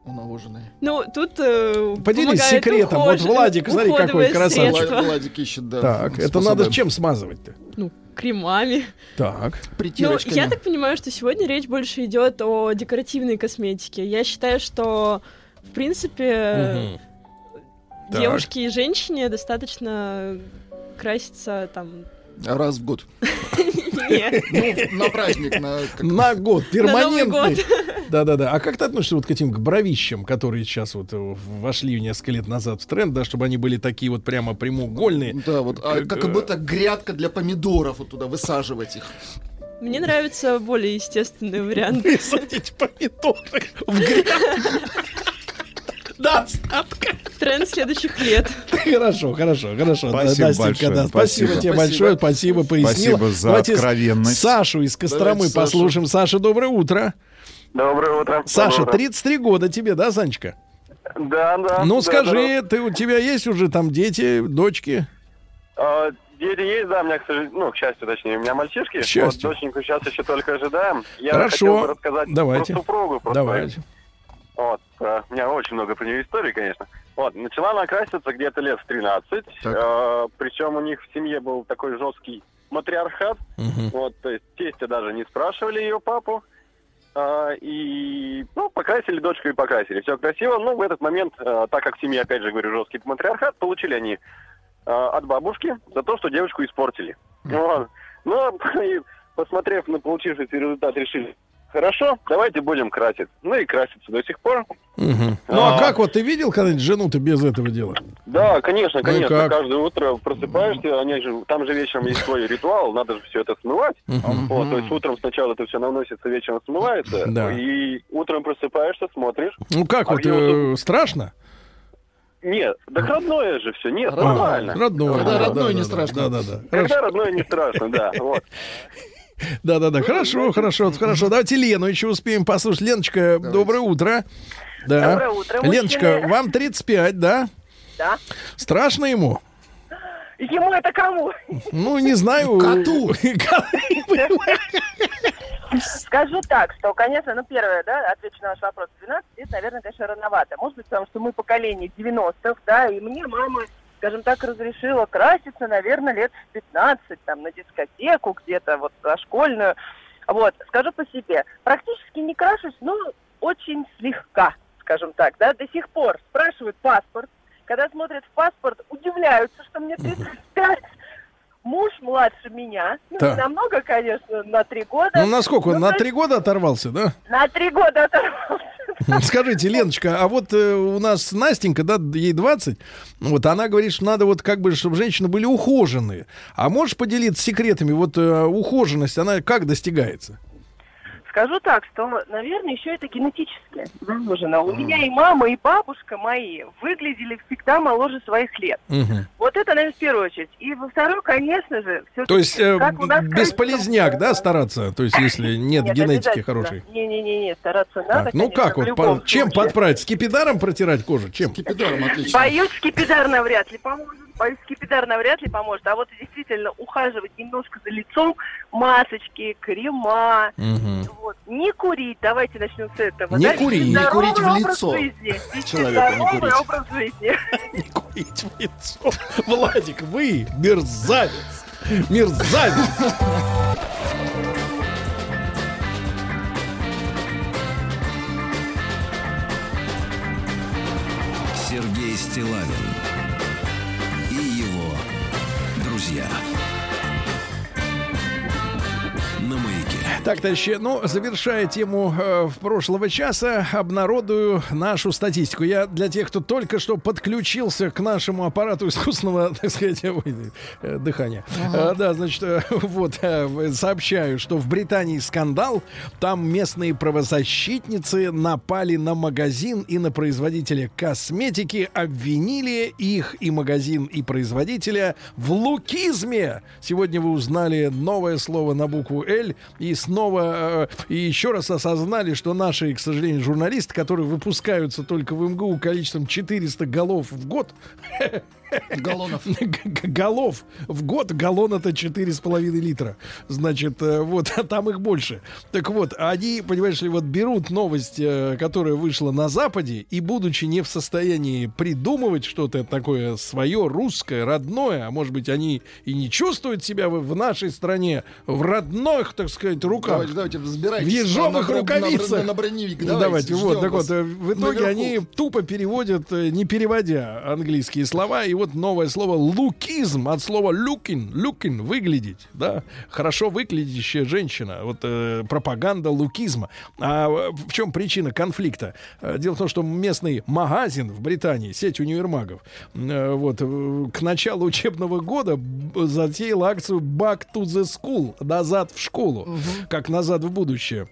[0.06, 0.72] Навоженные.
[0.82, 3.02] Ну, тут э, Поделись секретом.
[3.02, 4.90] ухож- Вот Владик, смотри, какой красавчик.
[4.90, 5.82] Владик ищет, да.
[5.82, 7.53] Так, это надо чем смазывать-то?
[7.76, 8.85] Ну, кремами.
[9.17, 9.59] Так.
[9.97, 14.05] Ну, я так понимаю, что сегодня речь больше идет о декоративной косметике.
[14.05, 15.21] Я считаю, что,
[15.63, 16.99] в принципе,
[18.11, 18.19] Так.
[18.21, 20.38] девушке и женщине достаточно
[20.97, 22.05] краситься там...
[22.45, 23.05] Раз в год.
[24.09, 24.43] Нет.
[24.91, 25.80] Ну, на праздник, на...
[25.95, 27.57] как- На год, перманентный.
[28.09, 28.51] Да-да-да.
[28.51, 31.18] А как ты относишься вот к этим к бровищам, которые сейчас вот э,
[31.61, 35.41] вошли несколько лет назад в тренд, да, чтобы они были такие вот прямо прямоугольные?
[35.45, 39.05] Да, вот, а, Как, будто грядка для помидоров вот туда высаживать их.
[39.81, 42.03] Мне нравится более естественный вариант.
[42.03, 45.20] Высадить помидоры в грядку.
[46.22, 47.15] Да, остатка.
[47.39, 48.48] Тренд следующих лет.
[48.72, 50.10] Хорошо, хорошо, хорошо.
[50.10, 51.61] Спасибо Настенька, большое, да, спасибо, спасибо.
[51.61, 53.18] тебе большое, спасибо, пояснила.
[53.18, 54.39] Спасибо за Давайте откровенность.
[54.39, 55.61] Сашу из Костромы Давайте Сашу.
[55.65, 56.06] послушаем.
[56.06, 57.14] Саша, доброе утро.
[57.73, 58.43] Доброе утро.
[58.45, 58.98] Саша, Доброе утро.
[58.98, 60.56] 33 года тебе, да, Санечка?
[61.15, 61.84] Да, да.
[61.85, 65.07] Ну да, скажи, ты, у тебя есть уже там дети, дочки?
[65.76, 65.84] да.
[65.84, 66.11] А,
[66.41, 68.99] Дети есть, да, у меня, к сожалению, ну, к счастью, точнее, у меня мальчишки.
[68.99, 69.48] К счастью.
[69.49, 71.03] Вот, доченьку сейчас еще только ожидаем.
[71.19, 71.52] Я Хорошо.
[71.52, 72.73] хотел бы рассказать Давайте.
[72.73, 73.19] про супругу.
[73.19, 73.39] Просто.
[73.39, 73.81] Давайте.
[74.56, 76.88] Вот, э, у меня очень много про нее историй, конечно.
[77.15, 79.45] Вот, начала она краситься где-то лет в 13.
[79.64, 79.78] Так.
[79.78, 83.38] Э, причем у них в семье был такой жесткий матриархат.
[83.57, 83.90] Мгм.
[83.91, 86.44] Вот, то есть тестя даже не спрашивали ее папу.
[87.14, 90.02] А, и, ну, покрасили дочку и покрасили.
[90.02, 90.57] Все красиво.
[90.60, 93.94] Но в этот момент, а, так как в семье, опять же, говорю, жесткий матриархат, получили
[93.94, 94.18] они
[94.86, 97.18] а, от бабушки за то, что девочку испортили.
[97.44, 97.90] Вот.
[98.23, 99.02] Ну, и
[99.36, 101.36] посмотрев на получившийся результат, решили,
[101.72, 103.27] хорошо, давайте будем красить.
[103.43, 104.65] Ну и краситься до сих пор.
[104.98, 105.38] Мгм.
[105.48, 105.80] Ну а А.
[105.80, 107.95] как вот ты видел когда-нибудь жену-то без этого дела?
[108.26, 109.27] Да, конечно, Ну конечно.
[109.38, 109.52] как?
[109.52, 113.56] Каждое утро просыпаешься, они же, там же вечером есть свой ритуал, надо же все это
[113.61, 113.95] смывать.
[114.07, 114.48] Мгм.
[114.48, 117.26] Вот, то есть утром сначала это все наносится, вечером смывается.
[117.27, 117.52] Да.
[117.52, 119.57] И утром просыпаешься, смотришь.
[119.72, 121.34] Ну как А вот, э, страшно?
[122.43, 124.73] Нет, так родное же все, нет, А, нормально.
[124.73, 125.14] родное.
[125.14, 126.15] Когда да, родное да, не да, страшно.
[126.15, 126.57] Да, да, да.
[126.72, 127.06] Когда Хорошо.
[127.06, 128.11] родное не страшно, да.
[128.18, 128.43] Вот.
[129.63, 130.01] Да, да, да.
[130.01, 131.30] Хорошо, хорошо, хорошо.
[131.30, 132.81] Давайте Лену еще успеем послушать.
[132.81, 134.23] Леночка, доброе утро.
[134.88, 135.11] Да.
[135.11, 136.27] Доброе утро, Леночка, мужчины.
[136.27, 137.47] вам 35, да?
[137.97, 138.18] Да.
[138.55, 139.39] Страшно ему?
[140.39, 141.31] Ему это кому?
[141.72, 142.57] Ну, не знаю.
[142.57, 143.13] Коту.
[145.80, 148.88] Скажу так, что, конечно, ну, первое, да, отвечу на ваш вопрос.
[149.01, 150.55] 12 лет, наверное, конечно, рановато.
[150.57, 153.61] Может быть, потому что мы поколение 90-х, да, и мне мама,
[154.02, 159.76] скажем так, разрешила краситься, наверное, лет в 15, там, на дискотеку где-то, вот, на школьную.
[160.28, 162.98] Вот, скажу по себе, практически не крашусь, но
[163.41, 167.30] очень слегка, скажем так, да, до сих пор спрашивают паспорт,
[167.65, 170.80] когда смотрят в паспорт, удивляются, что мне 35,
[171.63, 173.38] муж младше меня, ну, Так.
[173.38, 175.11] не намного, конечно, на три года.
[175.15, 175.75] Ну, насколько он?
[175.75, 177.13] Ну, На три года оторвался, да?
[177.29, 178.65] На три года оторвался.
[179.23, 182.77] Скажите, Леночка, а вот э, у нас Настенька, да, ей 20,
[183.21, 186.27] вот она говорит, что надо вот как бы, чтобы женщины были ухоженные.
[186.55, 187.91] А можешь поделиться секретами?
[187.93, 190.39] Вот э, ухоженность, она как достигается?
[191.31, 194.59] Скажу так, что, наверное, еще это генетически заложено.
[194.61, 198.81] У меня и мама, и бабушка мои выглядели всегда моложе своих лет.
[198.89, 199.27] Мгм.
[199.37, 200.49] Вот это, наверное, в первую очередь.
[200.59, 202.77] И во вторую, конечно же, все То есть э,
[203.33, 204.91] бесполезняк, да, стараться?
[204.91, 206.43] То есть если нет, генетики обязательно.
[206.43, 206.83] хорошей?
[206.91, 209.99] Не-не-не, стараться надо, Так, ну конечно, как вот, по- чем подправить?
[209.99, 211.29] Скипидаром протирать кожу?
[211.29, 211.51] Чем?
[211.51, 212.37] Скипидаром отлично.
[212.39, 214.19] Боюсь, скипидар навряд ли поможет.
[214.41, 215.85] Боюсь, скипидар навряд ли поможет.
[215.85, 218.35] А вот действительно ухаживать немножко за лицом,
[218.72, 220.51] масочки, крема.
[220.57, 221.03] Мгм.
[221.22, 221.38] Вот.
[221.45, 223.38] Не курить, давайте начнем с этого.
[223.38, 223.57] Не да?
[223.57, 223.95] курить.
[223.95, 224.97] Не курить в лицо.
[225.63, 226.53] Человеку не курить.
[226.59, 227.38] образ жизни.
[227.73, 229.11] Не курить в лицо.
[229.45, 231.63] Владик, вы мерзавец.
[232.09, 232.89] Мерзавец.
[241.69, 243.01] Сергей Стилавин
[246.02, 246.28] друзья.
[249.41, 249.80] На маяке.
[250.23, 255.63] Так, товарищи, ну, завершая тему э, прошлого часа, обнародую нашу статистику.
[255.63, 261.43] Я для тех, кто только что подключился к нашему аппарату искусственного, так сказать, э, дыхания.
[261.73, 265.81] Э, да, значит, э, вот, э, сообщаю, что в Британии скандал.
[266.19, 274.21] Там местные правозащитницы напали на магазин и на производителя косметики, обвинили их и магазин, и
[274.21, 276.61] производителя в лукизме.
[276.79, 282.34] Сегодня вы узнали новое слово на букву «Л» и снова, э, и еще раз осознали,
[282.34, 287.69] что наши, к сожалению, журналисты, которые выпускаются только в МГУ количеством 400 голов в год,
[288.98, 289.41] Галлонов.
[290.03, 293.18] Голов в год галлон это четыре с половиной литра
[293.48, 295.41] значит э, вот а там их больше
[295.72, 300.65] так вот они понимаешь ли вот берут новость э, которая вышла на западе и будучи
[300.65, 306.30] не в состоянии придумывать что-то такое свое русское родное а может быть они и не
[306.30, 311.07] чувствуют себя в, нашей стране в родных так сказать руках Давайте, давайте, взбирайтесь.
[311.07, 312.30] в ежовых на- рукавицах.
[312.31, 313.49] На, на, на броневик, Ну, давайте.
[313.49, 314.85] давайте, вот, так вот, э, в итоге наверху.
[314.89, 321.31] они тупо переводят, не переводя английские слова, и вот новое слово лукизм от слова looking,
[321.33, 326.69] looking, выглядеть, да, хорошо выглядящая женщина, вот э, пропаганда лукизма.
[326.99, 328.93] А в чем причина конфликта?
[329.21, 332.61] Э, Дело в том, что местный магазин в Британии, сеть универмагов,
[332.93, 335.59] э, вот, э, к началу учебного года
[335.95, 339.57] затеял акцию Back to the School, назад в школу,
[339.89, 341.07] как назад в будущее.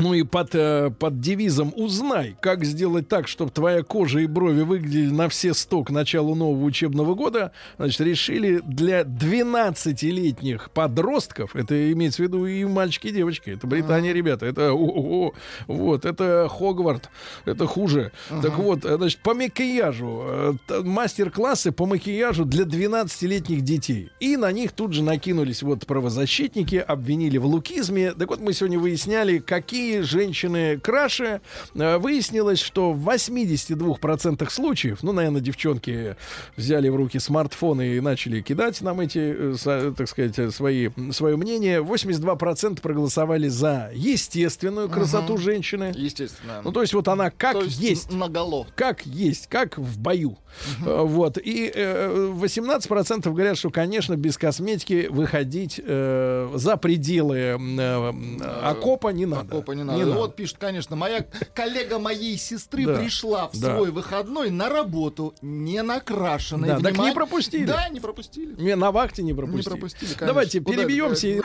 [0.00, 4.62] Ну и под, э, под девизом «Узнай, как сделать так, чтобы твоя кожа и брови
[4.62, 11.92] выглядели на все сто к началу нового учебного года», значит, решили для 12-летних подростков, это
[11.92, 15.34] имеется в виду и мальчики, и девочки, это Британия, ребята, это о-о-о,
[15.66, 17.10] вот, это Хогварт,
[17.44, 18.12] это хуже.
[18.42, 20.22] Так вот, э, значит, по макияжу,
[20.68, 24.10] э, мастер-классы по макияжу для 12-летних детей.
[24.18, 28.12] И на них тут же накинулись вот правозащитники, обвинили в лукизме.
[28.12, 31.40] Так вот, мы сегодня выясняли, какие женщины краше.
[31.74, 36.16] Э, Выяснилось, что в 82% случаев, ну, наверное, девчонки
[36.56, 41.36] взяли в руки смартфоны и начали кидать нам эти, э, так сказать, э, свои, свое
[41.36, 41.80] мнение.
[41.82, 45.42] 82% проголосовали за естественную красоту Мгм.
[45.42, 45.92] женщины.
[45.94, 46.60] Естественно.
[46.64, 48.12] Ну, то есть вот она как То есть есть.
[48.12, 48.66] наголо.
[48.76, 50.38] Как есть, как в бою.
[50.84, 51.38] Э, Вот.
[51.38, 59.26] И э, 18% говорят, что, конечно, без косметики выходить э, за пределы э, окопа не
[59.26, 59.56] надо.
[59.56, 60.10] Окопа не надо.
[60.12, 61.24] Вот пишет, конечно, моя
[61.54, 62.96] коллега моей сестры Да.
[62.96, 63.76] пришла в Да.
[63.76, 66.68] свой выходной на работу не накрашенной.
[66.68, 67.64] Да, так не Внимание- пропустили.
[67.64, 68.54] Да, не пропустили.
[68.60, 69.64] Не, на вахте не пропустили.
[69.64, 70.26] Не пропустили, конечно.
[70.26, 71.26] Давайте Куда перебьемся.
[71.28, 71.40] и-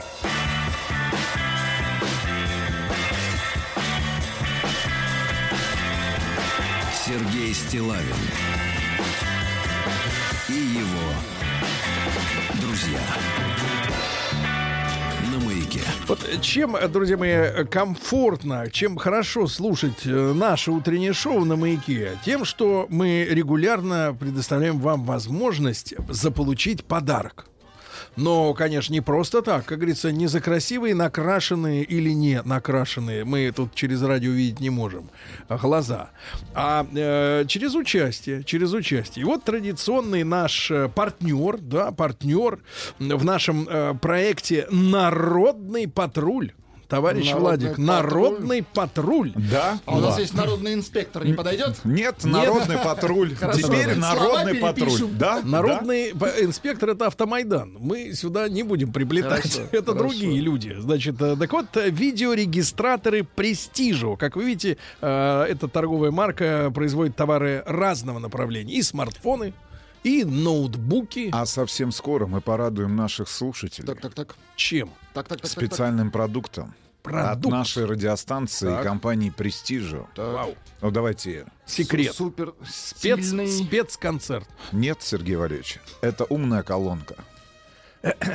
[7.06, 8.15] Сергей Стилавин
[10.49, 11.14] и его
[12.61, 12.99] друзья.
[16.07, 22.45] Вот чем, друзья мои, комфортно, чем хорошо слушать э, наше утреннее шоу на маяке, тем,
[22.45, 27.48] что мы регулярно предоставляем вам возможность заполучить подарок.
[28.15, 29.65] Но, конечно, не просто так.
[29.65, 33.25] Как говорится, не за красивые, накрашенные или не накрашенные.
[33.25, 35.09] Мы тут через радио видеть не можем.
[35.49, 36.09] Глаза.
[36.53, 38.43] А э, через участие.
[38.43, 39.23] Через участие.
[39.23, 42.59] И вот традиционный наш э, партнер, да, партнер
[42.99, 46.53] в нашем э, проекте «Народный патруль».
[46.88, 47.86] Товарищ Народный Владик, патруль.
[47.86, 49.32] народный патруль.
[49.36, 49.80] Да.
[49.86, 50.22] А у нас Да.
[50.22, 51.76] есть народный инспектор, не подойдет?
[51.84, 53.36] Нет, народный патруль.
[53.36, 53.62] Хорошо.
[53.68, 54.88] Теперь народный патруль.
[54.90, 55.18] перепишем.
[55.18, 55.41] Да?
[55.44, 57.76] Народный по- инспектор это автомайдан.
[57.80, 59.41] Мы сюда не будем приплетать.
[59.41, 59.94] Хорошо, это хорошо.
[60.10, 60.76] другие люди.
[60.80, 64.16] Значит, э, так вот, э, видеорегистраторы Престижо.
[64.16, 68.74] Как вы видите, э, эта торговая марка производит товары разного направления.
[68.76, 69.53] И смартфоны,
[70.03, 71.30] и ноутбуки.
[71.32, 74.36] А совсем скоро мы порадуем наших слушателей Так, так, так.
[74.56, 74.91] Чем?
[75.15, 75.41] Так, так, так.
[75.41, 76.75] так, специальным продуктом.
[77.01, 77.45] Продукт.
[77.45, 78.81] От нашей радиостанции Так.
[78.81, 80.07] и компании Престижо.
[80.17, 80.55] Вау.
[80.81, 81.45] Ну давайте.
[81.65, 82.13] Секрет.
[82.13, 83.27] Су- Супер Спец,
[83.61, 84.47] спецконцерт.
[84.71, 87.15] Нет, Сергей Валерьевич, это умная колонка.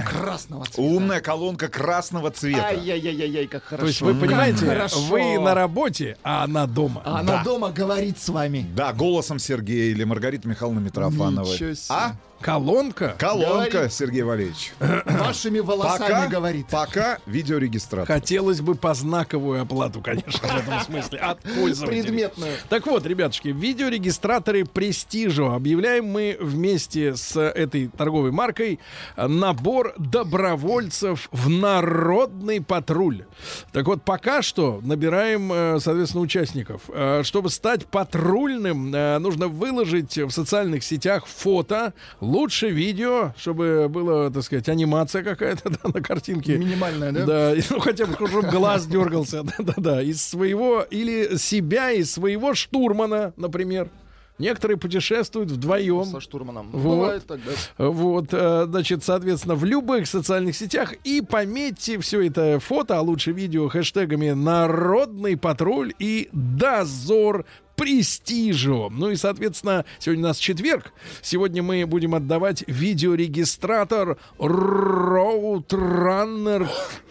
[0.07, 0.81] красного цвета.
[0.83, 2.65] Умная колонка красного цвета.
[2.67, 3.83] Ай-яй-яй-яй, как хорошо.
[3.83, 5.01] То есть вы понимаете, хорошо.
[5.03, 7.03] вы на работе, а она дома.
[7.05, 7.19] А Да.
[7.21, 8.67] она дома говорит с вами.
[8.75, 11.53] Да, голосом Сергея или Маргариты Михайловны Митрофановой.
[11.53, 11.87] Ничего себе.
[11.95, 12.17] А?
[12.41, 13.15] Колонка.
[13.19, 13.93] Колонка, Говорит.
[13.93, 14.73] Сергей Валерьевич.
[15.05, 16.67] Вашими волосами Пока, говорит.
[16.69, 18.07] пока видеорегистратор.
[18.07, 22.03] Хотелось бы по знаковую оплату, конечно, в этом смысле, от пользователей.
[22.03, 22.53] Предметную.
[22.69, 25.55] Так вот, ребятушки, видеорегистраторы Престижо.
[25.55, 28.81] Объявляем мы вместе с этой торговой маркой
[29.17, 33.25] набор добровольцев в народный патруль.
[33.73, 36.83] Так вот, пока что набираем, э, соответственно, участников.
[36.89, 41.93] Э, Чтобы стать патрульным, э, нужно выложить в социальных сетях фото,
[42.31, 46.57] лучше видео, чтобы было, так сказать, анимация какая-то да, на картинке.
[46.57, 47.27] Минимальная, да?
[47.27, 52.55] Да, и, ну хотя бы, чтобы глаз дергался, да-да-да, из своего, или себя, из своего
[52.55, 53.91] штурмана, например.
[54.39, 56.07] Некоторые путешествуют вдвоем.
[56.07, 56.71] Со штурманом.
[56.73, 56.97] Вот.
[56.97, 57.89] Бывает так, да.
[57.91, 63.33] Вот, э, значит, соответственно, в любых социальных сетях и пометьте все это фото, а лучше
[63.33, 67.45] видео хэштегами «Народный патруль» и «Дозор
[67.81, 68.91] Престижо».
[68.91, 70.93] Ну и, соответственно, сегодня у нас четверг.
[71.23, 75.59] Сегодня мы будем отдавать видеорегистратор Roadrunner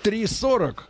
[0.04, 0.90] 340.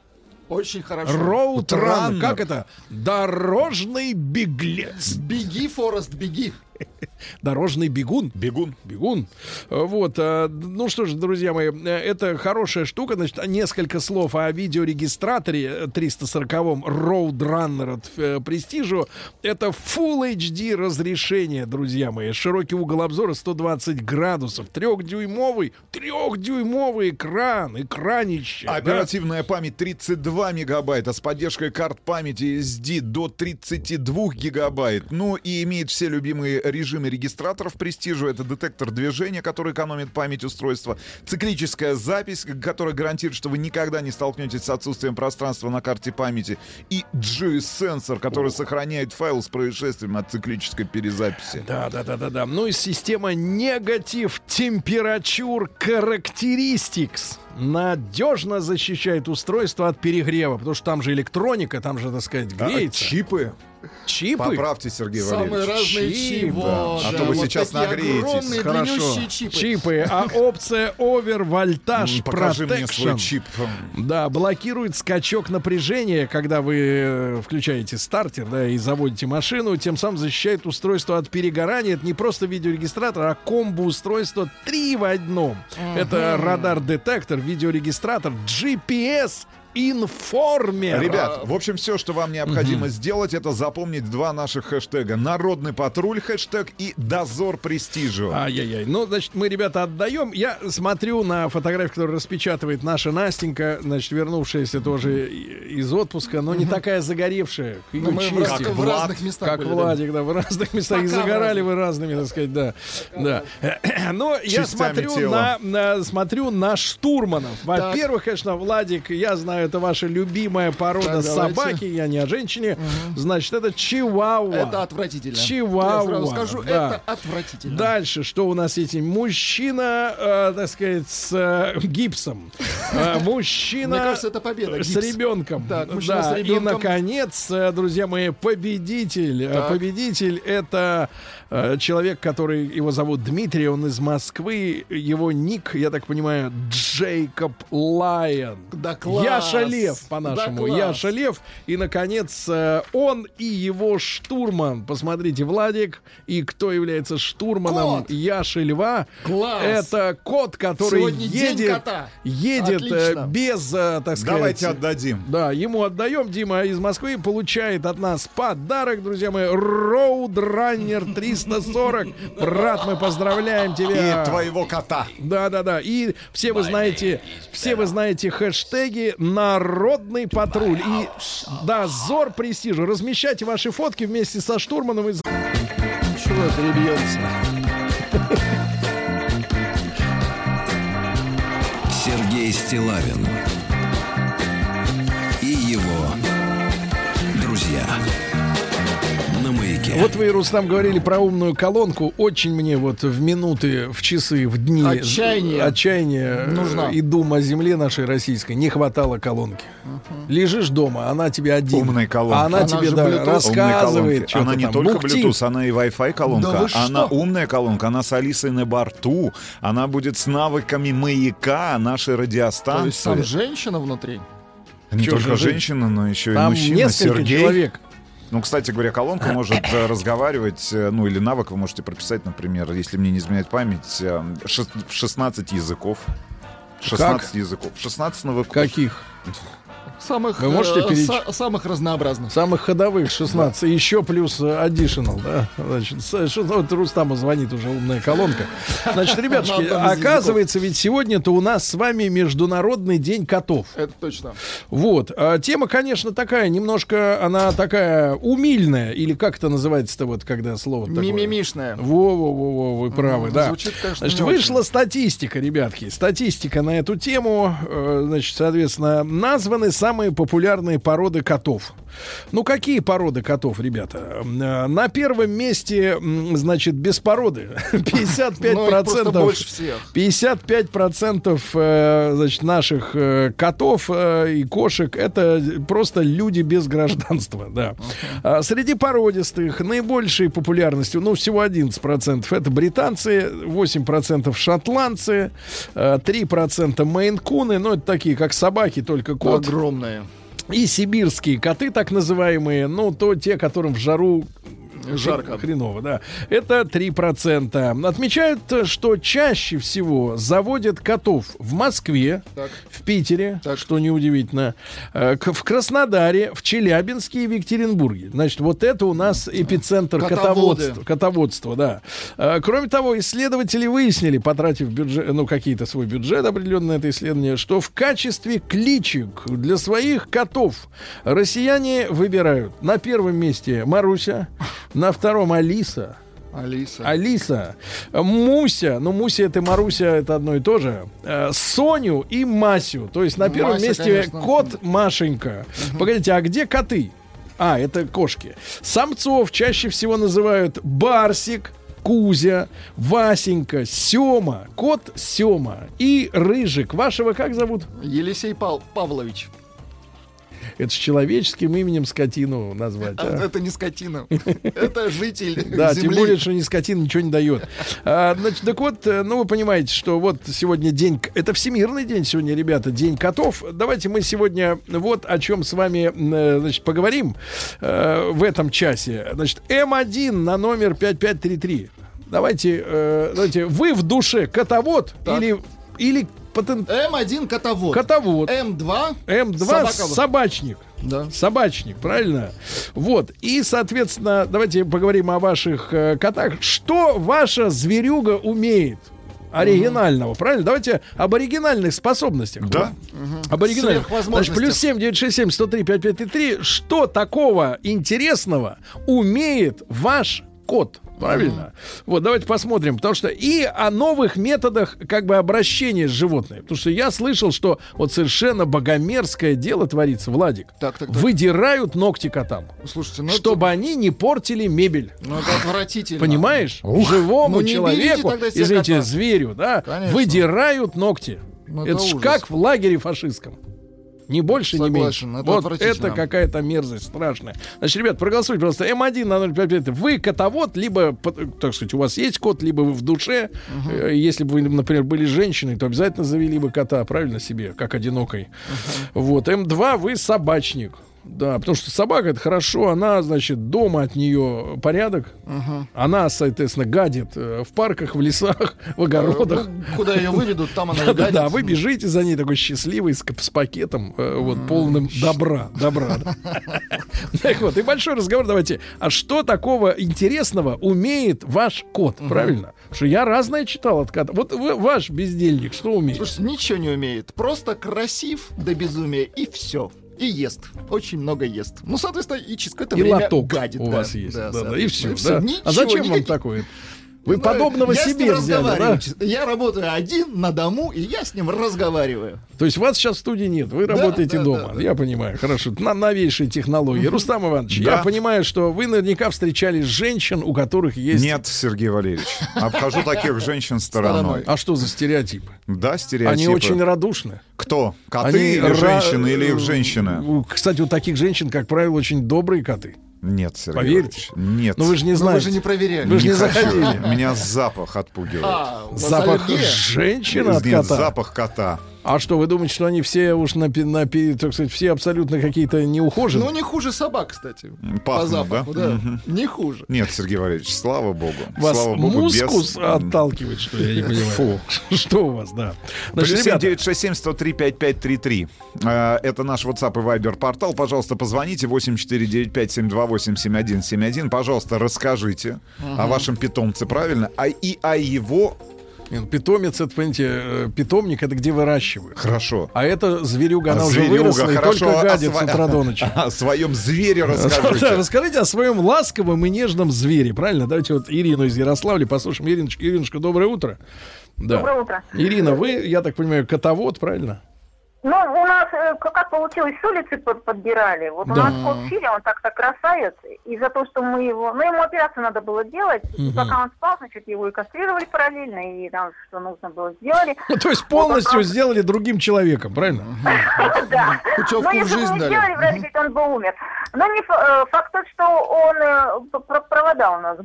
[0.50, 1.14] Очень хорошо.
[1.14, 2.20] Runner.
[2.20, 2.66] как это?
[2.90, 5.16] Дорожный беглец.
[5.16, 6.54] Беги, Форест, беги.
[7.42, 8.32] Дорожный бегун.
[8.34, 8.76] Бегун.
[8.86, 9.28] Бегун.
[9.70, 10.16] Э, Вот.
[10.18, 13.16] э, Ну что ж, друзья мои, э, это хорошая штука.
[13.16, 19.08] Значит, несколько слов о видеорегистраторе э, 340-м Roadrunner от э, Престижу.
[19.42, 22.32] Это Full HD разрешение, друзья мои.
[22.32, 24.68] Широкий угол обзора 120 градусов.
[24.70, 27.82] Трехдюймовый, трехдюймовый экран.
[27.82, 28.68] Экранище.
[28.68, 28.76] да.
[28.76, 35.12] Оперативная память 32 мегабайта с поддержкой карт памяти SD до 32 гигабайт.
[35.12, 38.28] Ну и имеет все любимые режимы регистраторов престижу.
[38.28, 40.98] Это детектор движения, который экономит память устройства.
[41.26, 46.58] Циклическая запись, которая гарантирует, что вы никогда не столкнетесь с отсутствием пространства на карте памяти.
[46.90, 51.64] И GS-сенсор, который сохраняет файл с происшествием от циклической перезаписи.
[51.68, 52.46] Да, да, да, да, да.
[52.46, 61.14] Ну и система негатив температур characteristics надежно защищает устройство от перегрева, потому что там же
[61.14, 63.00] электроника, там же, так сказать, А, греется.
[63.04, 63.54] чипы.
[64.06, 64.44] Чипы.
[64.44, 65.96] Поправьте, Сергей Самые Валерьевич.
[65.96, 66.62] разные чип, чипы.
[66.62, 66.98] да.
[67.08, 68.20] А то вы вот сейчас нагреетесь.
[68.26, 69.22] огромные, Хорошо.
[69.30, 69.56] чипы.
[69.56, 70.06] Чипы.
[70.10, 73.18] А опция овервольтаж Покажи мне свой Protection.
[73.18, 73.44] чип.
[73.98, 80.18] Да, блокирует скачок напряжения, когда вы э, включаете стартер, да, и заводите машину, тем самым
[80.18, 81.94] защищает устройство от перегорания.
[81.94, 85.56] Это не просто видеорегистратор, а комбо-устройство три в одном.
[85.96, 91.02] Это радар-детектор, видеорегистратор, GPS информер.
[91.02, 95.16] Ребят, в общем, все, что вам необходимо сделать, это запомнить два наших хэштега.
[95.16, 98.32] Народный патруль хэштег и дозор престижу.
[98.34, 98.86] Ай-яй-яй.
[98.86, 100.32] Ну, значит, мы, ребята, отдаем.
[100.32, 106.56] Я смотрю на фотографию, которую распечатывает наша Настенька, значит, вернувшаяся тоже и- из отпуска, но
[106.56, 107.78] не такая загоревшая.
[107.94, 109.70] Ну, мы в раз- в разных местах Как были.
[109.70, 111.00] Владик, да, в разных местах.
[111.04, 112.74] и Пока в загорали вы разными, так сказать, да.
[113.18, 113.44] да.
[114.14, 115.58] Но я смотрю тела.
[115.62, 117.52] на, на- смотрю на штурманов.
[117.64, 122.78] Во-первых, конечно, Владик, я знаю, это ваша любимая порода Так, собаки, я не о женщине.
[123.16, 124.54] Значит, это чиуауа.
[124.54, 125.36] Это отвратительно.
[125.36, 126.22] Чиуауа.
[126.22, 126.88] Я скажу, да.
[126.88, 127.78] это отвратительно.
[127.78, 128.96] Дальше, что у нас есть?
[128.96, 132.52] Мужчина, э, так сказать, с э, гипсом.
[132.94, 134.84] Э, мужчина Мне кажется, это победа.
[134.84, 135.66] с ребенком.
[135.68, 136.64] Так, мужчина да, с и, ребенком.
[136.74, 139.44] наконец, э, друзья мои, победитель.
[139.44, 139.70] Э, Так.
[139.70, 141.10] Победитель— это
[141.50, 144.86] э, человек, который, его зовут Дмитрий, он из Москвы.
[144.90, 148.58] Его ник, я так понимаю, Джейкоб Лайон.
[148.72, 149.26] Да класс.
[149.26, 150.62] Яша Лев, по-нашему.
[150.62, 150.78] Да класс.
[150.78, 151.42] Яша Лев.
[151.68, 154.86] И, наконец, э, он и его штурман.
[154.86, 156.02] Посмотрите, Владик.
[156.28, 158.10] И кто является штурманом Кот.
[158.12, 159.08] Яши Льва.
[159.24, 159.64] Класс.
[159.64, 161.84] Это кот, который Сегодня едет,
[162.24, 163.28] едет э, Отлично.
[163.28, 164.38] без, э, так сказать...
[164.40, 165.24] Давайте отдадим.
[165.28, 166.30] Да, ему отдаем.
[166.30, 169.46] Дима из Москвы получает от нас подарок, друзья мои.
[169.46, 172.08] Roadrunner 340.
[172.40, 174.24] Брат, мы поздравляем тебя.
[174.24, 175.08] И твоего кота.
[175.18, 175.80] Да, да, да.
[175.82, 177.22] И все вы знаете,
[177.52, 181.08] все вы знаете хэштеги Народный патруль и
[181.64, 182.86] дозор престижа.
[182.86, 185.22] Размещайте ваши фотки вместе со штурманом из.
[186.22, 187.22] Чего перебьемся?
[192.04, 193.26] Сергей Стилавин
[199.90, 200.02] маяке.
[200.02, 202.14] Вот вы, Рустам, говорили про умную колонку.
[202.18, 205.62] Очень мне вот в минуты, в часы, в дни Отчаяние.
[205.64, 206.90] отчаяния Нужна.
[206.90, 209.64] э, и дум о земле нашей российской не хватало колонки.
[210.28, 211.80] Лежишь дома, она тебе один.
[211.82, 212.42] Умная колонка.
[212.46, 213.26] Она, Она тебе да, Bluetooth.
[213.26, 214.36] Рассказывает.
[214.36, 215.26] Она не там, только бухтит.
[215.26, 216.52] Bluetooth, она и Wi-Fi колонка.
[216.52, 217.08] Да она что?
[217.16, 219.34] умная колонка, она с Алисой на борту.
[219.62, 222.88] Она будет с навыками маяка нашей То радиостанции.
[222.88, 224.20] есть там женщина внутри.
[224.92, 226.76] Не Чё только же жен- женщина, но еще и Там мужчина.
[226.78, 227.40] несколько Сергей.
[227.42, 227.80] человек.
[228.32, 232.72] Ну, кстати говоря, колонка может э, разговаривать, э, ну, или навык вы можете прописать, например,
[232.74, 235.98] если мне не изменяет память, э, шест- в 16 языков.
[236.82, 237.72] 16 языков.
[237.78, 238.54] 16 навыков.
[238.54, 239.02] Каких?
[240.06, 242.32] Самых, Вы можете э, переч- са- самых разнообразных.
[242.32, 243.64] Самых ходовых 16.
[243.70, 245.48] Еще плюс additional, да.
[245.58, 248.46] Значит, что- вот Рустаму звонит уже умная колонка.
[248.94, 253.68] Значит, ребятушки, оказывается, ведь сегодня-то у нас с вами Международный день котов.
[253.76, 254.34] Это точно.
[254.70, 255.12] Вот.
[255.16, 258.92] А тема, конечно, такая, немножко она такая умильная.
[258.94, 261.04] Или как это называется-то, вот, когда слово такое?
[261.04, 261.76] Мимимишная.
[261.76, 263.48] Во-во-во, вы правы, М, да.
[263.48, 265.90] звучит, конечно, Значит, вышла статистика, ребятки.
[265.90, 267.56] Статистика на эту тему.
[267.70, 271.74] э, Значит, соответственно, названы самые популярные породы котов.
[272.32, 274.24] Ну, какие породы котов, ребята?
[274.24, 275.98] Э, На первом месте,
[276.34, 277.50] значит, без породы.
[277.74, 279.04] 55%.
[279.04, 279.76] Ну, больше всех.
[279.94, 287.76] 55% э, значит, наших э, котов и кошек это просто люди без гражданства, да.
[288.24, 295.32] А среди породистых наибольшей популярностью, ну, всего 11% это британцы, 8% шотландцы,
[295.76, 299.48] э, 3% мейн-куны, ну, это такие, как собаки, только кот.
[299.48, 300.04] Огромная.
[300.52, 304.26] И сибирские коты, так называемые, ну, то те, которым в жару
[304.88, 305.38] Жарко.
[305.38, 306.02] Хреново, да.
[306.30, 307.86] Это 3%.
[307.88, 312.50] Отмечают, что чаще всего заводят котов в Москве, Так.
[312.70, 314.56] в Питере, что неудивительно,
[314.94, 318.10] э, в Краснодаре, в Челябинске и в Екатеринбурге.
[318.14, 320.84] Значит, вот это у нас эпицентр котоводства.
[320.84, 321.82] Котоводства, да.
[322.18, 327.38] Э, Кроме того, исследователи выяснили, потратив бюджет, ну, какие-то свой бюджет определенно на это исследование,
[327.38, 330.68] что в качестве кличек для своих котов
[331.04, 334.28] россияне выбирают на первом месте Маруся,
[334.74, 335.98] на втором Алиса,
[336.34, 336.84] Алиса.
[336.88, 337.56] Алиса,
[337.92, 342.90] Муся, ну Муся это Маруся, это одно и то же, э, Соню и Масю.
[342.94, 344.22] То есть на Ну, первом Мася, месте конечно.
[344.22, 345.46] кот Машенька.
[345.80, 346.92] Погодите, а где коты?
[347.38, 348.36] А, это кошки.
[348.62, 351.52] Самцов чаще всего называют Барсик,
[351.82, 356.74] Кузя, Васенька, Сема, кот Сема и Рыжик.
[356.74, 357.64] Вашего как зовут?
[357.82, 359.30] Елисей Пал- Павлович.
[360.60, 362.96] Это с человеческим именем скотину назвать.
[362.98, 363.26] А, а?
[363.26, 364.08] Это не скотина.
[364.44, 367.48] Это житель Да, тем более, что не скотина ничего не дает.
[367.86, 372.04] А, значит, так вот, э, ну вы понимаете, что вот сегодня день, это Всемирный день
[372.04, 373.42] сегодня, ребята, день котов.
[373.54, 377.16] Давайте мы сегодня вот о чем с вами, э, значит, поговорим
[377.62, 379.08] э, в этом часе.
[379.14, 381.70] Значит, М1 на номер 5533.
[382.08, 385.40] Давайте, э, давайте, вы в душе котовод или
[385.78, 386.62] или потен...
[386.62, 387.74] М1 котовод.
[387.74, 388.30] Котовод.
[388.30, 389.72] М2 М2 собака.
[389.74, 390.58] собачник.
[390.82, 391.10] Да.
[391.12, 392.32] Собачник, правильно?
[392.74, 393.12] Вот.
[393.22, 396.42] И, соответственно, давайте поговорим о ваших э, котах.
[396.42, 398.80] Что ваша зверюга умеет?
[399.32, 400.44] Оригинального, правильно?
[400.44, 402.50] Давайте об оригинальных способностях.
[402.50, 402.74] Да.
[403.30, 403.88] Об оригинальных.
[404.04, 406.38] Значит, плюс 7 967 103 5533.
[406.42, 408.58] Что такого интересного
[408.88, 410.80] умеет ваш кот?
[411.00, 411.54] Правильно?
[411.86, 412.76] Вот, давайте посмотрим.
[412.76, 416.42] Потому что и о новых методах как бы обращения с животными.
[416.42, 420.48] Потому что я слышал, что вот совершенно богомерзкое дело творится, Владик.
[420.60, 420.98] Так, так, так.
[420.98, 422.46] Выдирают ногти котам.
[422.66, 424.92] Слушайте, ну чтобы они не портили мебель.
[425.00, 426.00] это, ну, это отвратительно.
[426.00, 426.60] Понимаешь?
[426.64, 428.82] Живому Ну, человеку, извините, кота.
[428.82, 429.96] зверю, да, Конечно.
[429.96, 431.20] выдирают ногти.
[431.48, 433.38] Ну, это это ж как в лагере фашистском.
[434.10, 435.02] Ни больше, ни меньше.
[435.02, 437.36] Согласен, это вот это какая-то мерзость страшная.
[437.60, 439.70] Значит, ребят, проголосуйте просто М1 на 055.
[439.70, 440.96] Вы котовод, либо,
[441.40, 443.30] так сказать, у вас есть кот, либо вы в душе.
[443.72, 447.76] Э, Если бы вы, например, были женщиной, то обязательно завели бы кота, правильно себе, как
[447.76, 448.28] одинокой.
[448.94, 449.28] Вот.
[449.28, 450.72] М2 вы собачник.
[451.04, 455.14] Да, потому что собака это хорошо, она, значит, дома от нее порядок.
[455.74, 459.48] Она, соответственно, гадит э, в парках, в лесах, в огородах.
[459.48, 461.14] Ну, Куда ее выведут, там она Да, гадит.
[461.14, 465.98] да, вы бежите за ней такой счастливый с, с пакетом, э, вот полным добра, добра.
[467.22, 468.60] Так вот, и большой разговор давайте.
[468.80, 472.54] А что такого интересного умеет ваш кот, правильно?
[472.72, 474.14] Что я разное читал от кота.
[474.14, 475.98] Вот ваш бездельник что умеет?
[475.98, 477.14] Слушай, ничего не умеет.
[477.14, 479.72] Просто красив до безумия и все.
[480.00, 480.42] И ест.
[480.70, 481.56] Очень много ест.
[481.64, 483.60] Ну, соответственно, и через какое-то И время лоток гадит.
[483.62, 483.78] у да.
[483.78, 484.16] вас есть.
[484.16, 484.90] Да, Да, да, и все.
[484.90, 485.20] да.
[485.20, 486.46] Ничего, А зачем вам никаких- такое?
[487.06, 488.80] Вы Ну, подобного я с ним себе взяли, да?
[489.00, 492.20] Я работаю один на дому, и я с ним разговариваю.
[492.38, 494.48] То есть вас сейчас в студии нет, вы Да, работаете да, дома.
[494.50, 494.62] да, да.
[494.62, 495.52] Я понимаю, хорошо.
[495.58, 496.86] На новейшие технологии.
[496.86, 497.78] Рустам Иванович, Да.
[497.78, 501.04] я понимаю, что вы наверняка встречали женщин, у которых есть...
[501.04, 502.06] Нет, Сергей Валерьевич.
[502.36, 504.24] Обхожу таких женщин стороной.
[504.28, 505.32] А что за стереотипы?
[505.48, 506.12] Да, стереотипы.
[506.14, 507.22] Они очень радушны.
[507.38, 507.74] Кто?
[507.90, 510.02] Коты Они или ра- женщины, или их женщины?
[510.02, 512.76] У- Кстати, у таких женщин, как правило, очень добрые коты.
[513.02, 514.02] Нет, Сергей Поверьте.
[514.16, 514.58] Нет.
[514.58, 515.26] Но вы же не Но вы знаете.
[515.26, 515.88] же не проверяли.
[515.90, 516.34] Вы же не хочу.
[516.34, 516.88] заходили.
[516.90, 518.26] Меня запах отпугивает.
[518.26, 519.48] А, Запах аллергия?
[519.50, 520.76] женщины от Нет, кота.
[520.76, 521.60] запах кота.
[521.84, 525.64] А что, вы думаете, что они все уж на, на так сказать, все абсолютно какие-то
[525.66, 526.30] неухоженные?
[526.30, 527.52] Ну, не хуже собак, кстати.
[527.86, 528.68] По Пахнут, запаху, да?
[528.68, 528.74] да.
[528.76, 529.02] Мгм.
[529.08, 529.66] Не хуже.
[529.70, 531.14] Нет, Сергей Валерьевич, слава богу.
[531.38, 532.64] Вас слава богу, мускус без...
[532.64, 533.70] отталкивает, что ли?
[533.70, 534.40] Я не понимаю.
[534.72, 535.56] Что у вас, да?
[535.94, 538.28] Плюс Значит, семь ребята, девять шесть семь сто три пять пять три три.
[538.64, 540.54] Э, Это наш WhatsApp и Viber портал.
[540.54, 544.10] Пожалуйста, позвоните 8495-728-7171.
[544.10, 545.40] Пожалуйста, расскажите
[545.78, 547.10] о вашем питомце, правильно?
[547.16, 548.38] А и о его...
[548.92, 551.98] ну, питомец, это, понимаете, э, питомник, это где выращивают.
[551.98, 552.50] Хорошо.
[552.54, 555.24] А это зверюга, она А уже зверюга, выросла и хорошо, только о гадит с сво-
[555.24, 555.86] утра до ночи.
[555.96, 557.76] О своем звере Да, расскажите.
[557.76, 560.48] расскажите о своем ласковом и нежном звере, правильно?
[560.48, 562.30] Давайте вот Ирину из Ярославля послушаем.
[562.30, 563.58] Ириночка, Ириночка, доброе утро.
[564.18, 564.38] Да.
[564.38, 564.84] Доброе утро.
[564.94, 567.22] Ирина, вы, я так понимаю, котовод, правильно?
[567.82, 570.90] Ну, у нас, э, как получилось, с улицы под- подбирали.
[570.90, 571.30] Вот у Да.
[571.30, 572.94] нас кот Филя, он так-то красавец.
[573.24, 574.34] И за то, что мы его...
[574.34, 575.82] Ну, ему операцию надо было делать.
[575.98, 576.16] И Мгм.
[576.16, 580.18] пока он спал, значит, его и кастрировали параллельно, и там, что нужно было, сделали.
[580.28, 582.84] Ну, то есть полностью сделали другим человеком, правильно?
[583.70, 584.02] Да.
[584.18, 585.10] Путевку Но в если бы жизнь не дали.
[585.12, 586.36] сделали, вряд ли он бы умер.
[586.74, 590.18] Но не э, факт тот, что он э, провода у нас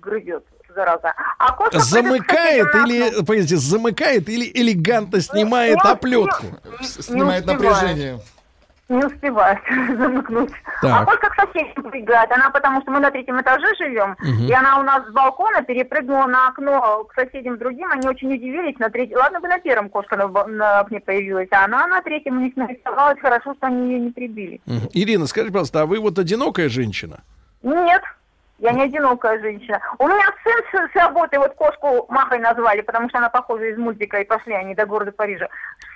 [0.00, 0.44] грызет,
[0.74, 1.12] зараза.
[1.38, 6.46] А кошка Замыкает или, погодите, замыкает или элегантно снимает не оплетку?
[6.80, 8.18] С- Снимает не напряжение.
[8.88, 10.50] Не успевает замыкнуть.
[10.82, 11.02] Так.
[11.02, 12.30] А кошка к соседям прыгает.
[12.30, 14.46] Она потому что мы на третьем этаже живем, Мгм.
[14.48, 17.90] и она у нас с балкона перепрыгнула на окно к соседям другим.
[17.90, 18.78] Они очень удивились.
[18.78, 19.16] На третьем...
[19.18, 22.54] Ладно бы на первом кошка на, на окне появилась, а она на третьем у них
[22.56, 23.18] нарисовалась.
[23.20, 24.60] Хорошо, что они ее не прибили.
[24.66, 24.88] Мгм.
[24.92, 27.20] Ирина, скажите, пожалуйста, а вы вот одинокая женщина?
[27.62, 28.02] Нет,
[28.62, 29.80] я не одинокая женщина.
[29.98, 33.76] У меня сын с, с работы, вот кошку Махой назвали, потому что она похожа из
[33.76, 35.48] мультика, и пошли они до города Парижа.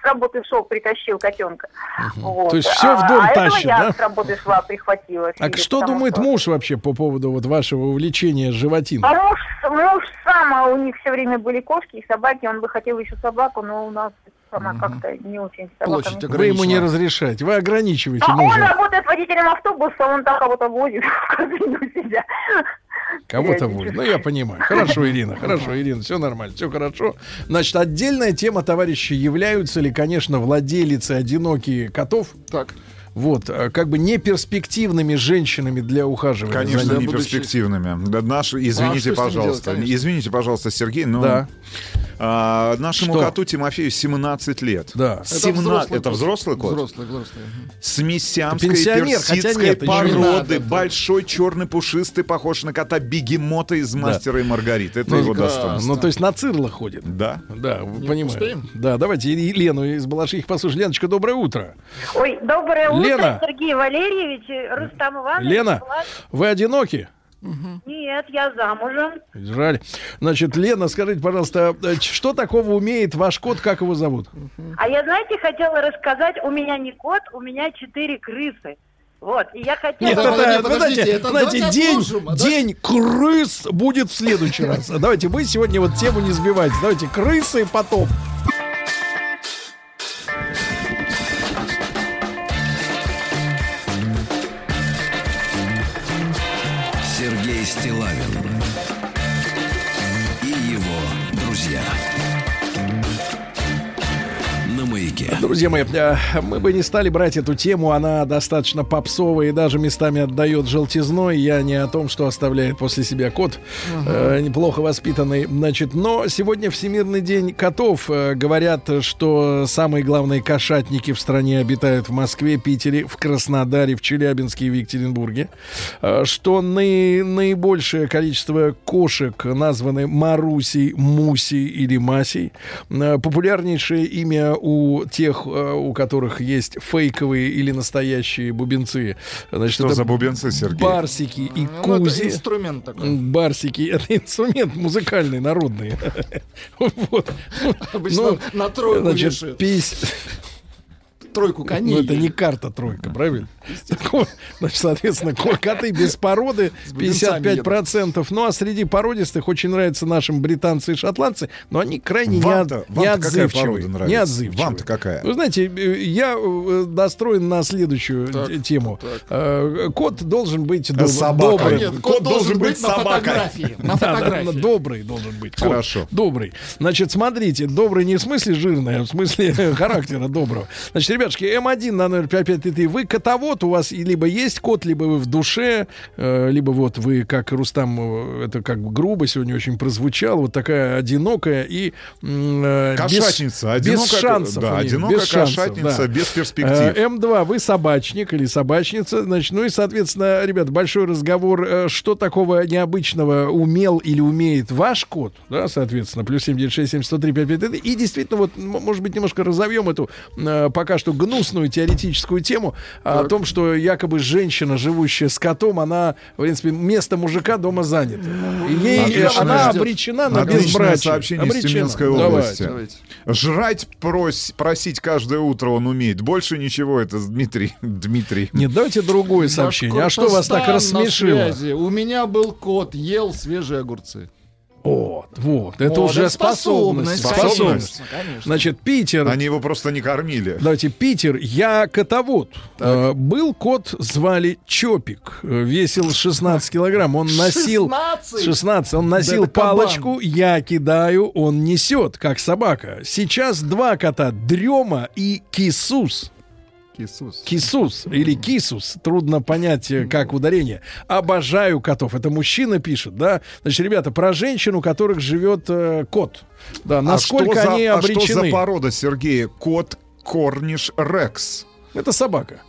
[0.03, 1.69] С работы шел, притащил котенка.
[2.17, 2.51] Вот.
[2.51, 3.93] То есть всё в дом а тащит, я да?
[3.93, 5.29] с работы шла, прихватила.
[5.29, 9.09] А Филипп, что думает что- муж вообще по поводу вот вашего увлечения животиной?
[9.09, 9.41] А муж,
[9.71, 13.17] муж сам, а у них все время были кошки и собаки, он бы хотел еще
[13.23, 14.13] собаку, но у нас
[14.57, 15.69] она как-то не очень.
[15.79, 18.59] Площадь Вы ему не разрешаете, вы ограничиваете А он мужа.
[18.69, 21.05] работает водителем автобуса, он так кого-то возит
[21.39, 22.25] в себя.
[23.29, 23.95] Кого-то будет.
[23.95, 24.61] Ну, я понимаю.
[24.63, 27.17] Хорошо, Ирина, хорошо, Ирина, все нормально, все хорошо.
[27.47, 32.69] Значит, отдельная тема, товарищи, являются ли, конечно, владелицы одинокие котов, Так.
[33.17, 36.53] Вот, э, как бы неперспективными женщинами для ухаживания.
[36.53, 37.01] за Конечно, ними.
[37.01, 37.41] не будущее.
[37.41, 38.07] перспективными.
[38.09, 39.43] Да, наш, извините, А пожалуйста.
[39.43, 39.95] делать, конечно?
[39.95, 41.49] извините, пожалуйста, Сергей, но Да.
[42.19, 43.23] А, нашему Что?
[43.25, 44.91] коту Тимофею 17 лет.
[44.95, 45.17] Да.
[45.21, 46.19] Это 17 взрослый это кот.
[46.19, 46.73] взрослый кот?
[46.73, 47.45] Взрослый, взрослый.
[47.81, 47.99] С
[49.19, 50.19] хотя персидской нет, не породы.
[50.19, 50.65] надо, да.
[50.65, 55.01] Большой, черный, пушистый, похож на кота бегемота из «Мастера и Маргариты».
[55.01, 55.95] Это его достоинство.
[55.95, 57.03] Ну, то есть на цирло ходит.
[57.17, 57.43] Да.
[57.55, 58.27] Да, понимаю.
[58.27, 58.71] успеем?
[58.73, 60.81] Да, давайте и- Лену из Балашихи послушаем.
[60.83, 61.75] Леночка, доброе утро.
[62.15, 63.41] Ой, доброе утро, Лена.
[63.43, 65.51] Сергей Валерьевич, и Рустам Иванович.
[65.51, 66.07] Лена, Влад.
[66.33, 67.09] вы одиноки?
[67.85, 69.21] Нет, я замужем.
[69.35, 69.81] Жаль.
[70.21, 74.29] Значит, Лена, скажите, пожалуйста, э, что такого умеет ваш кот, как его зовут?
[74.77, 78.77] А я, знаете, хотела рассказать, у меня не кот, у меня четыре крысы.
[79.21, 80.09] Вот, и я хотела...
[80.09, 84.89] Нет, это, вы подождите, это знаете, день, отложим, а день крыс будет в следующий раз.
[84.89, 86.75] Давайте вы сегодня вот тему не сбивайте.
[86.81, 88.09] Давайте крысы потом.
[97.87, 98.36] Сергей
[105.27, 105.37] На маяке.
[105.41, 109.79] Друзья мои, э, мы бы не стали брать эту тему, она достаточно попсовая и даже
[109.79, 111.39] местами отдает желтизной.
[111.39, 113.59] Я не о том, что оставляет после себя кот,
[114.07, 115.47] э, неплохо воспитанный.
[115.47, 118.11] Значит, но сегодня Всемирный день котов.
[118.11, 124.01] Э, говорят, что самые главные кошатники в стране обитают в Москве, Питере, в Краснодаре, в
[124.01, 125.49] Челябинске и в Екатеринбурге.
[126.03, 132.53] Э, что наи- наибольшее количество кошек названы Марусей, Мусей или Масей.
[132.89, 139.17] Популярнейшее имя у тех, э, у которых есть фейковые или настоящие бубенцы.
[139.51, 140.79] Значит, Что это за бубенцы, Сергей?
[140.83, 142.25] Барсики и Ну, это кузи.
[142.25, 143.11] инструмент такой.
[143.17, 145.95] Барсики это инструмент музыкальный, народный.
[147.11, 147.33] Вот.
[147.93, 149.59] Обычно Ну, на тройку Значит, вешают.
[151.37, 151.95] Тройку коней.
[151.97, 153.47] Ну, это не карта тройка, правильно?
[154.59, 158.27] Значит, соответственно, ко- коты без породы С бубенцами 55%.
[158.31, 163.87] Ну, а среди породистых очень нравятся нашим британцы и шотландцы, но они крайне неотзывчивые.
[164.09, 164.65] Неотзывчивые.
[164.65, 165.23] Вам-то какая?
[165.23, 168.99] Вы знаете, э, я э, настроен на следующую тему.
[169.29, 171.65] Э, Кот должен быть доб- собака.
[171.65, 171.79] добрым.
[171.79, 173.77] Нет, кот должен быть фотографии.
[173.79, 174.59] На фотографии.
[174.59, 175.59] добрый должен быть.
[175.59, 176.07] Хорошо.
[176.11, 176.53] Добрый.
[176.79, 180.67] Значит, смотрите, добрый не в смысле жирный, а в смысле характера доброго.
[180.93, 182.87] Значит, ребятушки, М1 на номер 5533.
[182.87, 185.87] Вы котовод, у вас либо есть кот, либо вы в душе,
[186.17, 187.99] э, либо вот вы, как Рустам,
[188.43, 191.93] э, это как бы грубо сегодня очень прозвучало, вот такая одинокая и
[192.23, 193.79] э, без- Кошатница.
[193.79, 194.63] без, одинокая- шансов.
[194.63, 196.07] Да, одинокая без шансов, кошатница, да.
[196.07, 196.77] без перспектив.
[196.97, 202.65] Э, М2, вы собачник или собачница, значит, ну и, соответственно, ребят, большой разговор, что такого
[202.67, 209.15] необычного умел или умеет ваш кот, да, соответственно, плюс 7967 и действительно, вот, может быть,
[209.15, 210.09] немножко разовьем эту
[210.73, 216.43] пока что гнусную теоретическую тему о том, что якобы женщина, живущая с котом, она, в
[216.43, 218.29] принципе, место мужика дома занято.
[218.69, 220.97] И ей, Отличное- она обречена на безбрачие.
[220.99, 221.73] сообщение из Обречена.
[221.73, 222.69] Тюменской Давайте.
[222.69, 222.99] области.
[223.27, 226.21] Жрать прос- просить каждое утро он умеет.
[226.21, 227.75] Больше ничего, это Дмитрий.
[227.83, 228.51] Дмитрий.
[228.53, 230.03] Нет, давайте другое сообщение.
[230.03, 231.53] А что вас так рассмешило?
[231.77, 234.29] У меня был кот, ел свежие огурцы.
[234.87, 235.81] Вот, вот.
[235.81, 237.19] Это Вот, уже это способность.
[237.21, 238.03] способность, Способность.
[238.11, 238.43] конечно, конечно.
[238.45, 239.29] Значит, Питер.
[239.29, 240.59] Они его просто не кормили.
[240.61, 242.51] Давайте, Питер, я котовод.
[242.79, 245.41] Э, был кот, звали Чопик.
[245.43, 247.17] Э, Весил 16 килограмм.
[247.17, 247.91] Он носил...
[248.23, 248.45] 16?
[248.45, 248.95] 16.
[248.95, 249.77] Он носил Да кабан.
[249.77, 253.01] палочку, я кидаю, он несет, как собака.
[253.05, 256.31] Сейчас два кота, Дрема и Кисус.
[256.99, 257.43] Иисус.
[257.45, 260.83] Кисус или Кисус, трудно понять, э, как ударение.
[261.07, 262.15] Обожаю котов.
[262.15, 263.41] Это мужчина пишет, да?
[263.63, 266.45] Значит, ребята, про женщин, у которых живет э, кот.
[266.85, 268.23] Да, насколько а что они за, обречены.
[268.23, 269.47] А что за порода, Сергей?
[269.47, 271.67] Кот Корниш Рекс.
[271.95, 272.63] Это собака.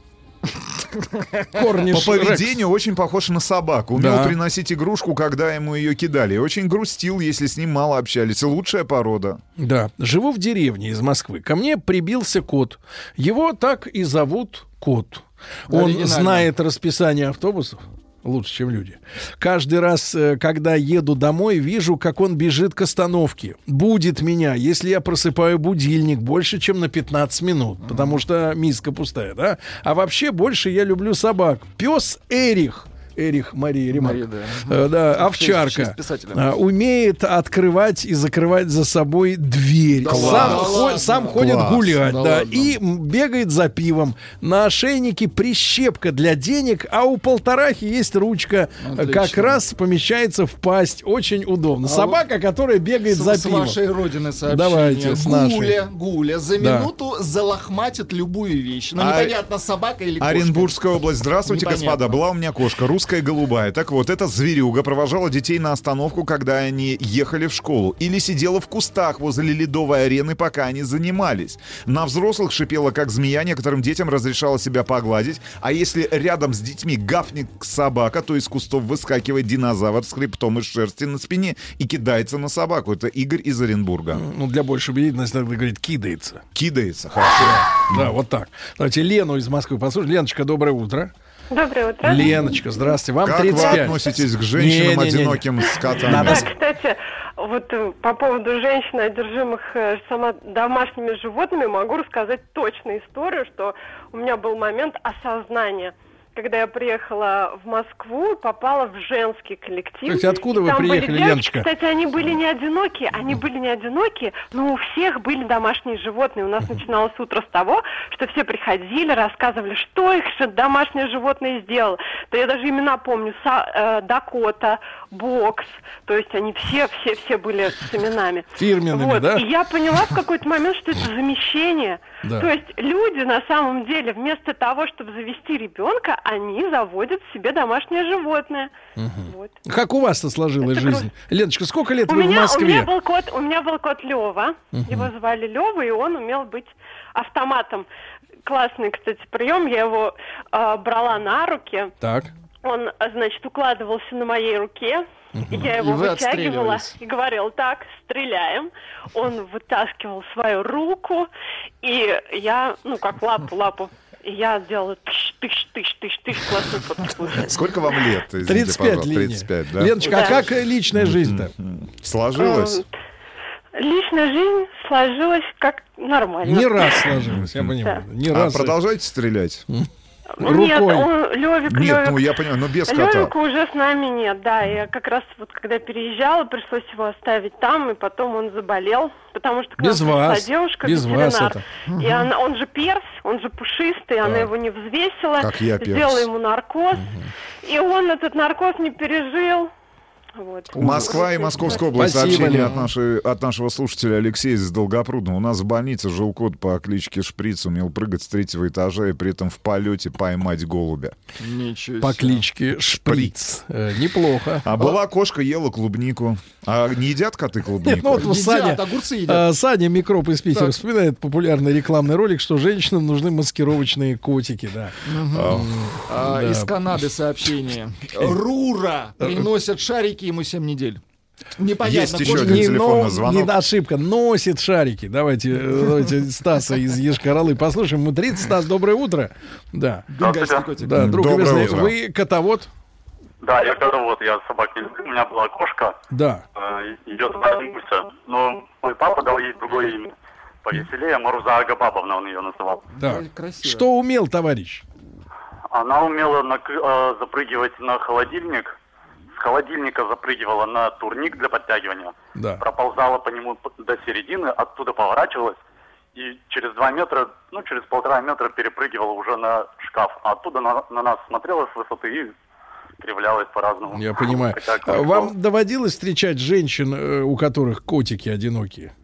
[1.52, 3.96] Корниш По поведению очень похож на собаку.
[3.96, 4.24] Умел Да.
[4.24, 6.36] приносить игрушку, когда ему ее кидали.
[6.36, 8.44] И очень грустил, если с ним мало общались.
[8.44, 9.40] Лучшая порода.
[9.56, 11.42] Да, живу в деревне из Москвы.
[11.42, 12.80] Ко мне прибился кот.
[13.16, 15.24] Его так и зовут кот.
[15.70, 17.80] Он знает расписание автобусов.
[18.28, 18.98] Лучше, чем люди.
[19.40, 23.56] Каждый раз, э, когда еду домой, вижу, как он бежит к остановке.
[23.68, 29.34] Будет меня, если я просыпаю будильник больше, чем на 15 минут, потому что миска пустая,
[29.34, 29.60] да?
[29.86, 31.62] А вообще больше я люблю собак.
[31.78, 32.88] Пес Эрих.
[33.18, 34.14] Эрих Мария Ремарк.
[34.16, 34.28] Мария,
[34.70, 34.76] да.
[34.76, 35.96] Э, да, овчарка.
[36.36, 40.04] А, умеет открывать и закрывать за собой дверь.
[40.04, 40.98] Да сам ладно, хо- ладно.
[41.00, 41.74] сам ходит Класс.
[41.74, 42.52] гулять, Да да, ладно.
[42.52, 44.16] и бегает за пивом.
[44.42, 49.14] На ошейнике прищепка для денег, а у полторахи есть ручка, Отлично.
[49.14, 51.02] как раз помещается в пасть.
[51.04, 51.88] Очень удобно.
[51.88, 53.62] А Собака, которая бегает С, за с пивом.
[53.62, 54.58] вашей родины сообщение.
[54.70, 55.56] Давайте, с нашей.
[55.56, 56.80] Гуля, Гуля за Да.
[56.80, 58.92] минуту залохматит любую вещь.
[58.92, 60.30] Но А- непонятно, собака или кошка.
[60.30, 61.20] Оренбургская область.
[61.20, 61.86] Здравствуйте, Непонятно.
[61.88, 62.08] господа.
[62.10, 62.86] Была у меня кошка.
[62.86, 63.72] Русская Белгородская голубая.
[63.72, 67.96] Так вот, эта зверюга провожала детей на остановку, когда они ехали в школу.
[68.00, 71.58] Или сидела в кустах возле ледовой арены, пока они занимались.
[71.86, 75.40] На взрослых шипела, как змея, некоторым детям разрешала себя погладить.
[75.62, 80.66] А если рядом с детьми гафнет собака, то из кустов выскакивает динозавр с хребтом из
[80.66, 82.94] шерсти на спине и кидается на собаку.
[82.94, 84.16] Это Игорь из Оренбурга.
[84.16, 86.42] Ну, для большей убедительности надо говорить кидается.
[86.54, 87.44] Кидается, хорошо.
[87.98, 88.50] Да, вот так.
[88.78, 90.14] Давайте Лену из Москвы послушаем.
[90.14, 91.14] Леночка, доброе утро.
[91.50, 92.10] Доброе утро.
[92.10, 93.18] Леночка, здравствуйте.
[93.18, 93.74] Вам Как 35.
[93.74, 96.12] вы относитесь к женщинам, одиноким с котами?
[96.12, 96.98] Надо Да, кстати,
[97.38, 103.76] вот э, по поводу женщин, одержимых э, сама домашними животными, могу рассказать точную историю, что
[104.12, 105.94] у меня был момент осознания.
[106.38, 110.14] Когда я приехала в Москву, попала в женский коллектив.
[110.14, 111.60] Кстати, откуда И вы там были приехали, девочки, Леночка?
[111.62, 116.46] Кстати, они были не одинокие, они были не одинокие, но у всех были домашние животные.
[116.46, 117.82] У нас начиналось утро с того,
[118.12, 121.98] что все приходили, рассказывали, что их же домашнее животное сделало.
[122.30, 123.34] То я даже имена помню.
[123.44, 124.78] Са- э, Дакота,
[125.12, 125.66] Бокс.
[126.06, 128.46] То есть они все, все, все были с именами.
[128.56, 129.22] Фирменными, Вот.
[129.22, 129.36] да?
[129.38, 132.00] И я поняла в какой-то момент, что это замещение.
[132.24, 132.40] Да.
[132.42, 138.04] То есть люди на самом деле вместо того, чтобы завести ребенка, они заводят себе домашнее
[138.06, 138.70] животное.
[139.34, 139.52] Вот.
[139.70, 141.12] Как у вас-то сложилась Это жизнь?
[141.30, 142.68] Леночка, сколько лет У вы в меня, у Москве?
[142.68, 144.56] меня был кот, у меня был кот Лева.
[144.72, 144.86] Мгм.
[144.90, 146.66] Его звали Лева, и он умел быть
[147.14, 147.86] автоматом.
[148.44, 149.68] Классный, кстати, прием.
[149.68, 150.16] Я его
[150.52, 151.92] э, брала на руки.
[152.00, 152.26] Так.
[152.64, 155.06] Он, а, значит, укладывался на моей руке.
[155.52, 158.72] Я его И вы вытягивала и говорил, так, стреляем.
[159.14, 161.28] Он вытаскивал свою руку,
[161.82, 163.90] и я, ну, как лапу, лапу,
[164.24, 166.98] и я делала тыщ, тыщ, тыщ, тыщ, тыщ, классный кот.
[167.12, 167.50] Слушай.
[167.50, 168.26] Сколько вам лет?
[168.34, 169.28] Извините, 35 пожалуйста, Лене.
[169.28, 169.80] 35, да?
[169.82, 170.28] Леночка, а Да.
[170.28, 171.52] как э, личная жизнь-то?
[172.04, 172.80] Сложилось?
[172.80, 172.86] Эм,
[173.80, 176.50] Личная жизнь сложилась как нормально.
[176.52, 178.04] Не раз сложилась, я понимаю.
[178.08, 178.54] Не А раз.
[178.54, 179.66] продолжаете стрелять?
[180.38, 180.96] Нет, рукой.
[180.96, 183.20] он, Левик, Нет, Левик, ну я понимаю, но без кота.
[183.20, 184.62] Левика уже с нами нет, да.
[184.62, 189.64] Я как раз вот когда переезжала, пришлось его оставить там, и потом он заболел, потому
[189.64, 191.62] что к нам Без пришла вас, девушка, без вас это.
[192.02, 195.92] И она, он же перс, он же пушистый, она его не взвесила, Как я перс.
[195.92, 196.98] сделала ему наркоз,
[197.64, 199.70] и он этот наркоз не пережил.
[200.38, 200.70] Вот.
[200.76, 202.12] Москва и Московская область.
[202.14, 202.68] Спасибо, Сообщение Лена.
[202.70, 205.38] от, нашей, от нашего слушателя Алексея из Долгопрудного.
[205.38, 209.14] У нас в больнице жил кот по кличке Шприц, умел прыгать с третьего этажа и
[209.14, 211.14] при этом в полете поймать голубя.
[211.46, 213.64] Ничего По кличке Шприц.
[213.68, 214.62] Э, Неплохо.
[214.64, 216.38] А была кошка, ела клубнику.
[216.66, 218.00] А не едят коты Нет, клубнику?
[218.04, 219.52] ну вот Едят, Саня, огурцы едят.
[219.52, 220.74] э, Саня Микроп из Питера Так.
[220.74, 224.92] вспоминает популярный рекламный ролик, что женщинам нужны маскировочные котики, да.
[226.10, 226.52] А, Да.
[226.52, 227.92] Из Канады сообщение.
[228.20, 231.00] Рура приносят шарики ему 7 недель.
[231.60, 232.00] Непонятно.
[232.00, 233.34] Есть еще один Не, телефонный но- звонок.
[233.46, 235.08] не ошибка, носит шарики.
[235.08, 238.14] Давайте, э, давайте Стаса из Ешкаралы послушаем.
[238.14, 238.40] 30.
[238.46, 239.30] Стас, доброе утро.
[239.72, 240.04] Да,
[240.64, 240.88] котик.
[240.88, 241.76] да, друг Доброе любезный, утро.
[241.78, 242.68] вы котовод?
[243.42, 246.44] Да, я когда вот, я собак не люблю, у меня была кошка, Да.
[246.56, 250.12] э, идет Муся, но мой папа дал ей другое имя,
[250.64, 252.84] повеселее, Маруза Агабабовна он ее называл.
[253.02, 253.64] Ой, красиво.
[253.70, 254.82] Что умел товарищ?
[255.70, 258.80] Она умела накры- э, запрыгивать на холодильник,
[259.38, 262.56] с холодильника запрыгивала на турник для подтягивания, Да.
[262.56, 265.58] проползала по нему до середины, оттуда поворачивалась,
[266.16, 270.84] и через два метра, ну, через полтора метра перепрыгивала уже на шкаф, а оттуда на,
[270.90, 272.32] на нас смотрела с высоты и
[273.02, 274.00] кривлялась по-разному.
[274.00, 274.56] Я понимаю.
[274.56, 278.96] Хотя А Вам доводилось встречать женщин, э, у которых котики одинокие?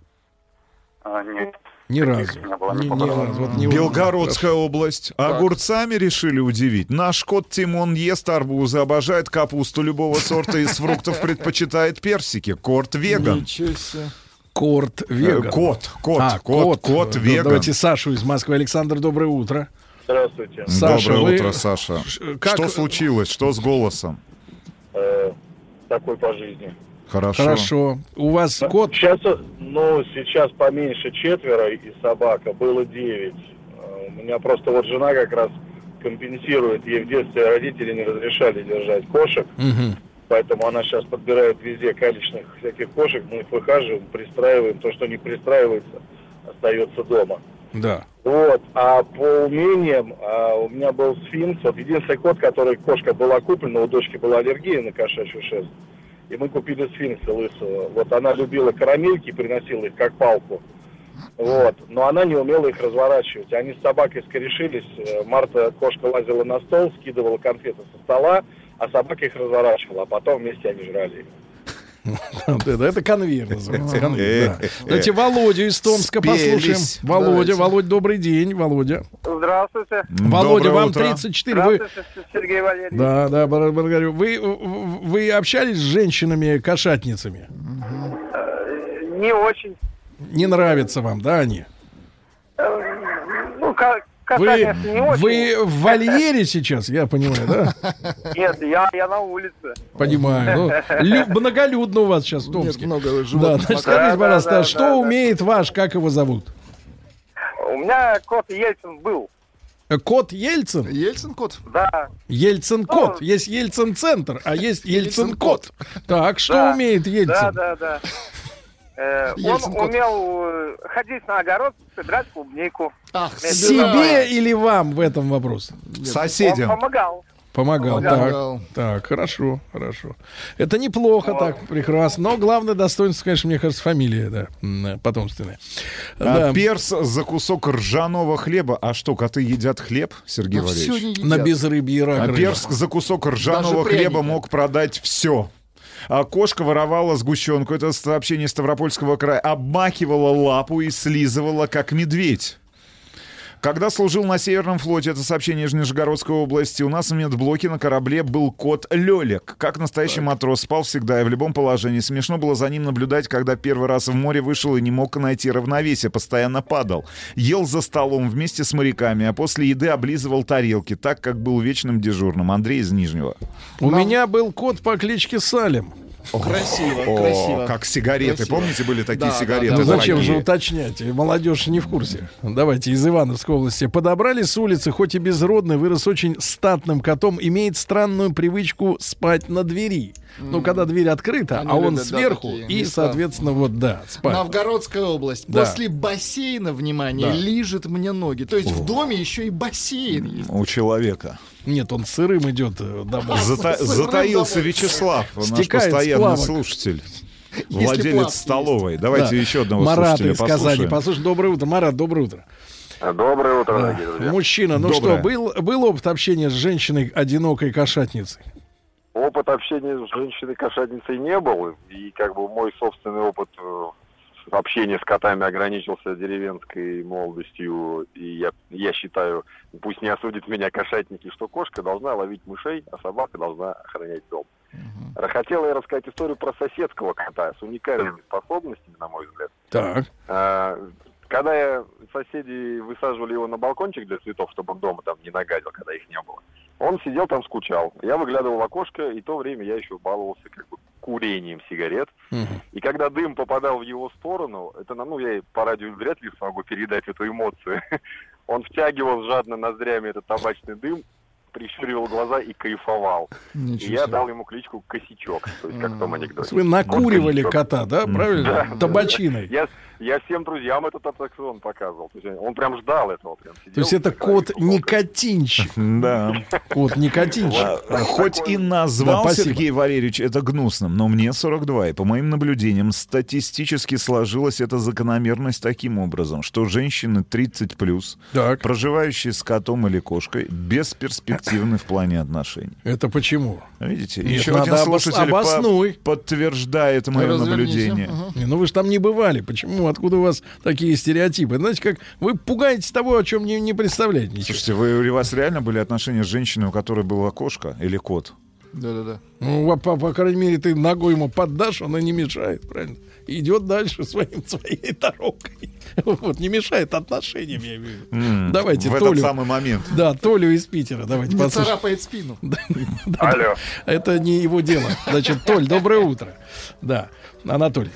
[1.03, 1.55] А, нет.
[1.89, 2.39] Ни разу.
[2.39, 3.33] не было, Ни, разу.
[3.33, 5.11] Вот не Белгородская область.
[5.17, 6.89] Огурцами решили удивить.
[6.89, 12.53] Наш кот Тимон ест арбузы, обожает капусту любого сорта, из фруктов предпочитает персики.
[12.53, 13.41] Корт веган.
[13.41, 14.09] Ничего себе.
[14.53, 15.47] Корт веган.
[15.47, 17.43] Э, кот, кот, А, кот, кот Да, веган.
[17.43, 18.55] Давайте Сашу из Москвы.
[18.55, 19.67] Александр, доброе утро.
[20.05, 20.65] Здравствуйте.
[20.67, 22.03] Саша, Доброе вы- утро, Саша.
[22.39, 23.29] Как- Что случилось?
[23.29, 24.19] Что с голосом?
[24.93, 25.31] Э,
[25.89, 26.75] такой по жизни.
[27.13, 27.43] Хорошо.
[27.43, 27.97] Хорошо.
[28.15, 28.91] У вас кот?
[28.95, 33.35] Сейчас, э, ну, сейчас поменьше четверо и собака, было девять.
[33.77, 35.49] Э, У меня просто вот жена как раз
[36.01, 36.85] компенсирует.
[36.87, 39.95] Ей в детстве родители не разрешали держать кошек, Мгм.
[40.27, 43.23] поэтому она сейчас подбирает везде калечных всяких кошек.
[43.29, 44.79] Мы их выхаживаем, пристраиваем.
[44.79, 46.01] То, что не пристраивается,
[46.49, 47.39] остается дома.
[47.73, 48.05] Да.
[48.23, 53.39] Вот, а по умениям, а, у меня был сфинкс, вот единственный кот, который кошка была
[53.39, 55.69] куплена, у дочки была аллергия на кошачью шерсть,
[56.33, 57.89] и мы купили сфинкса лысого.
[57.89, 60.61] Вот она любила карамельки, приносила их как палку,
[61.37, 63.53] вот, но она не умела их разворачивать.
[63.53, 68.43] Они с собакой скорешились, э, Марта кошка лазила на стол, скидывала конфеты со стола,
[68.79, 71.25] а собака их разворачивала, а потом вместе они жрали их.
[72.05, 73.95] Это, конвейер называется.
[73.95, 74.67] Э, конвейер, да.
[74.85, 76.77] Давайте Володю из Томска послушаем.
[77.01, 79.03] Володя, Володь, добрый день, Володя.
[79.23, 80.03] Здравствуйте.
[80.09, 81.01] Володя, вам утро.
[81.03, 81.61] 34.
[81.61, 82.97] Вы, Здравствуйте, Сергей Валерьевич.
[82.97, 84.11] да, да, благодарю.
[84.11, 87.47] Вы, вы общались с женщинами-кошатницами?
[88.33, 89.75] Э, Не очень.
[90.31, 91.65] Не нравятся вам, да, они?
[92.57, 92.63] Э,
[93.59, 94.05] Ну, как
[94.37, 95.21] Вы, касательно не очень.
[95.21, 97.73] вы в вольере сейчас, я понимаю, да?
[98.35, 99.73] Нет, я, я на улице.
[99.97, 100.57] Понимаю.
[100.57, 100.71] Ну,
[101.03, 102.85] лю- многолюдно у вас сейчас в Томске.
[102.85, 103.61] много Да, животных.
[103.61, 104.95] значит, Да, скажите, да, пожалуйста, да, что да, да.
[104.95, 106.47] умеет ваш, как его зовут?
[107.69, 109.29] У меня кот Ельцин был.
[109.89, 110.87] Э, Кот Ельцин?
[110.87, 111.57] Ельцин кот?
[111.73, 112.07] Да.
[112.29, 113.19] Ельцин кот.
[113.19, 115.71] Ну, Есть Ельцин центр, а есть Ельцин кот.
[116.07, 116.71] Так, что Да.
[116.73, 117.51] умеет Да, Ельцин?
[117.53, 117.99] да, да.
[118.95, 119.89] Э, Ельцин он кот.
[119.89, 122.93] умел э, ходить на огород, собирать клубнику.
[123.11, 125.71] Ах, Себе или вам в этом вопрос?
[125.99, 126.69] Он Соседям.
[126.69, 127.25] помогал.
[127.53, 128.01] Помогал.
[128.01, 128.59] Помогал.
[128.59, 130.15] Так, так, хорошо, хорошо.
[130.57, 132.31] Это неплохо, так, прекрасно.
[132.31, 135.59] Но главное достоинство, конечно, мне кажется, фамилия, да, потомственная.
[136.17, 136.53] А, Да.
[136.53, 138.77] Перс за кусок ржаного хлеба.
[138.81, 141.19] А что, коты едят хлеб, Сергей Да Валерьевич?
[141.19, 142.37] На безрыбье рак А рыба.
[142.37, 145.47] Перск за кусок ржаного хлеба мог продать все.
[146.07, 152.57] А кошка воровала сгущенку, это сообщение Ставропольского края, обмахивала лапу и слизывала, как медведь.
[153.63, 157.79] Когда служил на Северном флоте, это сообщение из Нижегородской области, у нас в медблоке на
[157.79, 159.55] корабле был кот Лёлик.
[159.57, 162.01] Как настоящий матрос, спал всегда и в любом положении.
[162.01, 165.49] Смешно было за ним наблюдать, когда первый раз в море вышел и не мог найти
[165.49, 167.05] равновесие, постоянно падал.
[167.35, 172.01] Ел за столом вместе с моряками, а после еды облизывал тарелки, так как был вечным
[172.01, 172.51] дежурным.
[172.51, 173.37] Андрей из Нижнего.
[173.79, 175.93] У меня был кот по кличке Салим.
[176.31, 177.65] Красиво, О, красиво.
[177.67, 178.37] как сигареты.
[178.37, 178.55] Красиво.
[178.55, 179.75] Помните, были такие Да, да, сигареты?
[179.75, 181.01] Ну зачем же уточнять?
[181.01, 182.29] Молодежь не в курсе.
[182.41, 183.87] Давайте из Ивановской области.
[183.87, 189.63] Подобрали с улицы, хоть и безродный, вырос очень статным котом, имеет странную привычку спать на
[189.63, 190.13] двери.
[190.39, 193.05] Ну, когда дверь открыта, Они а он любят, сверху, и, места.
[193.05, 194.33] соответственно, вот, да, спать.
[194.33, 195.45] Новгородская область.
[195.47, 195.59] Да.
[195.59, 197.33] После бассейна, внимание, Да.
[197.33, 198.43] лижет мне ноги.
[198.45, 200.49] То есть в доме еще и бассейн есть.
[200.49, 201.37] У человека.
[201.65, 203.37] Нет, он сырым идет э, домой.
[203.39, 204.67] Зата- сырым затаился домой.
[204.69, 207.01] Вячеслав, наш Стекает с постоянный слушатель.
[207.69, 208.97] Если Владелец столовой.
[208.97, 209.35] Давайте Да.
[209.35, 210.57] еще одного Марат слушателя из Казани.
[210.63, 210.89] послушаем.
[210.89, 211.65] Послушай, доброе утро.
[211.67, 212.45] Марат, доброе утро.
[212.99, 214.31] Доброе утро, дорогие друзья.
[214.31, 215.15] Мужчина, ну Доброе.
[215.17, 218.41] что, был, был опыт общения с женщиной одинокой кошатницей?
[219.13, 223.49] Опыт общения с женщиной-кошатницей не был, и как бы мой собственный опыт
[224.51, 229.45] общения с котами ограничился деревенской молодостью, и я, я считаю,
[229.81, 234.45] пусть не осудят меня кошатники, что кошка должна ловить мышей, а собака должна охранять дом.
[235.15, 239.51] Хотел я рассказать историю про соседского кота с уникальными способностями, на мой взгляд.
[239.69, 240.05] Так.
[240.27, 240.79] А,
[241.27, 245.69] Когда я, соседи высаживали его на балкончик для цветов, чтобы он дома там не нагадил,
[245.71, 246.41] когда их не было,
[246.83, 247.93] он сидел там, скучал.
[248.01, 252.09] Я выглядывал в окошко, и то время я еще баловался как бы курением сигарет.
[252.73, 256.63] И когда дым попадал в его сторону, это, ну, я по радио вряд ли смогу
[256.63, 257.81] передать эту эмоцию.
[258.47, 261.03] Он втягивал жадно ноздрями этот табачный дым,
[261.53, 263.29] прищуривал глаза и кайфовал.
[263.53, 266.53] И я дал ему кличку Косячок, то есть как в том анекдоте.
[266.53, 268.05] Вы накуривали кота, да?
[268.05, 268.67] Правильно?
[268.71, 269.47] Да, Табачиной.
[269.47, 269.67] Я,
[269.99, 272.09] я всем друзьям этот аттракцион показывал.
[272.09, 273.35] То есть он прям ждал этого.
[273.35, 275.71] Прям То есть это кот никотинчик.
[276.03, 276.33] Да.
[276.69, 277.61] Кот никотинчик.
[277.89, 279.29] А, Хоть и назвал.
[279.29, 285.61] Сергей Валерьевич это гнусным, но мне 42, и по моим наблюдениям статистически сложилась эта закономерность
[285.61, 288.17] таким образом, что женщины 30 плюс,
[288.61, 290.47] проживающие с котом или кошкой,
[291.43, 292.77] бесперспективны в плане отношений.
[292.83, 293.61] Это почему?
[293.79, 295.93] Видите, Нет, еще надо один обос- слушатель по- обоснуй.
[296.03, 297.89] подтверждает мое Разверните.
[297.89, 298.09] наблюдение.
[298.35, 299.41] Не, ну вы же там не бывали.
[299.41, 299.87] Почему?
[299.87, 301.57] Откуда у вас такие стереотипы?
[301.57, 304.45] Знаете, как вы пугаетесь того, о чем не, не представляете ничего.
[304.45, 308.33] Слушайте, вы, у вас реально были отношения с женщиной, у которой была кошка или кот?
[308.73, 309.19] Да-да-да.
[309.39, 312.97] Ну, по, по крайней мере, ты ногой ему поддашь, она не мешает, правильно?
[313.27, 315.69] Идет дальше своим, своей дорогой.
[316.03, 318.51] Вот, не мешает отношениям, я имею в виду.
[318.51, 319.11] Давайте в Толю.
[319.11, 319.83] этот самый момент.
[319.95, 321.05] Да, Толю из Питера.
[321.05, 322.37] Давайте Не царапает спину.
[323.19, 323.55] Алло.
[323.85, 324.89] Это не его дело.
[325.07, 326.35] Значит, Толь, доброе утро.
[326.81, 327.09] Да,
[327.47, 327.91] Анатолий.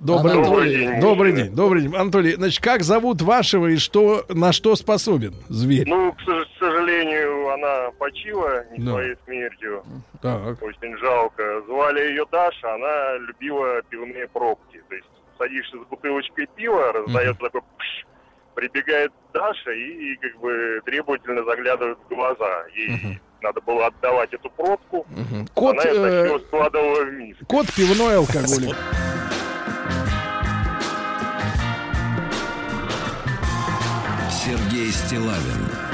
[0.00, 0.86] Доброе Анатолий.
[0.88, 1.00] утро.
[1.00, 1.96] Добрый день, добрый день.
[1.96, 5.88] Анатолий, значит, как зовут вашего и что, на что способен зверь?
[5.88, 8.92] Ну, к сож- к сожалению, она почила не Да.
[8.92, 9.82] своей смертью.
[10.22, 10.62] Так.
[10.62, 11.62] Очень жалко.
[11.66, 14.80] Звали ее Даша, она любила пивные пробки.
[14.88, 15.06] То есть
[15.36, 18.06] садишься с бутылочкой пива, раздается такой пш,
[18.54, 22.64] прибегает Даша и, как бы требовательно заглядывает в глаза.
[22.74, 25.06] Ей надо было отдавать эту пробку.
[25.54, 27.46] Кот, она это э, все складывала в миску.
[27.46, 28.76] Кот пивной алкоголик.
[34.48, 35.87] Сергей Стилавин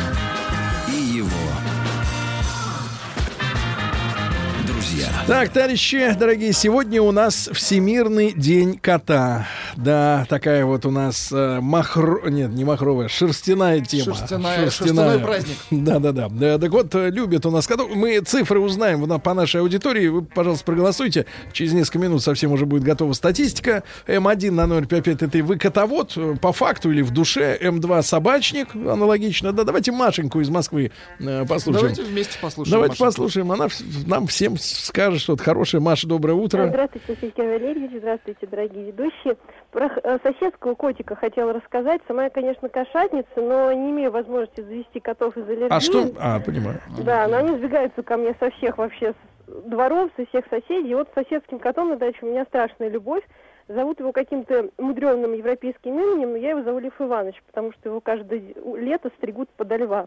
[4.95, 5.09] друзья.
[5.27, 9.47] Так, товарищи, дорогие, сегодня у нас Всемирный день кота.
[9.77, 12.29] Да, такая вот у нас э, махро...
[12.29, 14.15] Нет, не махровая, шерстяная тема.
[14.15, 15.57] Шерстяная- шерстяной праздник.
[15.71, 16.29] Да-да-да.
[16.31, 17.91] Да, так вот, э, любят у нас котов.
[17.95, 20.07] Мы цифры узнаем на- по нашей аудитории.
[20.09, 21.27] Вы, пожалуйста, проголосуйте.
[21.53, 23.83] Через несколько минут совсем уже будет готова статистика.
[24.07, 27.59] М1 на 055 вы котовод э, по факту или в душе.
[27.61, 29.53] М2 собачник, аналогично.
[29.53, 31.89] Да, давайте Машеньку из Москвы э, послушаем.
[31.95, 32.73] Давайте вместе послушаем.
[32.73, 33.05] Давайте Машеньку.
[33.07, 33.53] послушаем.
[33.53, 33.69] Она
[34.07, 35.83] нам всем скажет что-то хорошее.
[35.83, 36.67] Маша, доброе утро.
[36.67, 39.37] Здравствуйте, Сергей Валерьевич, здравствуйте, дорогие ведущие.
[39.71, 42.03] Про э, соседского котика хотела рассказать.
[42.07, 45.75] Сама я, конечно, кошатница, но не имею возможности завести котов из аллергии.
[45.75, 46.07] А что?
[46.19, 46.81] А, понимаю.
[47.03, 49.15] Да, но они сбегаются ко мне со всех вообще
[49.47, 50.91] дворов, со всех соседей.
[50.91, 53.25] И вот с соседским котом на даче у меня страшная любовь.
[53.67, 58.01] Зовут его каким-то мудреным европейским именем, но я его зову Лев Иванович, потому что его
[58.03, 58.43] каждое
[58.77, 60.07] лето стригут подо льва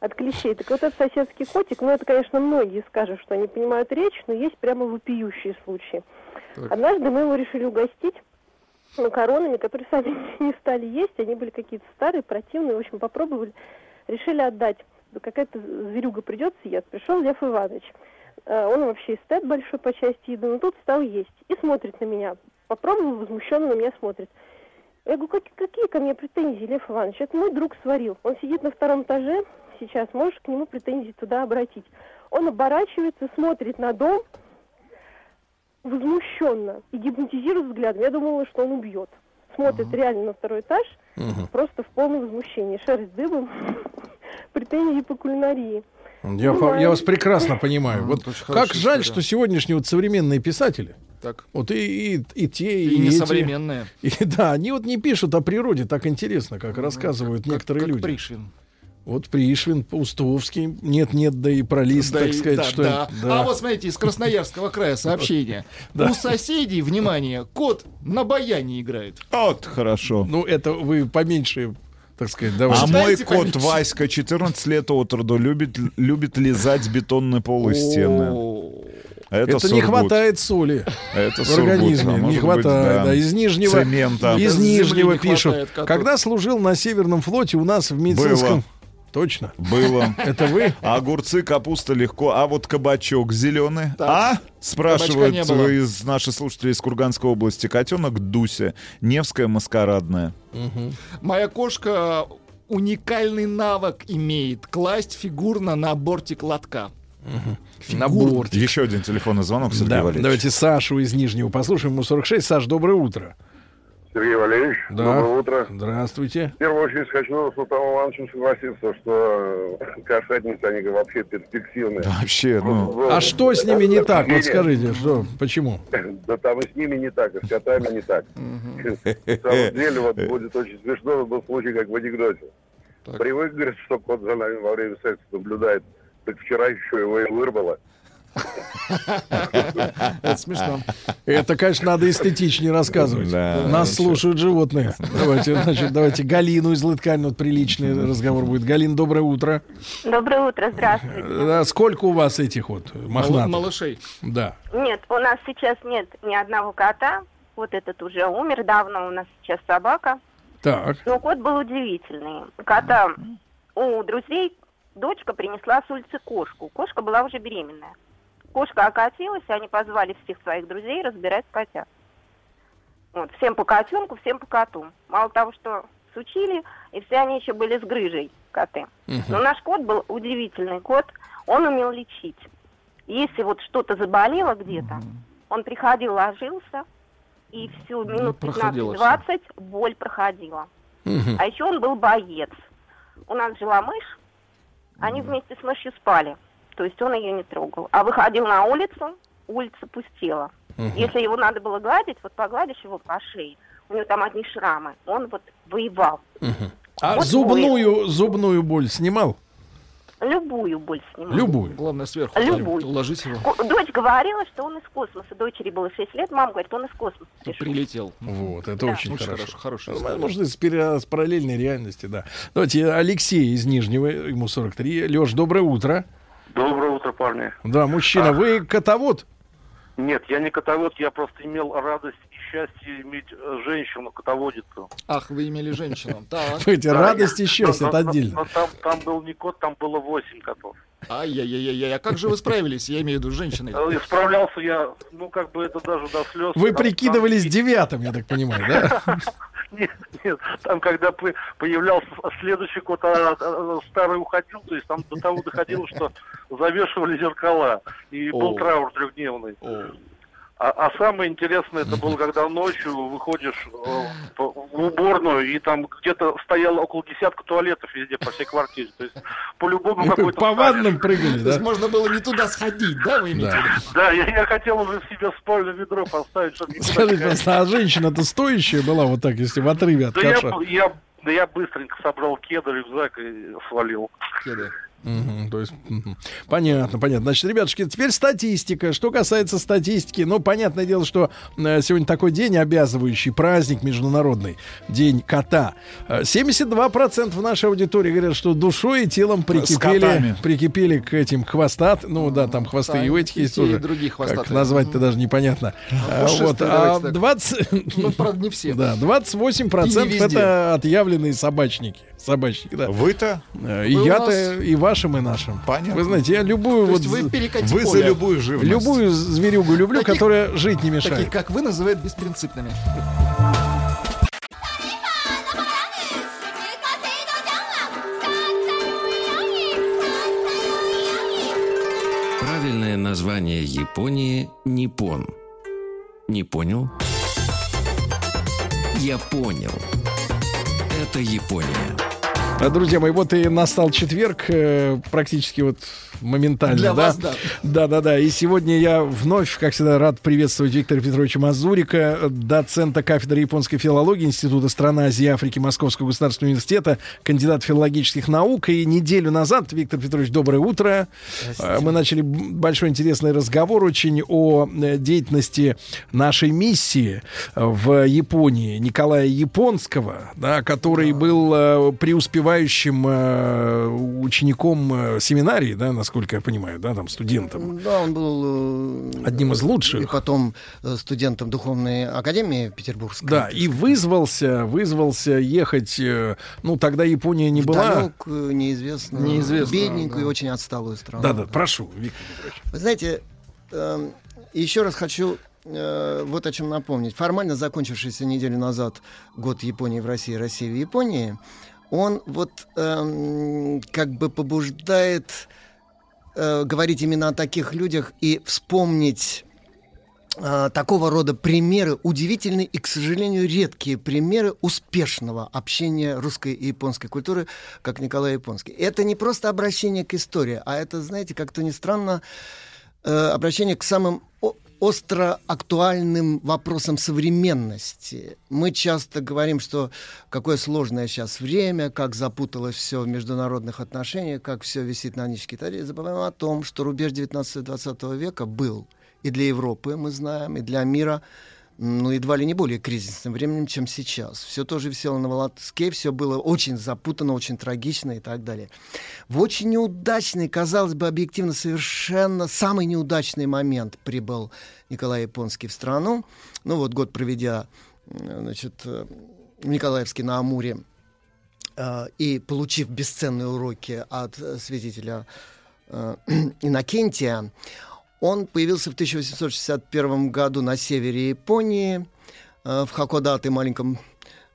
[0.00, 0.54] от клещей.
[0.54, 4.34] Так вот этот соседский котик, ну это, конечно, многие скажут, что они понимают речь, но
[4.34, 6.02] есть прямо вопиющие случаи.
[6.70, 8.14] Однажды мы его решили угостить
[8.98, 13.52] макаронами, которые сами не стали есть, они были какие-то старые, противные, в общем, попробовали,
[14.06, 14.78] решили отдать.
[15.12, 16.86] Да какая-то зверюга придет съест.
[16.88, 17.84] Пришел Лев Иванович.
[18.46, 22.04] Э, Он вообще эстет большой по части еды, но тут стал есть и смотрит на
[22.04, 22.36] меня.
[22.66, 24.28] Попробовал, возмущенно на меня смотрит.
[25.04, 27.16] Я говорю, «Как- какие ко мне претензии, Лев Иванович?
[27.20, 28.16] Это мой друг сварил.
[28.22, 29.44] Он сидит на втором этаже
[29.80, 31.84] сейчас, можешь к нему претензии туда обратить.
[32.30, 34.22] Он оборачивается, смотрит на дом,
[35.82, 38.02] возмущенно и гипнотизирует взглядом.
[38.02, 39.10] Я думала, что он убьет.
[39.54, 40.82] Смотрит реально на второй этаж,
[41.52, 42.80] просто в полном возмущении.
[42.84, 43.48] Шерсть дыбом,
[44.52, 45.84] претензии по кулинарии.
[46.24, 48.04] Я, по- я вас прекрасно понимаю.
[48.04, 49.02] Вот как жаль, история.
[49.02, 51.44] что сегодняшние вот современные писатели, Так.
[51.52, 53.84] вот и, и, и те, и, И эти, несовременные.
[54.02, 58.02] и, да, они вот не пишут о природе так интересно, как рассказывают некоторые как люди.
[58.02, 58.50] Пришвин.
[59.04, 62.82] Вот Пришвин, Паустовский, нет-нет, да и про лист, Да так и- сказать, да, что...
[62.82, 63.08] да.
[63.22, 63.40] да.
[63.40, 65.64] А вот смотрите, из Красноярского края сообщение.
[65.94, 66.10] Да.
[66.10, 69.18] У соседей, внимание, кот на баяне играет.
[69.30, 70.24] Вот, хорошо.
[70.28, 71.74] Ну, это вы поменьше,
[72.16, 72.86] так сказать, А давайте.
[72.86, 73.58] мой Читайте кот поменьше.
[73.60, 78.72] Васька, 14 лет от роду, любит, любит лизать бетонный пол и стены.
[79.30, 82.12] Это, Это не хватает соли Это в сургут, организме.
[82.14, 83.04] а не может быть, хватает.
[83.04, 83.14] да.
[83.14, 84.36] Из Нижнего, Цемента.
[84.36, 85.54] из Нижнего не пишут.
[85.56, 85.88] хватает.
[85.88, 88.48] Когда служил на Северном флоте, у нас в медицинском...
[88.60, 88.62] Было.
[89.14, 89.52] Точно.
[89.56, 90.12] Было.
[90.18, 90.74] Это вы?
[90.82, 92.32] А огурцы, капуста легко.
[92.32, 93.92] А вот кабачок зеленый.
[93.96, 94.08] Так.
[94.08, 94.38] А?
[94.58, 97.68] Спрашивают из наши слушатели из Курганской области.
[97.68, 98.74] Котенок Дуся.
[99.00, 100.34] Невская маскарадная.
[101.22, 102.26] Моя кошка
[102.68, 106.90] уникальный навык имеет класть фигурно на бортик лотка.
[107.92, 108.58] На борте.
[108.58, 110.22] Еще один телефонный звонок, Сергей Да, Валерьевич.
[110.24, 111.94] давайте Сашу из Нижнего послушаем.
[111.94, 112.44] Ему 46.
[112.44, 113.36] Саш, доброе утро.
[114.14, 115.04] Сергей Валерьевич, Да.
[115.16, 115.66] доброе утро.
[115.68, 116.52] Здравствуйте.
[116.54, 122.02] В первую очередь хочу с Султаном Ивановичем согласиться, что э, кошатницы, они вообще перспективные.
[122.04, 123.10] Вообще, ну...
[123.10, 124.28] А что с ними не так?
[124.28, 125.80] Вот скажите, что, почему?
[126.28, 128.24] Да там и с ними не так, и с котами не так.
[128.36, 132.46] На самом деле, вот будет очень смешно, был случай, как в анекдоте.
[133.18, 135.82] Привык, говорит, что кот за нами во время секса наблюдает.
[136.24, 137.78] Так вчера еще его и вырвало.
[140.22, 140.80] Это смешно.
[141.26, 143.30] Это, конечно, надо эстетичнее рассказывать.
[143.30, 143.62] Да.
[143.66, 144.94] Нас слушают животные.
[145.18, 147.24] Давайте, значит, давайте Галину из Лыткань.
[147.24, 148.64] Вот приличный разговор будет.
[148.64, 149.62] Галин, доброе утро.
[150.04, 151.22] Доброе утро, здравствуйте.
[151.22, 153.52] Да, сколько у вас этих вот мохнатых?
[153.52, 153.98] Малышей.
[154.22, 154.56] Да.
[154.72, 157.22] Нет, у нас сейчас нет ни одного кота.
[157.56, 160.18] Вот этот уже умер давно, у нас сейчас собака.
[160.60, 160.96] Так.
[161.06, 162.42] Но кот был удивительный.
[162.64, 163.08] Кота
[163.74, 164.56] у друзей
[164.94, 166.68] дочка принесла с улицы кошку.
[166.72, 167.92] Кошка была уже беременная.
[168.54, 171.88] Кошка окатилась, и они позвали всех своих друзей разбирать котят.
[173.12, 174.86] Вот, всем по котенку, всем по коту.
[175.08, 176.62] Мало того, что сучили,
[176.92, 178.86] и все они еще были с грыжей, коты.
[179.28, 181.04] Но наш кот был удивительный кот,
[181.46, 182.38] он умел лечить.
[183.08, 185.00] Если вот что-то заболело где-то,
[185.48, 186.84] он приходил, ложился,
[187.50, 190.68] и всю минут проходило 15-20 боль проходила.
[191.04, 192.50] А еще он был боец.
[193.26, 194.18] У нас жила мышь,
[195.00, 196.36] они вместе с мышью спали.
[196.76, 197.88] То есть он ее не трогал.
[197.92, 200.50] А выходил на улицу, улица пустела.
[200.96, 203.56] Если его надо было гладить, вот погладишь его по шее,
[203.88, 206.20] у него там одни шрамы, он вот воевал.
[207.00, 209.36] А Вот зубную, зубную боль снимал?
[210.20, 211.32] Любую боль снимал.
[211.34, 211.74] Любую.
[211.74, 212.86] Главное, сверху Любую.
[212.86, 213.36] уложить его.
[213.68, 215.34] Дочь говорила, что он из космоса.
[215.34, 217.58] Дочери было 6 лет, мама говорит, он из космоса пришел.
[217.66, 218.12] Прилетел.
[218.20, 218.92] Вот, это Да.
[218.92, 219.42] очень, Очень хорошо.
[219.42, 220.18] хорошо, хорошая Ну, история.
[220.18, 222.24] Может, из, пере- с параллельной реальности, да.
[222.54, 225.08] Давайте Алексей из Нижнего, ему 43.
[225.08, 226.04] Леш, доброе утро.
[226.54, 227.52] Доброе утро, парни.
[227.64, 228.32] Да, мужчина, А.
[228.32, 229.26] вы котовод?
[229.96, 234.88] Нет, я не котовод, я просто имел радость и счастье иметь э, женщину, котоводицу.
[235.06, 236.24] Ах, вы имели женщину.
[236.66, 238.34] Эти Да, радость и счастье, это но- отдельно.
[238.40, 240.76] но там, там был не кот, там было 8 котов.
[241.08, 243.72] Ай-яй-яй-яй, а как же вы справились, я имею в виду, с женщиной?
[243.76, 246.52] Э, Справлялся я, ну, как бы это даже до слез.
[246.56, 249.02] Вы прикидывались девятым, я так понимаю, да?
[249.78, 249.90] Нет,
[250.24, 252.06] нет, там, когда по- появлялся
[252.40, 256.12] следующий кот, а, а, старый уходил, то есть там до того доходило, что
[256.50, 259.56] завешивали зеркала, и был траур трехдневный.
[260.64, 264.06] А, а самое интересное, это было, когда ночью выходишь э,
[264.38, 268.88] в уборную, и там где-то стояло около десятка туалетов везде, по всей квартире.
[268.96, 269.14] То есть
[269.58, 270.40] по-любому какой-то...
[270.40, 271.64] По ваннам прыгали, То есть да?
[271.64, 273.92] можно было не туда сходить, да, вы имеете в виду?
[273.92, 279.04] Да, я, я хотел уже себе спальное ведро поставить, чтобы просто, а женщина-то стоящая была
[279.04, 280.92] вот так, если в отрыве от Да я, я,
[281.24, 284.10] да я быстренько собрал кеды, рюкзак и свалил.
[284.42, 284.72] Кеды.
[285.04, 286.16] Мгм, то есть, мгм.
[286.48, 287.24] понятно, понятно.
[287.26, 288.92] Значит, ребятушки, теперь статистика.
[288.92, 294.56] Что касается статистики, ну, понятное дело, что э, сегодня такой день обязывающий, праздник международный,
[294.88, 295.74] день кота.
[296.08, 300.36] Э, 72% нашей аудитории говорят, что душой и телом прикипели, котами.
[300.42, 302.04] прикипели к этим хвостат.
[302.08, 303.78] Ну, да, там хвосты и у этих и есть тоже.
[303.78, 304.54] другие Как хвостатые.
[304.54, 305.74] назвать-то даже непонятно.
[306.10, 307.12] А, вот, а давайте так.
[307.12, 307.96] 20...
[307.98, 308.74] Ну, правда, не все.
[308.74, 310.24] Да, И 28% не везде.
[310.36, 312.00] это отъявленные собачники.
[312.24, 312.90] Собачники, да.
[312.90, 313.42] Вы-то?
[313.62, 315.60] Э, И Вы у я-то, нас- и вашим, и нашим.
[315.66, 315.94] Понятно.
[315.94, 317.02] Вы знаете, я любую То вот...
[317.02, 317.22] есть вы
[317.78, 318.70] Вы за любую живность.
[318.70, 321.16] Любую зверюгу люблю, Таких- которая жить не мешает.
[321.16, 322.70] Таких, как вы, называют беспринципными.
[332.40, 335.28] Правильное название Японии– Ниппон.
[336.28, 336.88] Не понял?
[338.98, 339.72] Я понял.
[341.02, 342.13] Это Япония.
[342.60, 345.78] Друзья мои, вот и настал четверг, э, практически вот
[346.24, 347.02] моментально, Для да?
[347.06, 347.32] вас, да.
[347.62, 348.18] Да, да, да.
[348.18, 354.24] И сегодня я вновь, как всегда, рад приветствовать Виктора Петровича Мазурика, доцента кафедры японской филологии
[354.24, 358.68] Института стран Азии и Африки Московского государственного университета, кандидат филологических наук.
[358.70, 361.08] И неделю назад, Виктор Петрович, доброе утро.
[361.58, 365.76] Э, Мы начали большой интересный разговор очень о э, деятельности
[366.12, 367.22] нашей миссии
[367.54, 373.04] э, в Японии Николая Японского, да, который был э, преуспевающим
[374.20, 377.80] учеником семинарии, да, насколько я понимаю, да, там студентом.
[377.82, 380.02] Да, он был э, Одним из лучших.
[380.02, 383.28] И потом э, студентом Духовной Академии Петербургской.
[383.28, 387.94] Да, и вызвался, вызвался ехать, э, ну, тогда Япония не была...
[387.94, 390.22] Далекую, неизвестную, Неизвестную, бедненькую да.
[390.22, 391.22] и очень отсталую страну.
[391.22, 392.62] Да-да, прошу, Виктор Петрович.
[392.72, 393.22] Вы знаете,
[393.72, 394.12] эм,
[394.52, 397.16] еще раз хочу вот о чем напомнить.
[397.16, 399.00] Формально закончившийся неделю назад
[399.34, 401.38] год Японии в России, России в Японии,
[401.90, 405.48] он вот эм, как бы побуждает
[406.34, 409.44] э, говорить именно о таких людях и вспомнить
[410.36, 417.08] э, такого рода примеры, удивительные и, к сожалению, редкие примеры успешного общения русской и японской
[417.08, 417.46] культуры,
[417.82, 418.72] как Николай Японский.
[418.72, 422.22] Это не просто обращение к истории, а это, знаете, как-то ни странно,
[423.04, 424.22] э, обращение к самым
[424.80, 428.36] остро актуальным вопросам современности.
[428.50, 429.90] Мы часто говорим, что
[430.28, 435.56] какое сложное сейчас время, как запуталось все в международных отношениях, как все висит на ниточке.
[435.56, 438.86] И забываем о том, что рубеж 19-20 века был
[439.22, 441.22] и для Европы, мы знаем, и для мира
[441.76, 444.44] ну, едва ли не более кризисным временем, чем сейчас.
[444.44, 448.70] Все тоже висело на волоске, все было очень запутано, очень трагично и так далее.
[449.28, 454.52] В очень неудачный, казалось бы, объективно совершенно самый неудачный момент прибыл
[454.88, 456.24] Николай Японский в страну.
[456.62, 457.66] Ну вот год проведя
[458.06, 459.06] э, значит, э,
[459.60, 460.78] в Николаевске на Амуре
[461.76, 465.26] э, и получив бесценные уроки от э, святителя
[465.88, 466.16] э,
[466.60, 467.50] Иннокентия,
[468.24, 472.06] он появился в 1861 году на севере Японии,
[472.64, 473.98] э, в Хакодате, маленьком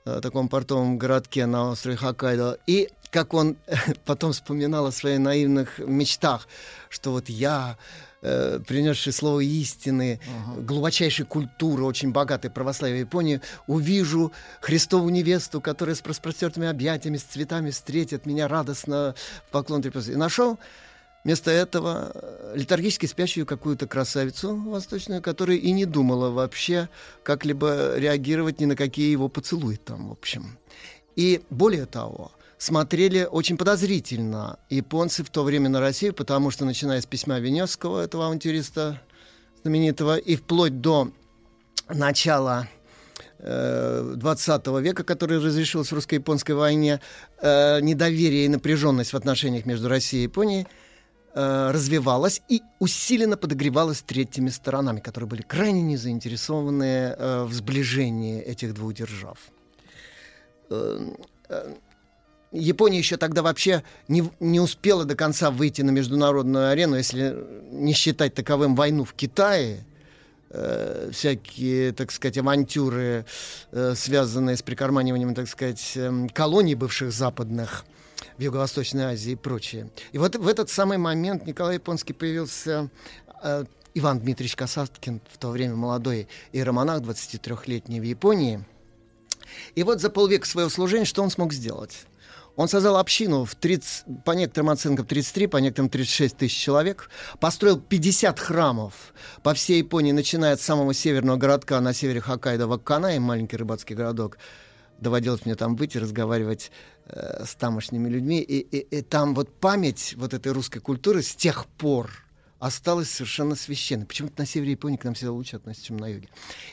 [0.04, 2.58] э, таком портовом городке на острове Хоккайдо.
[2.66, 3.56] И как он
[4.04, 6.48] потом вспоминал о своих наивных мечтах,
[6.88, 7.76] что вот я,
[8.22, 10.18] э, принесший слово истины,
[10.56, 17.70] глубочайшей культуры, очень богатой православия Японии, увижу Христову невесту, которая с распростертыми объятиями, с цветами
[17.70, 19.14] встретит меня радостно
[19.46, 20.14] в поклон трепетный.
[20.14, 20.58] И нашел
[21.22, 26.88] Вместо этого э, летаргически спящую какую-то красавицу восточную, которая и не думала вообще
[27.22, 30.58] как-либо реагировать ни на какие его поцелуи там, в общем.
[31.16, 37.02] И более того, смотрели очень подозрительно японцы в то время на Россию, потому что, начиная
[37.02, 39.02] с письма Веневского, этого авантюриста
[39.62, 41.10] знаменитого, и вплоть до
[41.88, 42.66] начала
[43.38, 47.00] э, 20 века, который разрешилась в русско-японской войне,
[47.42, 50.66] э, недоверие и напряженность в отношениях между Россией и Японией э,
[51.34, 58.74] развивалась и усиленно подогревалась третьими сторонами, которые были крайне не заинтересованы э, в сближении этих
[58.74, 59.38] двух держав.
[60.70, 61.14] Э,
[61.48, 61.74] э,
[62.52, 67.36] Япония еще тогда вообще не, не успела до конца выйти на международную арену, если
[67.70, 69.84] не считать таковым войну в Китае,
[70.50, 73.24] э, всякие, так сказать, авантюры,
[73.70, 77.84] э, связанные с прикарманиванием, так сказать, э, колоний бывших западных
[78.40, 79.90] в Юго-Восточной Азии и прочее.
[80.12, 82.88] И вот в этот самый момент Николай Японский появился
[83.42, 88.64] э, Иван Дмитриевич Касаткин, в то время молодой иеромонах, 23-летний в Японии.
[89.74, 92.06] И вот за полвека своего служения что он смог сделать?
[92.56, 97.10] Он создал общину в 30, по некоторым оценкам 33, по некоторым 36 тысяч человек,
[97.40, 99.12] построил 50 храмов
[99.42, 104.38] по всей Японии, начиная от самого северного городка на севере Хоккайдо, Вакканай, маленький рыбацкий городок.
[105.00, 106.70] Доводилось мне там быть и разговаривать
[107.06, 108.40] э, с тамошними людьми.
[108.40, 112.10] И, и, и там вот память вот этой русской культуры с тех пор
[112.60, 114.06] осталась совершенно священной.
[114.06, 116.28] Почему-то на севере Японии к нам всегда лучше относятся, чем на юге.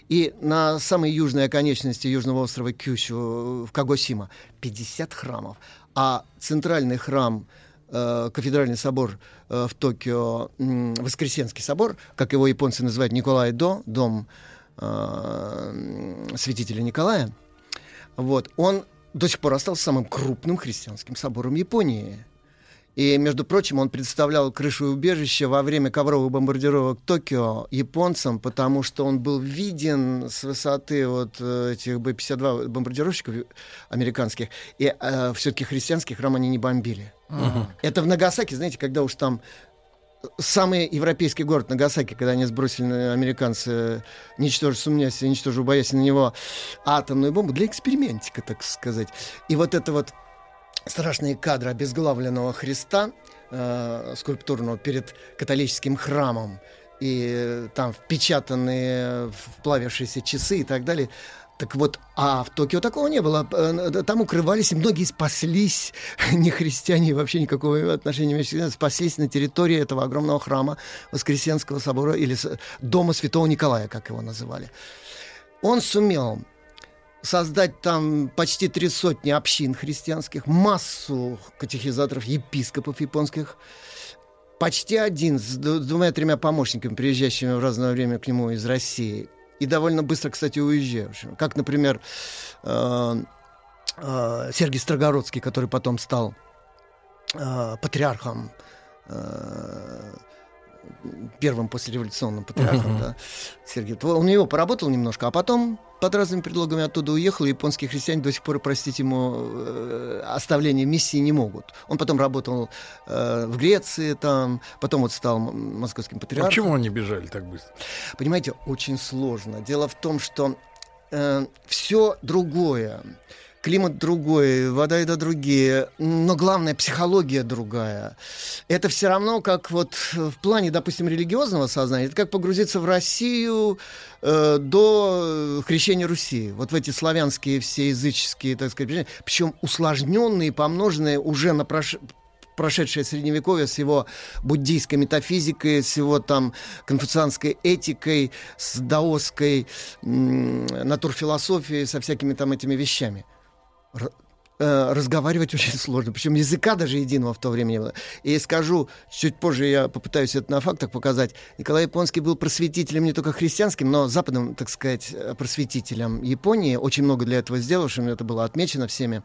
[0.10, 4.30] И на самой южной оконечности южного острова Кюсю, в Кагосима,
[4.60, 5.58] 50 храмов.
[5.96, 7.48] А центральный храм
[7.88, 9.18] э, кафедральный собор
[9.48, 14.28] э, в Токио, Воскресенский собор, как его японцы называют Николай До, дом
[14.78, 17.32] э, святителя Николая,
[18.18, 18.84] вот, он
[19.14, 22.26] до сих пор остался самым крупным христианским собором Японии.
[22.96, 29.06] И, между прочим, он представлял крышу убежища во время ковровых бомбардировок Токио японцам, потому что
[29.06, 33.36] он был виден с высоты вот э, этих Б-52 бомбардировщиков
[33.90, 34.48] американских,
[34.80, 37.14] и э, все-таки христианский храм они не бомбили.
[37.30, 37.68] Uh-huh.
[37.84, 39.42] Это в Нагасаки, знаете, когда уж там
[40.38, 44.04] самый европейский город Нагасаки, когда они сбросили американцы,
[44.38, 46.34] ничтоже сумнясь, ничтоже боясь на него
[46.86, 49.10] атомную бомбу, для экспериментика, так сказать.
[49.50, 50.14] И вот это вот
[50.86, 53.12] страшные кадры обезглавленного Христа
[53.52, 56.60] э, скульптурного перед католическим храмом
[57.00, 61.10] и там впечатанные вплавившиеся часы и так далее.
[61.58, 63.48] Так вот, а в Токио такого не было.
[63.52, 65.94] Э, там укрывались, и многие спаслись,
[66.32, 70.78] не христиане, вообще никакого отношения не имеют, спаслись на территории этого огромного храма
[71.12, 72.38] Воскресенского собора или
[72.80, 74.70] Дома Святого Николая, как его называли.
[75.64, 76.40] Он сумел
[77.24, 83.58] создать там почти три сотни общин христианских, массу катехизаторов, епископов японских,
[84.60, 89.30] почти один с двумя-тремя помощниками, приезжающими в разное время к нему из России,
[89.60, 91.36] и довольно быстро, кстати, уезжавшим.
[91.36, 92.00] Как, например,
[92.64, 93.16] э,
[93.98, 96.36] э, Сергей Строгородский, который потом стал
[97.34, 98.52] э, патриархом
[101.40, 103.00] первым послереволюционным патриархом, uh-huh.
[103.00, 103.16] да,
[103.66, 103.98] Сергей.
[104.04, 108.22] Он у него поработал немножко, а потом под разными предлогами оттуда уехал, и японские христиане
[108.22, 111.74] до сих пор простить ему э, оставление миссии не могут.
[111.88, 112.70] Он потом работал
[113.08, 116.50] э, в Греции, там, потом вот стал московским патриархом.
[116.50, 117.74] Почему они бежали так быстро?
[118.18, 119.62] Понимаете, очень сложно.
[119.62, 120.56] Дело в том, что
[121.12, 123.02] э, все другое
[123.68, 128.16] климат другой, вода еда другие, но главное, психология другая.
[128.70, 133.78] Это все равно как вот в плане, допустим, религиозного сознания, это как погрузиться в Россию
[134.22, 136.54] э, до крещения Руси.
[136.54, 141.98] Вот в эти славянские все языческие, так сказать, причем усложненные, помноженные уже на прош
[142.56, 144.06] прошедшее средневековье с его
[144.44, 146.54] буддийской метафизикой, с его там
[146.86, 149.68] конфуцианской этикой, с даосской
[150.02, 153.26] натурфилософией, со всякими там этими вещами.
[154.60, 156.12] Э, разговаривать очень сложно.
[156.12, 157.94] Причем языка даже единого в то время не было.
[158.24, 161.36] И скажу, чуть позже я попытаюсь это на фактах показать.
[161.60, 166.76] Николай Японский был просветителем не только христианским, но западным, так сказать, просветителем Японии.
[166.76, 168.08] Очень много для этого сделавшим.
[168.08, 169.22] Это было отмечено всеми.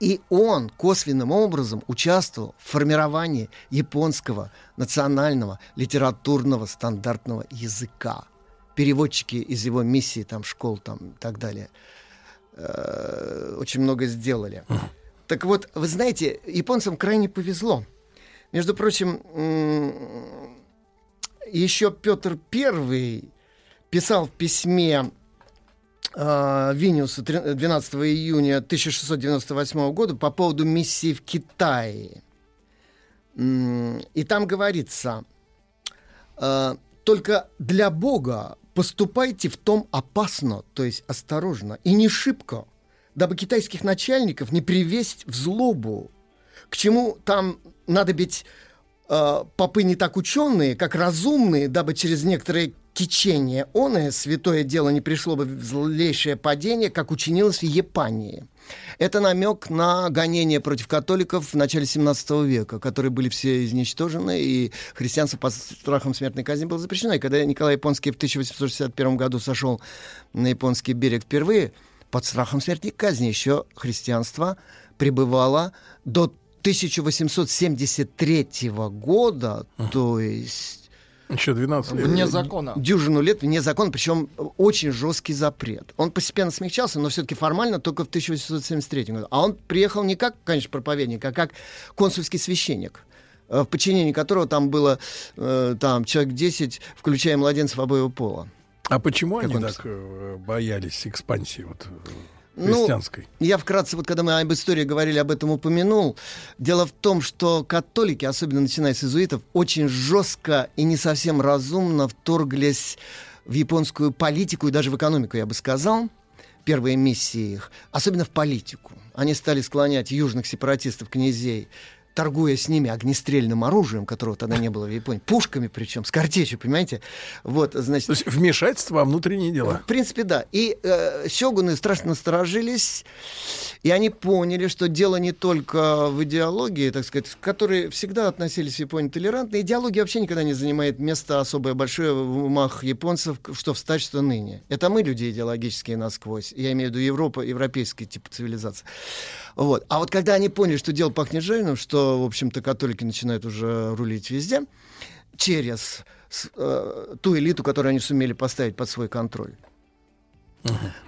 [0.00, 8.24] И он косвенным образом участвовал в формировании японского национального литературного стандартного языка.
[8.74, 11.70] Переводчики из его миссии, там, школ там, и так далее–
[12.54, 14.64] э, очень много сделали.
[15.26, 17.84] Так вот, вы знаете, японцам крайне повезло.
[18.52, 19.20] Между прочим,
[21.50, 23.24] еще Петр I
[23.90, 25.10] писал в письме
[26.14, 32.22] э, Виниусу 12 июня 1698 года по поводу миссии в Китае.
[33.36, 35.24] И там говорится,
[36.36, 42.66] э, только для Бога поступайте в том опасно, то есть осторожно, и не шибко,
[43.14, 46.10] дабы китайских начальников не привесть в злобу.
[46.68, 48.44] К чему там надо быть
[49.08, 55.00] э, попы не так ученые, как разумные, дабы через некоторые кичение оное святое дело не
[55.00, 58.46] пришло бы в злейшее падение, как учинилось в Японии.
[58.98, 64.72] Это намек на гонения против католиков в начале 17 века, которые были все изничтожены, и
[64.94, 67.14] христианство под страхом смертной казни было запрещено.
[67.14, 69.80] И когда Николай Японский в 1861 году сошел
[70.32, 71.72] на японский берег впервые,
[72.10, 74.56] под страхом смертной казни еще христианство
[74.98, 75.72] пребывала
[76.04, 80.83] до 1873 года, то есть
[81.28, 82.06] Еще 12 лет.
[82.06, 82.74] Вне закона.
[82.76, 85.92] дюжину лет вне закона, причем очень жесткий запрет.
[85.96, 89.26] Он постепенно смягчался, но все-таки формально только в 1873 году.
[89.30, 91.52] А он приехал не как, конечно, проповедник, а как
[91.94, 93.00] консульский священник
[93.48, 94.98] э, в подчинении которого там было
[95.36, 98.48] э, там, человек 10, включая младенцев обоего пола.
[98.90, 101.86] А почему Как они он так э, боялись экспансии вот,
[102.56, 103.26] Ну, христианской?
[103.40, 106.16] Я вкратце, вот когда мы об истории говорили, об этом упомянул.
[106.58, 112.08] Дело в том, что католики, особенно начиная с иезуитов, очень жестко и не совсем разумно
[112.08, 112.98] вторглись
[113.44, 116.08] в японскую политику и даже в экономику, я бы сказал.
[116.64, 118.92] Первые миссии их, особенно в политику.
[119.14, 121.68] Они стали склонять южных сепаратистов, князей,
[122.14, 126.58] торгуя с ними огнестрельным оружием, которого тогда не было в Японии, пушками причем, с картечью,
[126.58, 127.00] понимаете?
[127.42, 128.06] Вот, значит...
[128.06, 129.80] То есть вмешательство во внутренние дела.
[129.84, 130.44] В принципе, да.
[130.52, 133.04] И э, сёгуны страшно насторожились,
[133.82, 138.76] и они поняли, что дело не только в идеологии, так сказать, к которой всегда относились
[138.76, 139.60] в Японии толерантно.
[139.60, 144.62] Идеология вообще никогда не занимает место особое большое в умах японцев, что встать, что ныне.
[144.68, 146.52] Это мы люди идеологические насквозь.
[146.56, 148.86] Я имею в виду Европа, европейская типа цивилизация.
[149.56, 149.84] Вот.
[149.88, 153.94] А вот когда они поняли, что дело пахнет жареным, что, в общем-то, католики начинают уже
[153.96, 154.62] рулить везде,
[155.36, 156.04] через
[156.56, 159.54] э, ту элиту, которую они сумели поставить под свой контроль.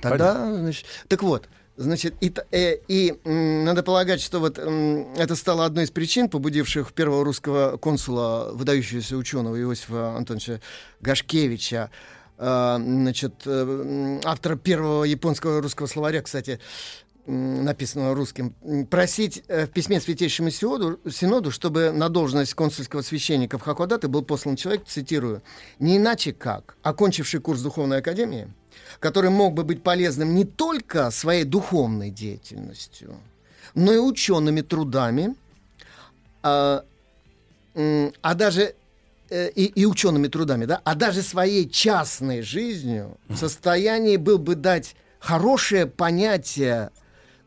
[0.02, 5.64] Тогда, значит, так вот, значит, и, э, и, м, надо полагать, что вот это стало
[5.64, 10.60] одной из причин, побудивших первого русского консула, выдающегося ученого Иосифа Антоновича
[11.00, 11.90] Гашкевича,
[12.38, 16.60] э, значит, э, автора первого японского русского словаря, кстати,
[17.26, 18.54] написанного русским,
[18.88, 24.22] просить э, в письме Святейшему Синоду, Синоду, чтобы на должность консульского священника в Хакодате был
[24.22, 25.42] послан человек, цитирую,
[25.78, 28.48] не иначе как, окончивший курс духовной академии,
[29.00, 33.16] который мог бы быть полезным не только своей духовной деятельностью,
[33.74, 35.34] но и учеными трудами,
[36.42, 36.84] а,
[37.74, 38.74] а даже
[39.30, 44.54] э, и, и учеными трудами, да, а даже своей частной жизнью в состоянии был бы
[44.54, 46.90] дать хорошее понятие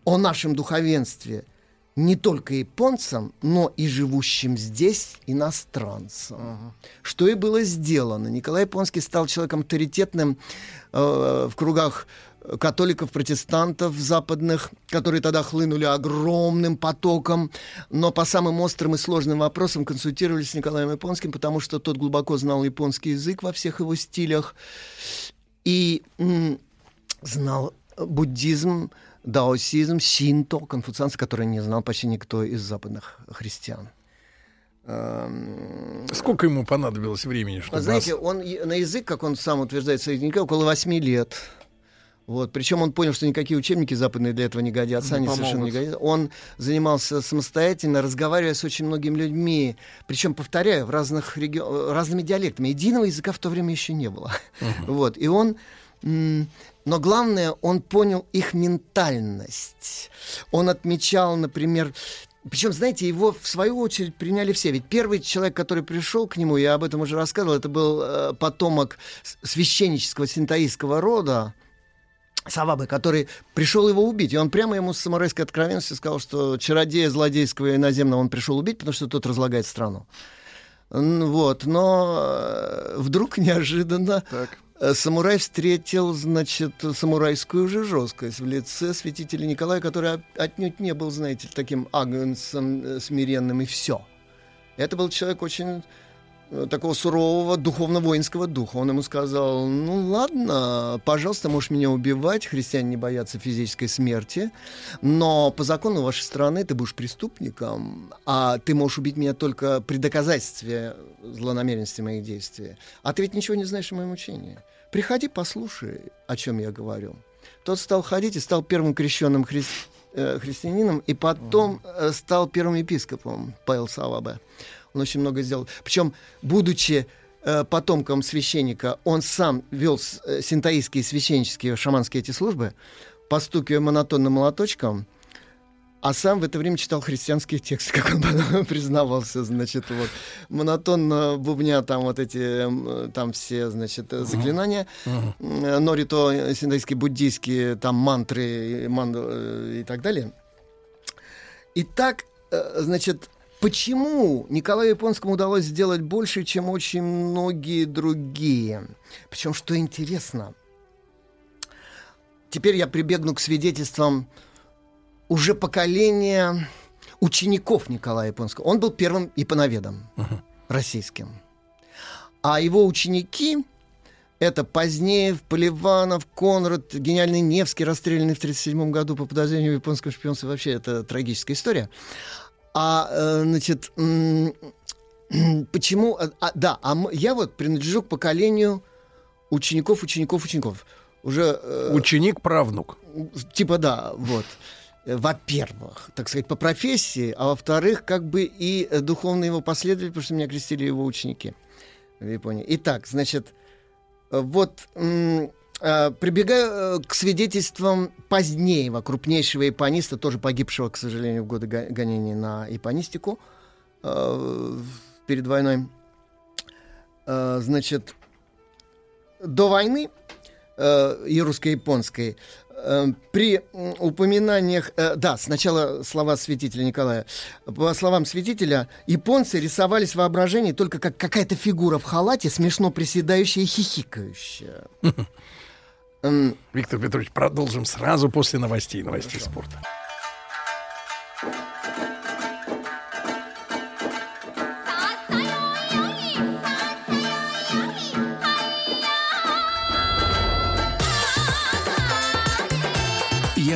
[0.09, 1.45] о нашем духовенстве
[1.95, 6.73] не только японцам, но и живущим здесь иностранцам.
[7.03, 8.27] Что и было сделано.
[8.27, 10.37] Николай Японский стал человеком авторитетным
[10.93, 12.07] э, в кругах
[12.59, 17.51] католиков, протестантов западных, которые тогда хлынули огромным потоком,
[17.91, 22.37] но по самым острым и сложным вопросам консультировались с Николаем Японским, потому что тот глубоко
[22.37, 24.55] знал японский язык во всех его стилях
[25.65, 26.01] и
[27.21, 28.89] знал буддизм,
[29.23, 33.89] даосизм, синто, конфуцианство, который не знал почти никто из западных христиан.
[34.85, 37.81] Эм, Сколько ему понадобилось времени, чтобы...
[37.81, 41.35] Знаете, он на язык, как он сам утверждает дневниках, около восьми лет.
[42.25, 42.51] Вот.
[42.51, 45.73] Причем он понял, что никакие учебники западные для этого не годятся, они совершенно не помогут.
[45.73, 45.97] годятся.
[45.97, 49.75] Он занимался самостоятельно, разговаривая с очень многими людьми.
[50.07, 52.69] Причем, повторяю, в разных реги- разными диалектами.
[52.69, 54.31] Единого языка в то время еще не было.
[54.87, 55.17] Вот.
[55.17, 55.57] И он...
[56.89, 60.09] Но главное, он понял их ментальность.
[60.51, 61.93] Он отмечал, например,
[62.49, 64.71] причем, знаете, его в свою очередь приняли все.
[64.71, 68.33] Ведь первый человек, который пришел к нему, я об этом уже рассказывал, это был э,
[68.33, 68.97] потомок
[69.43, 71.53] священнического синтаистского рода,
[72.47, 74.33] Савабы, который пришел его убить.
[74.33, 78.57] И он прямо ему с самурайской откровенностью сказал, что чародея злодейского и иноземного он пришел
[78.57, 80.07] убить, потому что тот разлагает страну.
[80.89, 84.47] Вот, но э, вдруг неожиданно э,
[84.93, 91.11] самурай встретил, значит, самурайскую же жесткость в лице святителя Николая, который от- отнюдь не был,
[91.11, 94.01] знаете, таким агнцем э, смиренным и все.
[94.77, 95.83] Это был человек очень
[96.51, 98.77] э, такого сурового духовно-воинского духа.
[98.77, 104.49] Он ему сказал, ну ладно, пожалуйста, можешь меня убивать, христиане не боятся физической смерти,
[105.01, 109.97] но по закону вашей страны ты будешь преступником, а ты можешь убить меня только при
[109.97, 112.77] доказательстве злонамеренности моих действий.
[113.03, 114.57] А ты ведь ничего не знаешь о моем учении.
[114.91, 117.15] Приходи, послушай, о чем я говорю.
[117.63, 119.65] Тот стал ходить и стал первым крещенным хри-
[120.13, 124.39] э, христианином, и потом э, стал первым епископом Павел Савабе.
[124.93, 125.67] Он очень много сделал.
[125.83, 127.05] Причем, будучи
[127.43, 132.73] э, потомком священника, он сам вел э, синтаистские священнические шаманские эти службы,
[133.29, 135.05] постукивая монотонным молоточком,
[136.01, 140.09] а сам в это время читал христианские тексты, как он потом признавался, значит, вот,
[140.49, 147.75] монотонно бубня там вот эти, там все, значит, э, заклинания, М, норито, э, синтаистские, буддийские,
[147.75, 150.31] там мантры и, ман- э, и так далее.
[151.75, 158.87] И так, э, значит, почему Николаю Японскому удалось сделать больше, чем очень многие другие?
[159.29, 160.53] Причем, что интересно,
[162.49, 164.27] теперь я прибегну к свидетельствам
[165.29, 166.67] уже поколение
[167.19, 168.65] учеников Николая Японского.
[168.65, 170.09] Он был первым японоведом
[170.67, 171.29] российским.
[172.41, 173.65] А его ученики
[174.39, 180.47] это Позднеев, Поливанов, Конрад, гениальный Невский, расстрелянный в 1937 году по подозрению в японском шпионстве.
[180.47, 181.89] Вообще, это трагическая история.
[182.73, 183.91] А, э, значит,
[185.71, 186.15] почему...
[186.15, 188.81] а, а, да, а я вот принадлежу к поколению
[189.49, 190.85] учеников, учеников, учеников.
[191.21, 191.59] Уже...
[191.61, 192.97] э, Ученик-правнук.
[193.53, 194.45] Типа да, вот.
[195.09, 200.09] Э, Во-первых, так сказать, по профессии, а во-вторых, как бы и э, духовные его последователи,
[200.09, 201.53] потому что меня крестили его ученики
[202.19, 202.63] в Японии.
[202.67, 203.53] Итак, значит,
[204.31, 204.87] э, вот
[205.79, 212.67] прибегаю к свидетельствам Позднеева, крупнейшего япониста, тоже погибшего, к сожалению, в годы го- гонений на
[212.67, 213.39] японистику
[214.01, 215.87] перед войной.
[217.25, 218.13] Значит,
[219.41, 220.09] до войны
[220.77, 222.35] и русско-японской
[223.31, 227.25] при м, упоминаниях, э, да, сначала слова святителя Николая.
[227.65, 233.63] По словам святителя, японцы рисовались в воображении только как какая-то фигура в халате, смешно приседающая
[233.63, 234.83] и хихикающая.
[236.21, 239.81] М, Виктор Петрович, продолжим сразу после новостей, новостей спорта.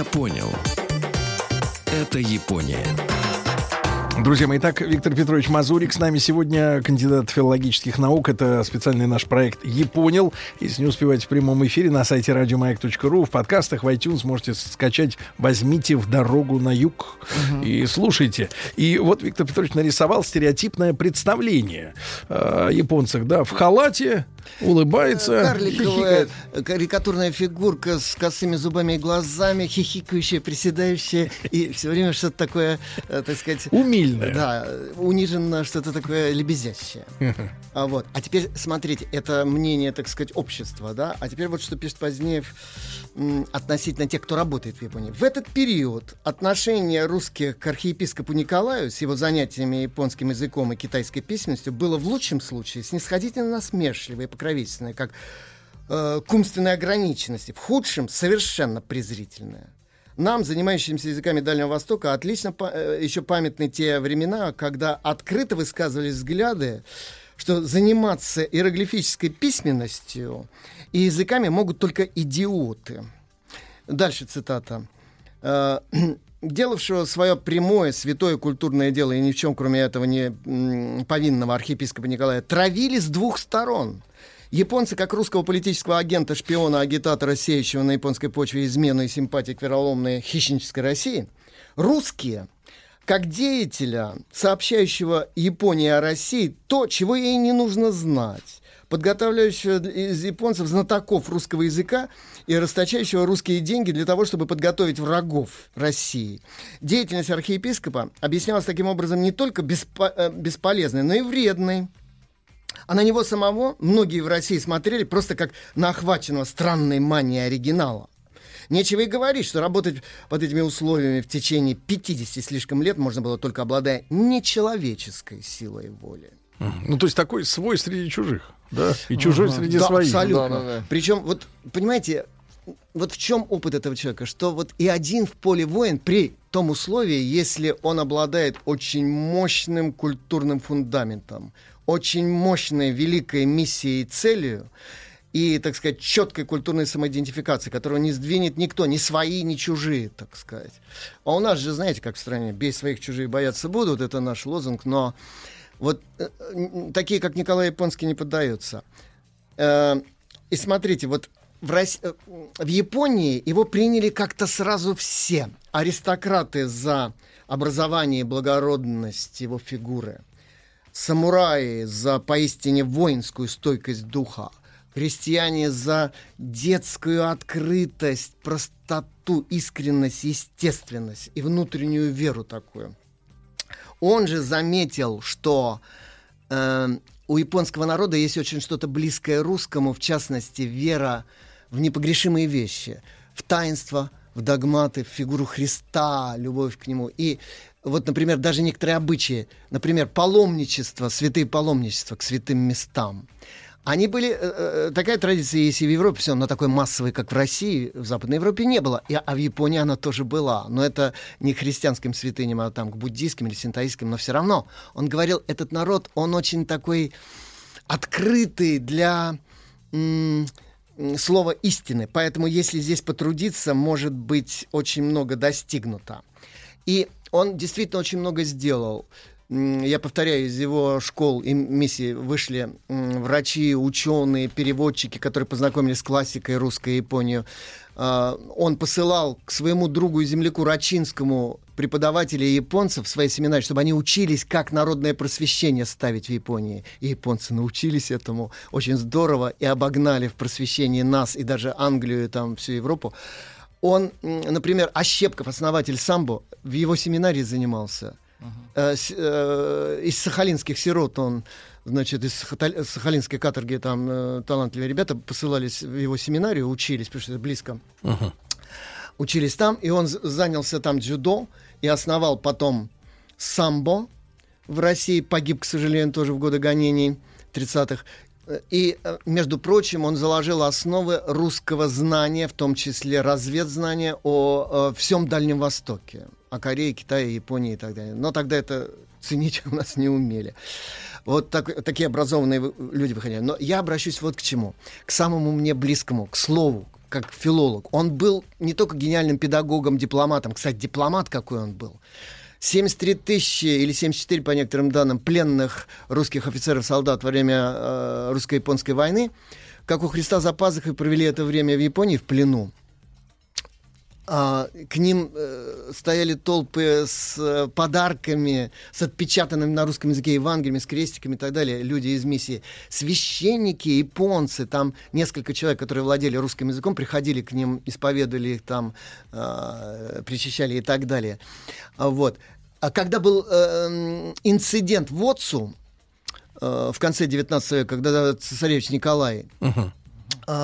[0.03, 0.51] Я понял.
[2.01, 2.85] Это Япония.
[4.21, 8.29] Друзья мои, итак, Виктор Петрович Мазурик с нами сегодня, кандидат филологических наук.
[8.29, 10.33] Это специальный наш проект «Японил».
[10.59, 15.17] Если не успеваете в прямом эфире на сайте радиомаяк.ру, в подкастах, в iTunes можете скачать
[15.37, 17.17] «Возьмите в дорогу на юг»
[17.63, 18.49] и слушайте.
[18.75, 21.93] И вот Виктор Петрович нарисовал стереотипное представление
[22.29, 24.25] о японцах, да, в халате,
[24.61, 26.65] улыбается, Карликовая хихикает.
[26.65, 32.79] карикатурная фигурка с косыми зубами и глазами, хихикающая, приседающая, и все время что-то такое,
[33.09, 33.67] э, так сказать...
[33.71, 34.33] Умильное.
[34.33, 34.67] Да,
[34.97, 37.05] униженно что-то такое лебезящее.
[37.75, 38.05] А, вот.
[38.13, 41.15] а теперь смотрите, это мнение, так сказать, общества, да?
[41.19, 42.53] А теперь вот что пишет Позднеев
[43.12, 43.12] м,
[43.51, 45.11] относительно тех, кто работает в Японии.
[45.11, 51.21] В этот период отношение русских к архиепископу Николаю с его занятиями японским языком и китайской
[51.21, 55.11] письменностью было в лучшем случае снисходительно насмешливое и покровительственное, как
[55.89, 59.69] э, к умственной ограниченности, в худшем совершенно презрительное.
[60.17, 66.15] Нам, занимающимся языками Дальнего Востока, отлично па- э, еще памятны те времена, когда открыто высказывались
[66.15, 66.83] взгляды,
[67.35, 70.47] что заниматься иероглифической письменностью
[70.91, 73.03] и языками могут только идиоты.
[73.87, 74.85] Дальше цитата.
[75.41, 75.79] Э,
[76.41, 82.05] делавшего свое прямое святое культурное дело и ни в чем, кроме этого, не повинного архиепископа
[82.05, 84.03] Николая, травили с двух сторон.
[84.51, 89.63] Японцы, как русского политического агента, шпиона, агитатора, сеющего на японской почве измену и симпатии к
[89.63, 91.27] вероломной хищнической России,
[91.75, 92.47] русские,
[93.05, 100.67] как деятеля, сообщающего Японии о России то, чего ей не нужно знать, подготавливающего из японцев
[100.67, 102.09] знатоков русского языка
[102.47, 106.41] и расточающего русские деньги для того, чтобы подготовить врагов России.
[106.79, 111.87] Деятельность архиепископа объяснялась таким образом не только беспо- э, бесполезной, но и вредной.
[112.87, 118.09] А на него самого многие в России смотрели просто как на охваченного странной манией оригинала.
[118.69, 119.97] Нечего и говорить, что работать
[120.29, 126.31] под этими условиями в течение 50 слишком лет можно было только обладая нечеловеческой силой воли.
[126.59, 128.93] Ну, то есть такой свой среди чужих, да?
[129.09, 129.57] И чужой Ага.
[129.57, 130.07] среди Да, своих.
[130.07, 130.83] Абсолютно.
[130.87, 132.25] Причем, вот, понимаете,
[132.93, 134.25] вот в чем опыт этого человека?
[134.25, 139.91] Что вот и один в поле воин при том условии, если он обладает очень мощным
[139.91, 141.51] культурным фундаментом,
[141.85, 144.69] очень мощной великой миссией и целью,
[145.33, 150.35] и, так сказать, четкой культурной самоидентификации, которую не сдвинет никто, ни свои, ни чужие, так
[150.37, 150.73] сказать.
[151.25, 154.45] А у нас же, знаете, как в стране, бей своих, чужие бояться будут, это наш
[154.45, 155.15] лозунг, но
[155.79, 156.29] вот э,
[156.93, 158.83] такие, как Николай Японский, не поддаются.
[159.57, 159.99] Э,
[160.51, 161.29] И смотрите, вот
[161.61, 162.13] в, Рос- э,
[162.59, 165.49] в Японии его приняли как-то сразу все.
[165.71, 167.13] Аристократы за
[167.47, 170.21] образование и благородность его фигуры.
[170.91, 174.51] Самураи за поистине воинскую стойкость духа.
[174.93, 182.95] Крестьяне за детскую открытость, простоту, искренность, естественность и внутреннюю веру такую.
[183.99, 185.81] Он же заметил, что
[186.49, 186.89] э,
[187.27, 191.25] у японского народа есть очень что-то близкое русскому, в частности, вера
[191.71, 193.01] в непогрешимые вещи,
[193.33, 197.09] в таинство, в догматы, в фигуру Христа, любовь к нему.
[197.17, 197.39] И
[197.83, 203.27] вот, например, даже некоторые обычаи, например, паломничество, святые паломничества к святым местам,
[203.83, 204.29] Они были...
[204.29, 207.91] э, э, такая традиция есть и в Европе, все, но такой массовой, как в России,
[207.93, 209.03] в Западной Европе не было.
[209.09, 210.67] И, а в Японии она тоже была.
[210.69, 214.67] Но это не к христианским святыням, а там к буддийским или синтаистским, но все равно.
[214.93, 217.13] Он говорил, этот народ, он очень такой
[217.87, 219.37] открытый для
[221.17, 222.07] слова истины.
[222.11, 226.21] Поэтому, если здесь потрудиться, может быть очень много достигнуто.
[226.85, 229.07] И он действительно очень много сделал.
[229.53, 236.57] Я повторяю, из его школ и миссий вышли врачи, ученые, переводчики, которые познакомились с классикой
[236.57, 237.45] русской Японию.
[237.95, 243.81] А, Он посылал к своему другу и земляку Рачинскому преподавателей японцев в свои семинары, чтобы
[243.81, 246.83] они учились, как народное просвещение ставить в Японии.
[246.99, 252.27] И японцы научились этому очень здорово и обогнали в просвещении нас и даже Англию, и
[252.27, 253.13] там всю Европу.
[253.81, 258.15] Он, например, Ощепков, основатель самбо, в его семинарии занимался.
[258.75, 261.43] Э, э, из сахалинских сирот он,
[261.85, 267.31] значит, из сахалинской каторги там э, талантливые ребята посылались в его семинарию, учились, потому что
[267.33, 267.79] это близко.
[269.19, 271.47] Учились там, и он занялся там дзюдо
[271.81, 272.89] и основал потом
[273.37, 274.07] самбо
[274.67, 275.21] в России.
[275.21, 277.19] Погиб, к сожалению, тоже в годы гонений
[277.53, 278.03] 30-х.
[278.47, 284.91] Э, И, э, между прочим, он заложил основы русского знания, в том числе разведзнания о
[284.91, 288.13] э, всем Дальнем Востоке, о Корее, Китае, Японии и так далее.
[288.13, 290.53] Но тогда это ценить у нас не умели.
[291.25, 293.39] Вот так- такие образованные люди выходили.
[293.39, 294.75] Но я обращусь вот к чему.
[295.05, 297.91] К самому мне близкому, к слову, как филолог.
[297.91, 300.51] Он был не только гениальным педагогом, дипломатом.
[300.51, 301.99] Кстати, дипломат какой он был.
[302.59, 309.31] 73 тысячи или 74, по некоторым данным, пленных русских офицеров-солдат во время э, русско-японской войны,
[309.85, 312.71] как у Христа за пазухой провели это время в Японии в плену.
[314.25, 320.77] А, к ним э, стояли толпы с э, подарками, с отпечатанными на русском языке Евангелиями,
[320.77, 322.61] с крестиками и так далее, люди из миссии.
[322.87, 328.93] Священники, японцы, там несколько человек, которые владели русским языком, приходили к ним, исповедовали их там,
[329.33, 331.37] э, причащали и так далее.
[331.97, 332.37] А Вот.
[332.79, 335.73] А когда был э, инцидент в Отцу,
[336.61, 339.69] в конце 19 века, когда цесаревич Николай э,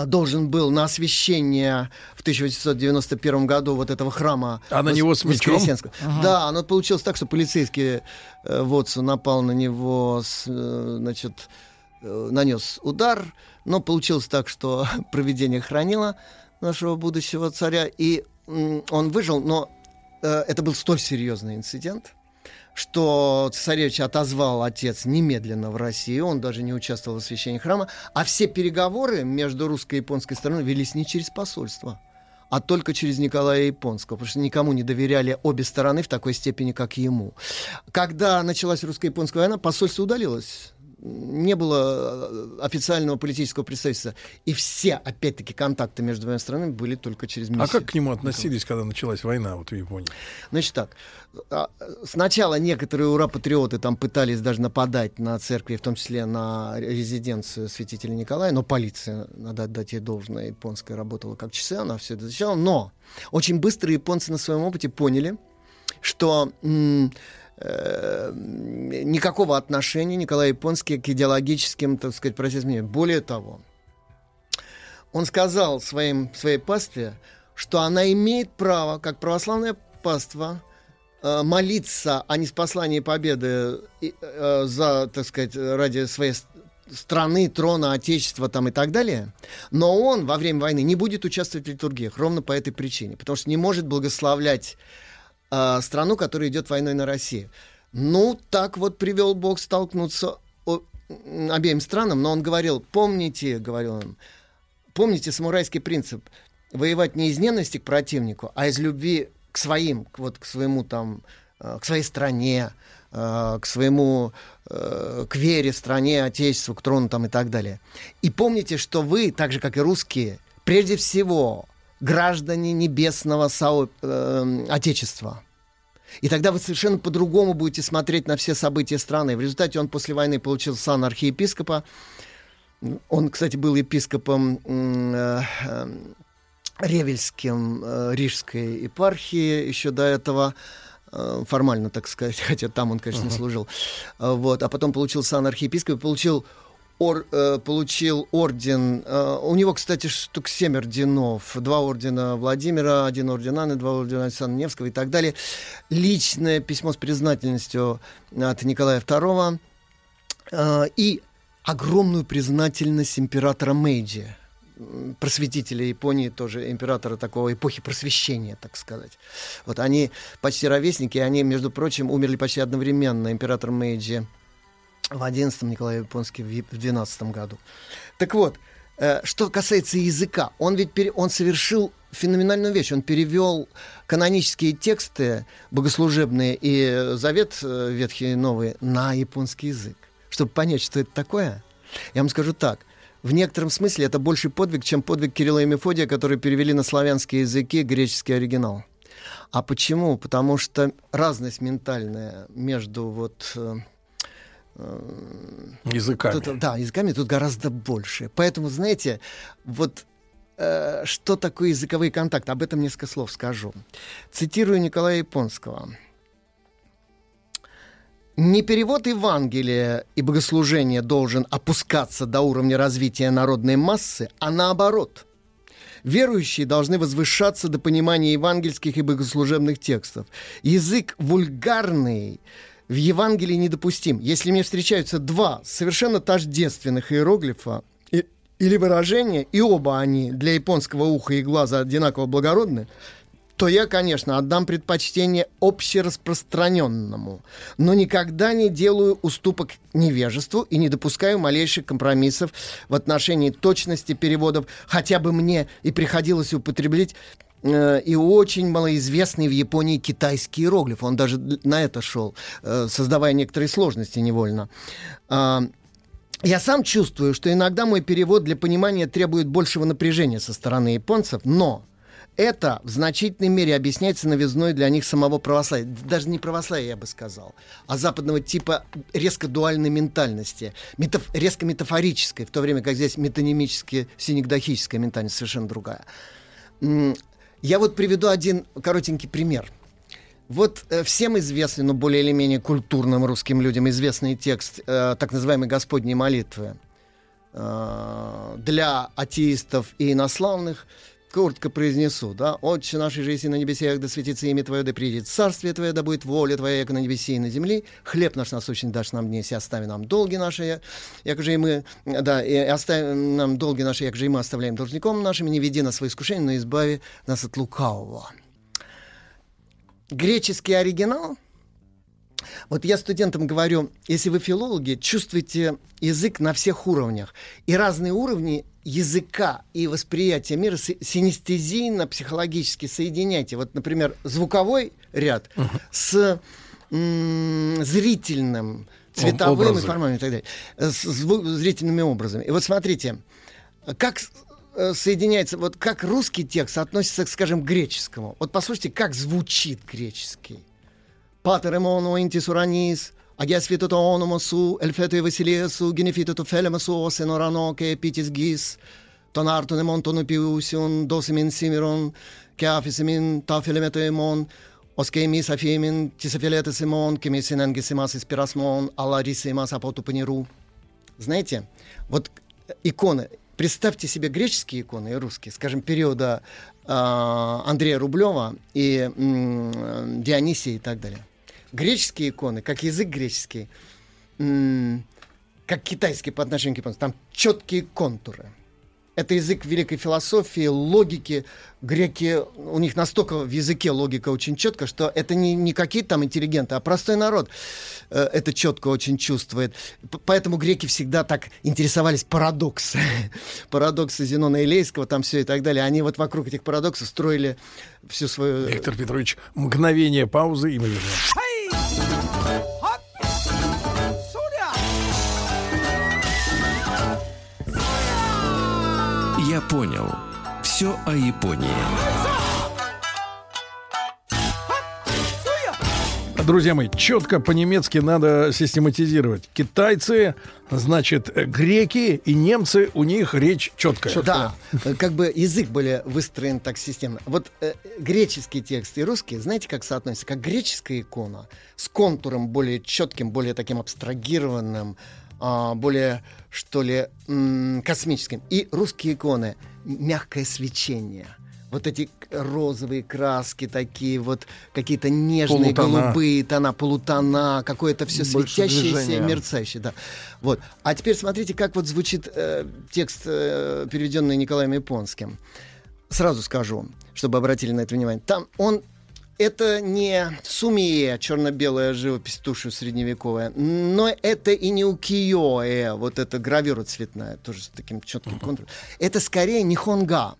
[0.05, 5.61] должен был на освящение в 1891 году вот этого храма А на него с мечом?
[6.01, 6.21] Ага.
[6.21, 8.01] Да, оно получилось так, что полицейский
[8.43, 11.49] э, Вотсу напал на него, с, э, значит,
[12.01, 13.33] э, нанес удар,
[13.65, 16.15] но получилось так, что провидение хранило
[16.61, 19.69] нашего будущего царя, и он выжил, но
[20.21, 22.13] э, это был столь серьезный инцидент,
[22.73, 28.23] что цесаревич отозвал отец немедленно в Россию, он даже не участвовал в освящении храма, а
[28.23, 31.99] все переговоры между русской и японской стороной велись не через посольство,
[32.49, 36.71] а только через Николая Японского, потому что никому не доверяли обе стороны в такой степени,
[36.71, 37.33] как ему.
[37.91, 40.73] Когда началась русско-японская война, посольство удалилось.
[41.01, 44.15] Не было э, официального политического представительства.
[44.45, 47.69] И все, опять-таки, контакты между двумя странами были только через А миссию.
[47.69, 50.07] как к нему относились, когда началась война вот в Японии?
[50.51, 50.95] Значит так,
[51.49, 51.69] а,
[52.03, 58.13] сначала некоторые ура-патриоты там пытались даже нападать на церкви, в том числе на резиденцию святителя
[58.13, 62.55] Николая, но полиция, надо отдать ей должное, японская работала как часы, она все это защищала,
[62.55, 62.91] но
[63.31, 65.37] очень быстро японцы на своем опыте поняли,
[66.01, 66.51] что
[67.59, 72.87] э, никакого отношения Николай Японский к идеологическим, так сказать, процессам.
[72.87, 73.61] Более того,
[75.11, 77.13] он сказал своим, своей пастве,
[77.55, 80.61] что она имеет право, как православная паства,
[81.21, 86.33] э, молиться о неспослании победы э, за, так сказать, ради своей
[86.91, 89.33] страны, трона, отечества там и так далее,
[89.71, 93.35] но он во время войны не будет участвовать в литургиях ровно по этой причине, потому
[93.35, 94.77] что не может благословлять
[95.51, 97.49] э, страну, которая идет войной на Россию.
[97.91, 100.37] Ну, так вот привел Бог столкнуться
[101.49, 104.15] обеим странам, но он говорил, помните, говорил он,
[104.93, 106.23] помните самурайский принцип,
[106.71, 110.83] воевать не из ненависти к противнику, а из любви к своим, к, вот, к своему
[110.83, 111.23] там,
[111.59, 112.71] э, к своей стране,
[113.11, 114.33] э, к своему,
[114.69, 117.79] э, к вере, стране, отечеству, к трону там и так далее.
[118.21, 121.65] И помните, что вы, так же как и русские, прежде всего
[121.99, 125.43] граждане небесного соо- э, отечества.
[126.21, 129.37] И тогда вы совершенно по-другому будете смотреть на все события страны.
[129.37, 131.83] В результате он после войны получил сан архиепископа.
[133.09, 135.87] Он, кстати, был епископом э, э,
[136.79, 140.53] Ревельским э, Рижской епархии еще до этого
[141.47, 143.67] формально, так сказать, хотя там он, конечно, не служил.
[144.19, 146.45] Вот, а потом получил сан архиепископа, получил
[146.99, 149.03] ор- э, получил орден.
[149.05, 151.55] э, у него, кстати, штук семь орденов.
[151.55, 155.33] Два ордена Владимира, один орден Анны, два ордена Александра Невского и так далее.
[155.89, 157.99] Личное письмо с признательностью
[158.39, 159.59] от Николая II.
[160.51, 161.21] Э, и
[161.63, 164.35] огромную признательность императора Мэйджи,
[165.19, 169.17] просветителя Японии, тоже императора такого эпохи просвещения, так сказать.
[169.65, 170.11] Вот они
[170.41, 173.31] почти ровесники, они, между прочим, умерли почти одновременно.
[173.31, 174.25] Император Мэйджи
[175.09, 177.57] в 11-м, Николай Японский в е- в 12 году.
[178.17, 178.57] Так вот,
[178.97, 182.91] э, что касается языка, он ведь пере- он совершил феноменальную вещь.
[182.91, 183.67] Он перевел
[184.07, 189.95] канонические тексты богослужебные и Завет э, Ветхий и Новый на японский язык.
[190.29, 191.63] Чтобы понять, что это такое,
[192.13, 192.79] я вам скажу так.
[193.21, 197.41] В некотором смысле это больший подвиг, чем подвиг Кирилла и Мефодия, которые перевели на славянские
[197.41, 198.85] языки греческий оригинал.
[199.51, 200.17] А почему?
[200.17, 203.75] Потому что разность ментальная между вот э,
[205.85, 206.39] Языками.
[206.39, 208.29] Тут, да, языками тут гораздо больше.
[208.35, 209.19] Поэтому, знаете,
[209.65, 210.05] вот
[210.57, 212.51] э, что такое языковые контакты?
[212.51, 213.73] Об этом несколько слов скажу.
[214.31, 215.89] Цитирую Николая Японского.
[218.35, 225.25] Не перевод Евангелия и богослужения должен опускаться до уровня развития народной массы, а наоборот.
[226.03, 230.25] Верующие должны возвышаться до понимания евангельских и богослужебных текстов.
[230.63, 232.39] Язык вульгарный
[232.89, 234.19] в Евангелии недопустим.
[234.19, 238.25] Если мне встречаются два совершенно тождественных иероглифа и-
[238.57, 242.87] или выражения, и оба они для японского уха и глаза одинаково благородны,
[243.57, 247.41] то я, конечно, отдам предпочтение общераспространенному,
[247.77, 252.53] но никогда не делаю уступок невежеству и не допускаю малейших компромиссов
[252.87, 257.15] в отношении точности переводов, хотя бы мне и приходилось употреблять
[257.63, 261.03] и очень малоизвестный в Японии китайский иероглиф.
[261.03, 264.69] Он даже на это шел, э, создавая некоторые сложности невольно.
[265.27, 265.63] А,
[266.41, 271.41] я сам чувствую, что иногда мой перевод для понимания требует большего напряжения со стороны японцев,
[271.43, 271.85] но
[272.37, 275.85] это в значительной мере объясняется новизной для них самого православия.
[276.05, 277.53] Даже не православия, я бы сказал,
[277.87, 284.07] а западного типа резко дуальной ментальности, метаф- резко метафорической, в то время как здесь метонимически
[284.15, 286.05] синегдохическая ментальность совершенно другая.
[287.61, 289.71] Я вот приведу один коротенький пример.
[290.47, 295.31] Вот э, всем известный, но более или менее культурным русским людям известный текст э, так
[295.31, 296.75] называемой Господней молитвы
[297.53, 300.87] э, для атеистов и инославных
[301.31, 305.73] коротко произнесу, да, «Отче нашей жизни на небесах, да светится имя Твое, да придет царствие
[305.73, 307.83] Твое, да будет воля Твоя, как на небесе и на земле.
[308.03, 310.81] Хлеб наш насущный дашь нам днесь, и остави нам долги наши,
[311.23, 314.75] як же и мы, да, и остави нам долги наши, як же и мы оставляем
[314.75, 318.29] должником нашим, и не веди нас в искушение, но избави нас от лукавого».
[320.11, 321.37] Греческий оригинал
[322.69, 327.33] вот я студентам говорю, если вы филологи, чувствуйте язык на всех уровнях.
[327.67, 333.55] И разные уровни языка и восприятия мира си- синестезийно, психологически соединяйте.
[333.57, 335.49] Вот, например, звуковой ряд
[335.91, 336.39] с
[336.91, 339.81] м, зрительным, цветовым образы.
[339.81, 342.45] информацией и так далее, с зву- зрительными образами.
[342.45, 343.17] И вот смотрите,
[343.97, 344.21] как
[344.75, 348.35] э, соединяется, вот как русский текст относится, скажем, к греческому.
[348.39, 350.59] Вот послушайте, как звучит греческий.
[351.49, 357.73] Pater mono intis uranis, agias fituto onomo su, elfeto e vasiliesu, genefituto felema suo, senorano
[357.73, 358.77] che pitis gis,
[359.31, 362.13] ton arto ne monton piusion, dosimin simiron,
[362.55, 364.45] che afisimin ta filemeto emon,
[364.93, 370.45] Osque mis afimin, тисофилета Симон, кемис инангисимас испирасмон, аларисимас апотупаниру.
[371.17, 371.67] Знаете,
[372.09, 372.29] вот
[372.67, 376.43] э, иконы, представьте себе греческие иконы и русские, скажем, периода
[376.85, 381.23] а, Андрея Рублева и м, Дионисия и так далее.
[381.71, 383.69] Греческие иконы, как язык греческий,
[384.37, 388.51] как китайский по отношению к японцам, там четкие контуры.
[389.19, 391.43] Это язык великой философии, логики.
[391.81, 396.23] Греки, у них настолько в языке логика очень четко, что это не, не какие-то там
[396.23, 397.49] интеллигенты, а простой народ
[398.11, 399.75] э, это четко очень чувствует.
[400.25, 402.99] Поэтому греки всегда так интересовались парадоксы.
[403.69, 405.83] Парадоксы Зенона Илейского, там все и так далее.
[405.83, 407.57] Они вот вокруг этих парадоксов строили
[408.07, 408.67] всю свою...
[408.67, 411.33] Виктор Петрович, мгновение паузы, и мы вернемся.
[419.69, 420.07] Понял.
[420.63, 421.69] Все о Японии.
[426.45, 429.47] Друзья мои, четко по-немецки надо систематизировать.
[429.53, 430.33] Китайцы,
[430.71, 434.23] значит, греки и немцы, у них речь четкая.
[434.23, 437.19] Да, э, как бы язык более выстроен так системно.
[437.27, 440.25] Вот э, греческий текст и русский, знаете, как соотносятся?
[440.25, 444.97] Как греческая икона с контуром более четким, более таким абстрагированным,
[445.39, 447.07] более, что ли,
[447.83, 448.41] космическим.
[448.49, 451.27] И русские иконы— мягкое свечение.
[451.71, 456.01] вот эти розовые краски такие, вот какие-то нежные Полутона.
[456.07, 459.19] голубые тона, полутона, какое-то все Больше светящееся, движения.
[459.27, 459.93] мерцающее, да.
[460.41, 460.59] Вот.
[460.81, 465.37] А теперь смотрите, как вот звучит э, текст, э, переведенный Николаем Японским.
[466.09, 468.21] Сразу скажу, чтобы обратили на это внимание.
[468.25, 468.81] Там он
[469.39, 476.83] это не сумие, черно-белая живопись тушью средневековая, но это и не укиё вот эта гравюра
[476.83, 478.69] цветная, тоже с таким четким контуром.
[478.99, 480.35] Это скорее нихонга.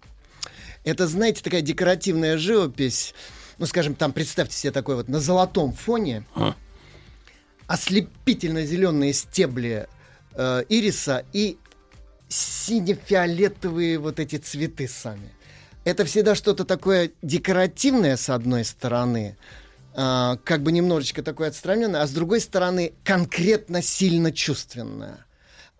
[0.83, 3.13] Это, знаете, такая декоративная живопись.
[3.57, 6.25] Ну, скажем, там, представьте себе такой вот на золотом фоне
[7.67, 9.87] ослепительно-зеленые стебли
[10.33, 11.57] э, ириса и
[12.27, 15.31] сине-фиолетовые вот эти цветы сами.
[15.83, 19.38] Это всегда что-то такое декоративное, с одной стороны,
[19.95, 25.25] а, как бы немножечко такое отстраненное, а с другой стороны конкретно сильно чувственное.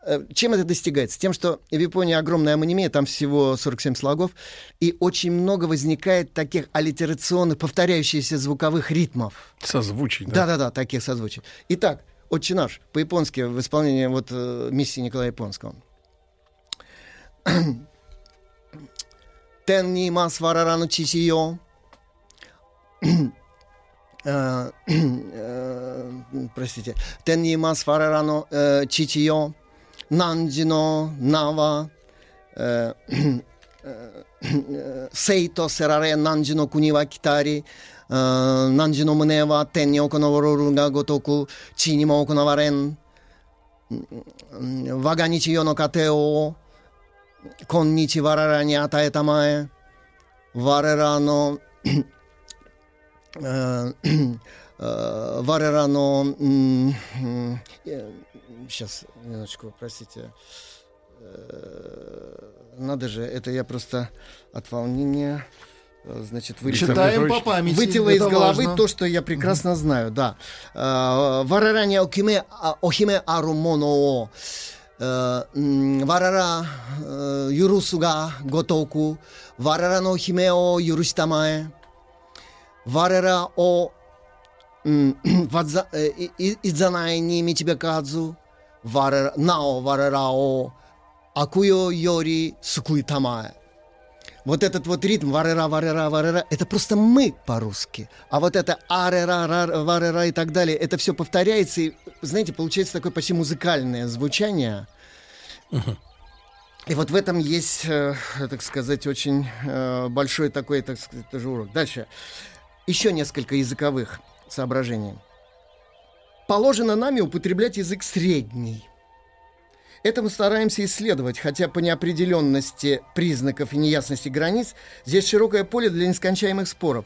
[0.02, 1.19] Э, Чем это достигается?
[1.19, 4.32] Тем, что в Японии огромная амонимия, там всего 47 слогов,
[4.80, 9.53] и очень много возникает таких аллитерационных, повторяющихся звуковых ритмов.
[9.61, 10.45] Созвучий, да?
[10.45, 11.44] Да-да-да, таких созвучий.
[11.69, 15.76] Итак, «Отче наш» по-японски в исполнении вот э, миссии Николая Японского.
[19.68, 21.58] Тен ни мас варарану чисио.
[24.26, 26.10] Э, э,
[26.55, 26.94] Простите.
[27.24, 29.52] Тен ни мас варарану э, чичио.
[30.10, 31.91] Нанджино нава.
[32.57, 33.41] э, э,
[34.42, 37.65] э, Сейто сераре нанджино куни ва китари.
[38.08, 42.99] 何時の胸は天に行われるがごとく地にも行われん。
[43.91, 46.55] うん我が日世の糧を
[47.68, 49.69] коннити варара не атаэтамая,
[50.53, 51.59] варерано
[53.35, 56.35] э, э, варерано
[58.68, 60.32] сейчас, э, минуточку, простите,
[62.77, 64.09] надо же, это я просто
[64.53, 65.45] от волнения
[66.06, 67.76] значит, вы Читаем по памяти.
[67.76, 68.76] Вытела из головы важно.
[68.76, 70.38] то, что я прекрасно знаю, да.
[70.74, 74.30] Варарани а, Охиме Арумоноо.
[75.00, 75.56] Э, Варара не окиме, а- охиме ару моно о.
[75.56, 76.66] Э, м, Варара
[77.06, 79.18] э, юрусу га готоку.
[79.58, 81.72] Варара но химе о юруситамае.
[82.86, 83.92] Варара о
[84.86, 85.16] м,
[85.52, 88.36] вадза- э, и- и- идзанай ни митибекадзу.
[88.84, 90.72] Варара нао варара о
[91.36, 93.53] акуё йори сукуй тамае.
[94.45, 98.09] Вот этот вот ритм варера, варера, варера, это просто мы по-русски.
[98.30, 102.93] А вот это арера, ра- варера и так далее, это все повторяется, и, знаете, получается
[102.93, 104.88] такое почти музыкальное звучание.
[106.88, 108.16] И вот в этом есть, э,
[108.50, 111.72] так сказать, очень э, большой такой, так сказать, тоже урок.
[111.72, 112.08] Дальше.
[112.88, 115.14] Еще несколько языковых соображений.
[116.48, 118.89] Положено нами употреблять язык средний.
[120.03, 126.08] Это мы стараемся исследовать, хотя по неопределенности признаков и неясности границ здесь широкое поле для
[126.08, 127.06] нескончаемых споров,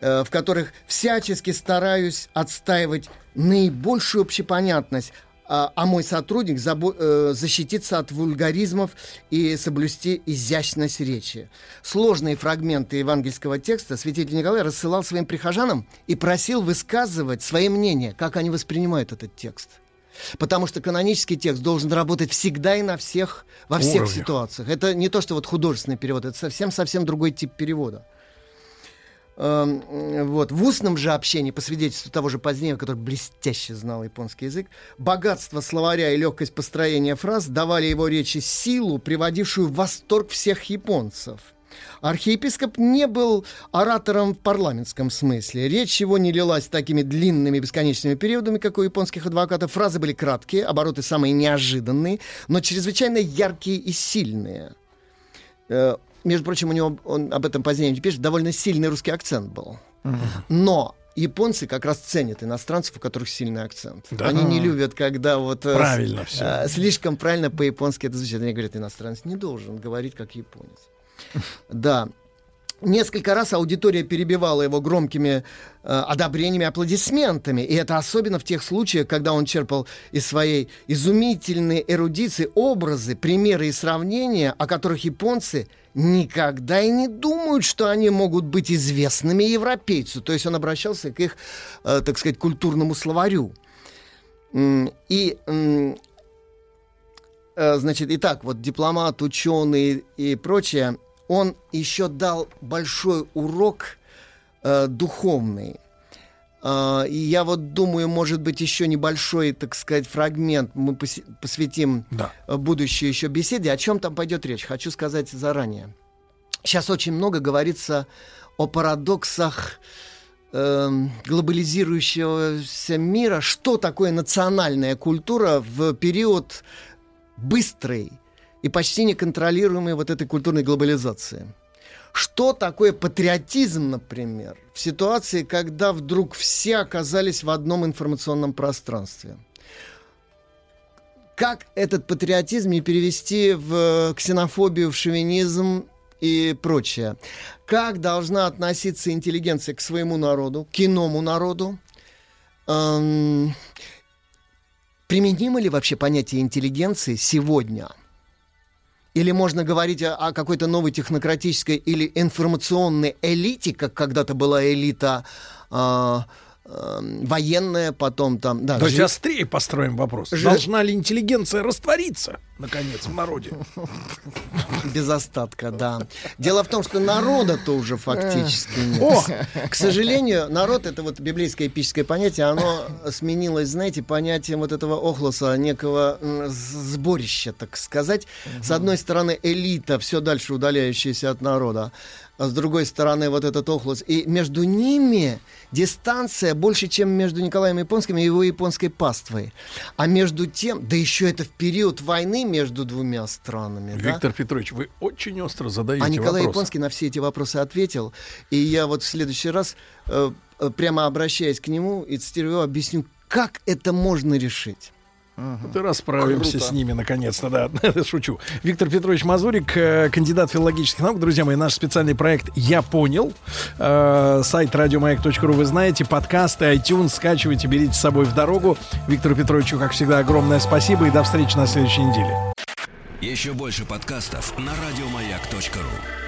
[0.00, 5.12] э, в которых всячески стараюсь отстаивать наибольшую общепонятность,
[5.46, 8.92] а, а мой сотрудник э, защититься от вульгаризмов
[9.30, 11.50] и соблюсти изящность речи.
[11.82, 18.36] Сложные фрагменты евангельского текста святитель Николай рассылал своим прихожанам и просил высказывать свои мнения, как
[18.36, 19.68] они воспринимают этот текст.
[20.38, 24.14] Потому что канонический текст должен работать всегда и на всех, во всех Уровнях.
[24.14, 24.68] ситуациях.
[24.68, 28.06] Это не то, что вот художественный перевод, это совсем-совсем другой тип перевода.
[29.36, 29.82] Эм,
[30.26, 30.52] Вот.
[30.52, 34.68] В устном же общении, по свидетельству того же Позднеева, который блестяще знал японский язык,
[34.98, 41.40] богатство словаря и легкость построения фраз давали его речи силу, приводившую в восторг всех японцев.
[42.00, 45.68] Архиепископ не был оратором в парламентском смысле.
[45.68, 49.72] Речь его не лилась такими длинными бесконечными периодами, как у японских адвокатов.
[49.72, 52.18] Фразы были краткие, обороты самые неожиданные,
[52.48, 54.72] но чрезвычайно яркие и сильные.
[55.68, 59.78] Э, Между прочим, у него, он об этом позднее пишет, довольно сильный русский акцент был.
[60.48, 64.06] Но японцы как раз ценят иностранцев, у которых сильный акцент.
[64.10, 64.28] Да?
[64.28, 65.66] Они не любят, когда вот...
[65.66, 66.44] э, Правильно с- всё.
[66.44, 68.40] э, Слишком правильно по-японски это звучит.
[68.40, 70.78] Они говорят, иностранец не должен говорить как японец.
[71.68, 72.08] Да.
[72.82, 75.44] Несколько раз аудитория перебивала его громкими
[75.84, 77.62] э, одобрениями, аплодисментами.
[77.62, 83.68] И это особенно в тех случаях, когда он черпал из своей изумительной эрудиции образы, примеры
[83.68, 90.20] и сравнения, о которых японцы никогда и не думают, что они могут быть известными европейцу.
[90.20, 91.36] То есть он обращался к их,
[91.84, 93.52] э, так сказать, культурному словарю.
[95.08, 95.38] И
[97.78, 100.96] Значит, итак, вот дипломат, ученый и прочее,
[101.28, 103.98] он еще дал большой урок
[104.62, 105.76] э, духовный.
[106.62, 112.04] Э, и я вот думаю, может быть, еще небольшой, так сказать, фрагмент мы поси- посвятим
[112.10, 112.32] Да.
[112.48, 113.72] э, будущей еще беседе.
[113.72, 114.64] О чем там пойдет речь?
[114.64, 115.94] Хочу сказать заранее.
[116.64, 118.06] сейчас очень много говорится
[118.56, 119.80] о парадоксах
[120.52, 126.62] эм, глобализирующегося мира, что такое национальная культура в период
[127.36, 128.12] быстрой
[128.62, 131.46] и почти неконтролируемой вот этой культурной глобализации.
[132.12, 139.36] Что такое патриотизм, например, в ситуации, когда вдруг все оказались в одном информационном пространстве?
[141.34, 145.86] Как этот патриотизм не перевести в ксенофобию, в шовинизм
[146.20, 147.16] и прочее?
[147.66, 151.78] Как должна относиться интеллигенция к своему народу, к иному народу?
[152.68, 153.54] Эм,
[155.12, 157.90] применимо ли вообще понятие интеллигенции сегодня–
[159.14, 165.26] или можно говорить о, о какой-то новой технократической или информационной элите, как когда-то была элита
[165.70, 166.18] э,
[166.64, 168.64] Эм, военная, потом там...
[168.64, 169.02] Да, Давайте жи...
[169.02, 170.30] острее построим вопрос.
[170.30, 170.44] Жи...
[170.44, 173.50] Должна ли интеллигенция раствориться, наконец, в народе?
[174.94, 176.06] Без остатка, да.
[176.38, 179.02] Дело в том, что народа-то уже фактически нет.
[179.02, 179.24] О!
[179.68, 185.56] К сожалению, народ, это вот библейское эпическое понятие, оно сменилось, знаете, понятием вот этого охлоса,
[185.56, 188.28] некого сборища, так сказать.
[188.62, 191.90] С одной стороны, элита, все дальше удаляющаяся от народа
[192.38, 194.02] с другой стороны вот этот охлос.
[194.06, 195.38] И между ними
[195.70, 199.52] дистанция больше, чем между Николаем Японским и его японской паствой.
[199.96, 203.92] А между тем, да еще это в период войны между двумя странами.
[203.92, 204.36] Виктор да?
[204.36, 206.54] Петрович, вы очень остро задаете А Николай вопрос.
[206.54, 208.12] Японский на все эти вопросы ответил.
[208.50, 213.04] И я вот в следующий раз, э, э прямо обращаясь к нему и цитирую, объясню,
[213.28, 214.92] как это можно решить.
[215.36, 216.66] Вот и расправимся Круто.
[216.66, 217.70] с ними, наконец-то, да,
[218.04, 218.38] шучу.
[218.62, 221.18] Виктор Петрович Мазурик, э, кандидат филологических наук.
[221.18, 223.32] Друзья мои, наш специальный проект «Я понял».
[223.78, 228.76] Э, сайт радиомаяк.ру вы знаете, подкасты, iTunes, скачивайте, берите с собой в дорогу.
[229.08, 232.36] Виктору Петровичу, как всегда, огромное спасибо и до встречи на следующей неделе.
[233.20, 236.21] Еще больше подкастов на радиомаяк.ру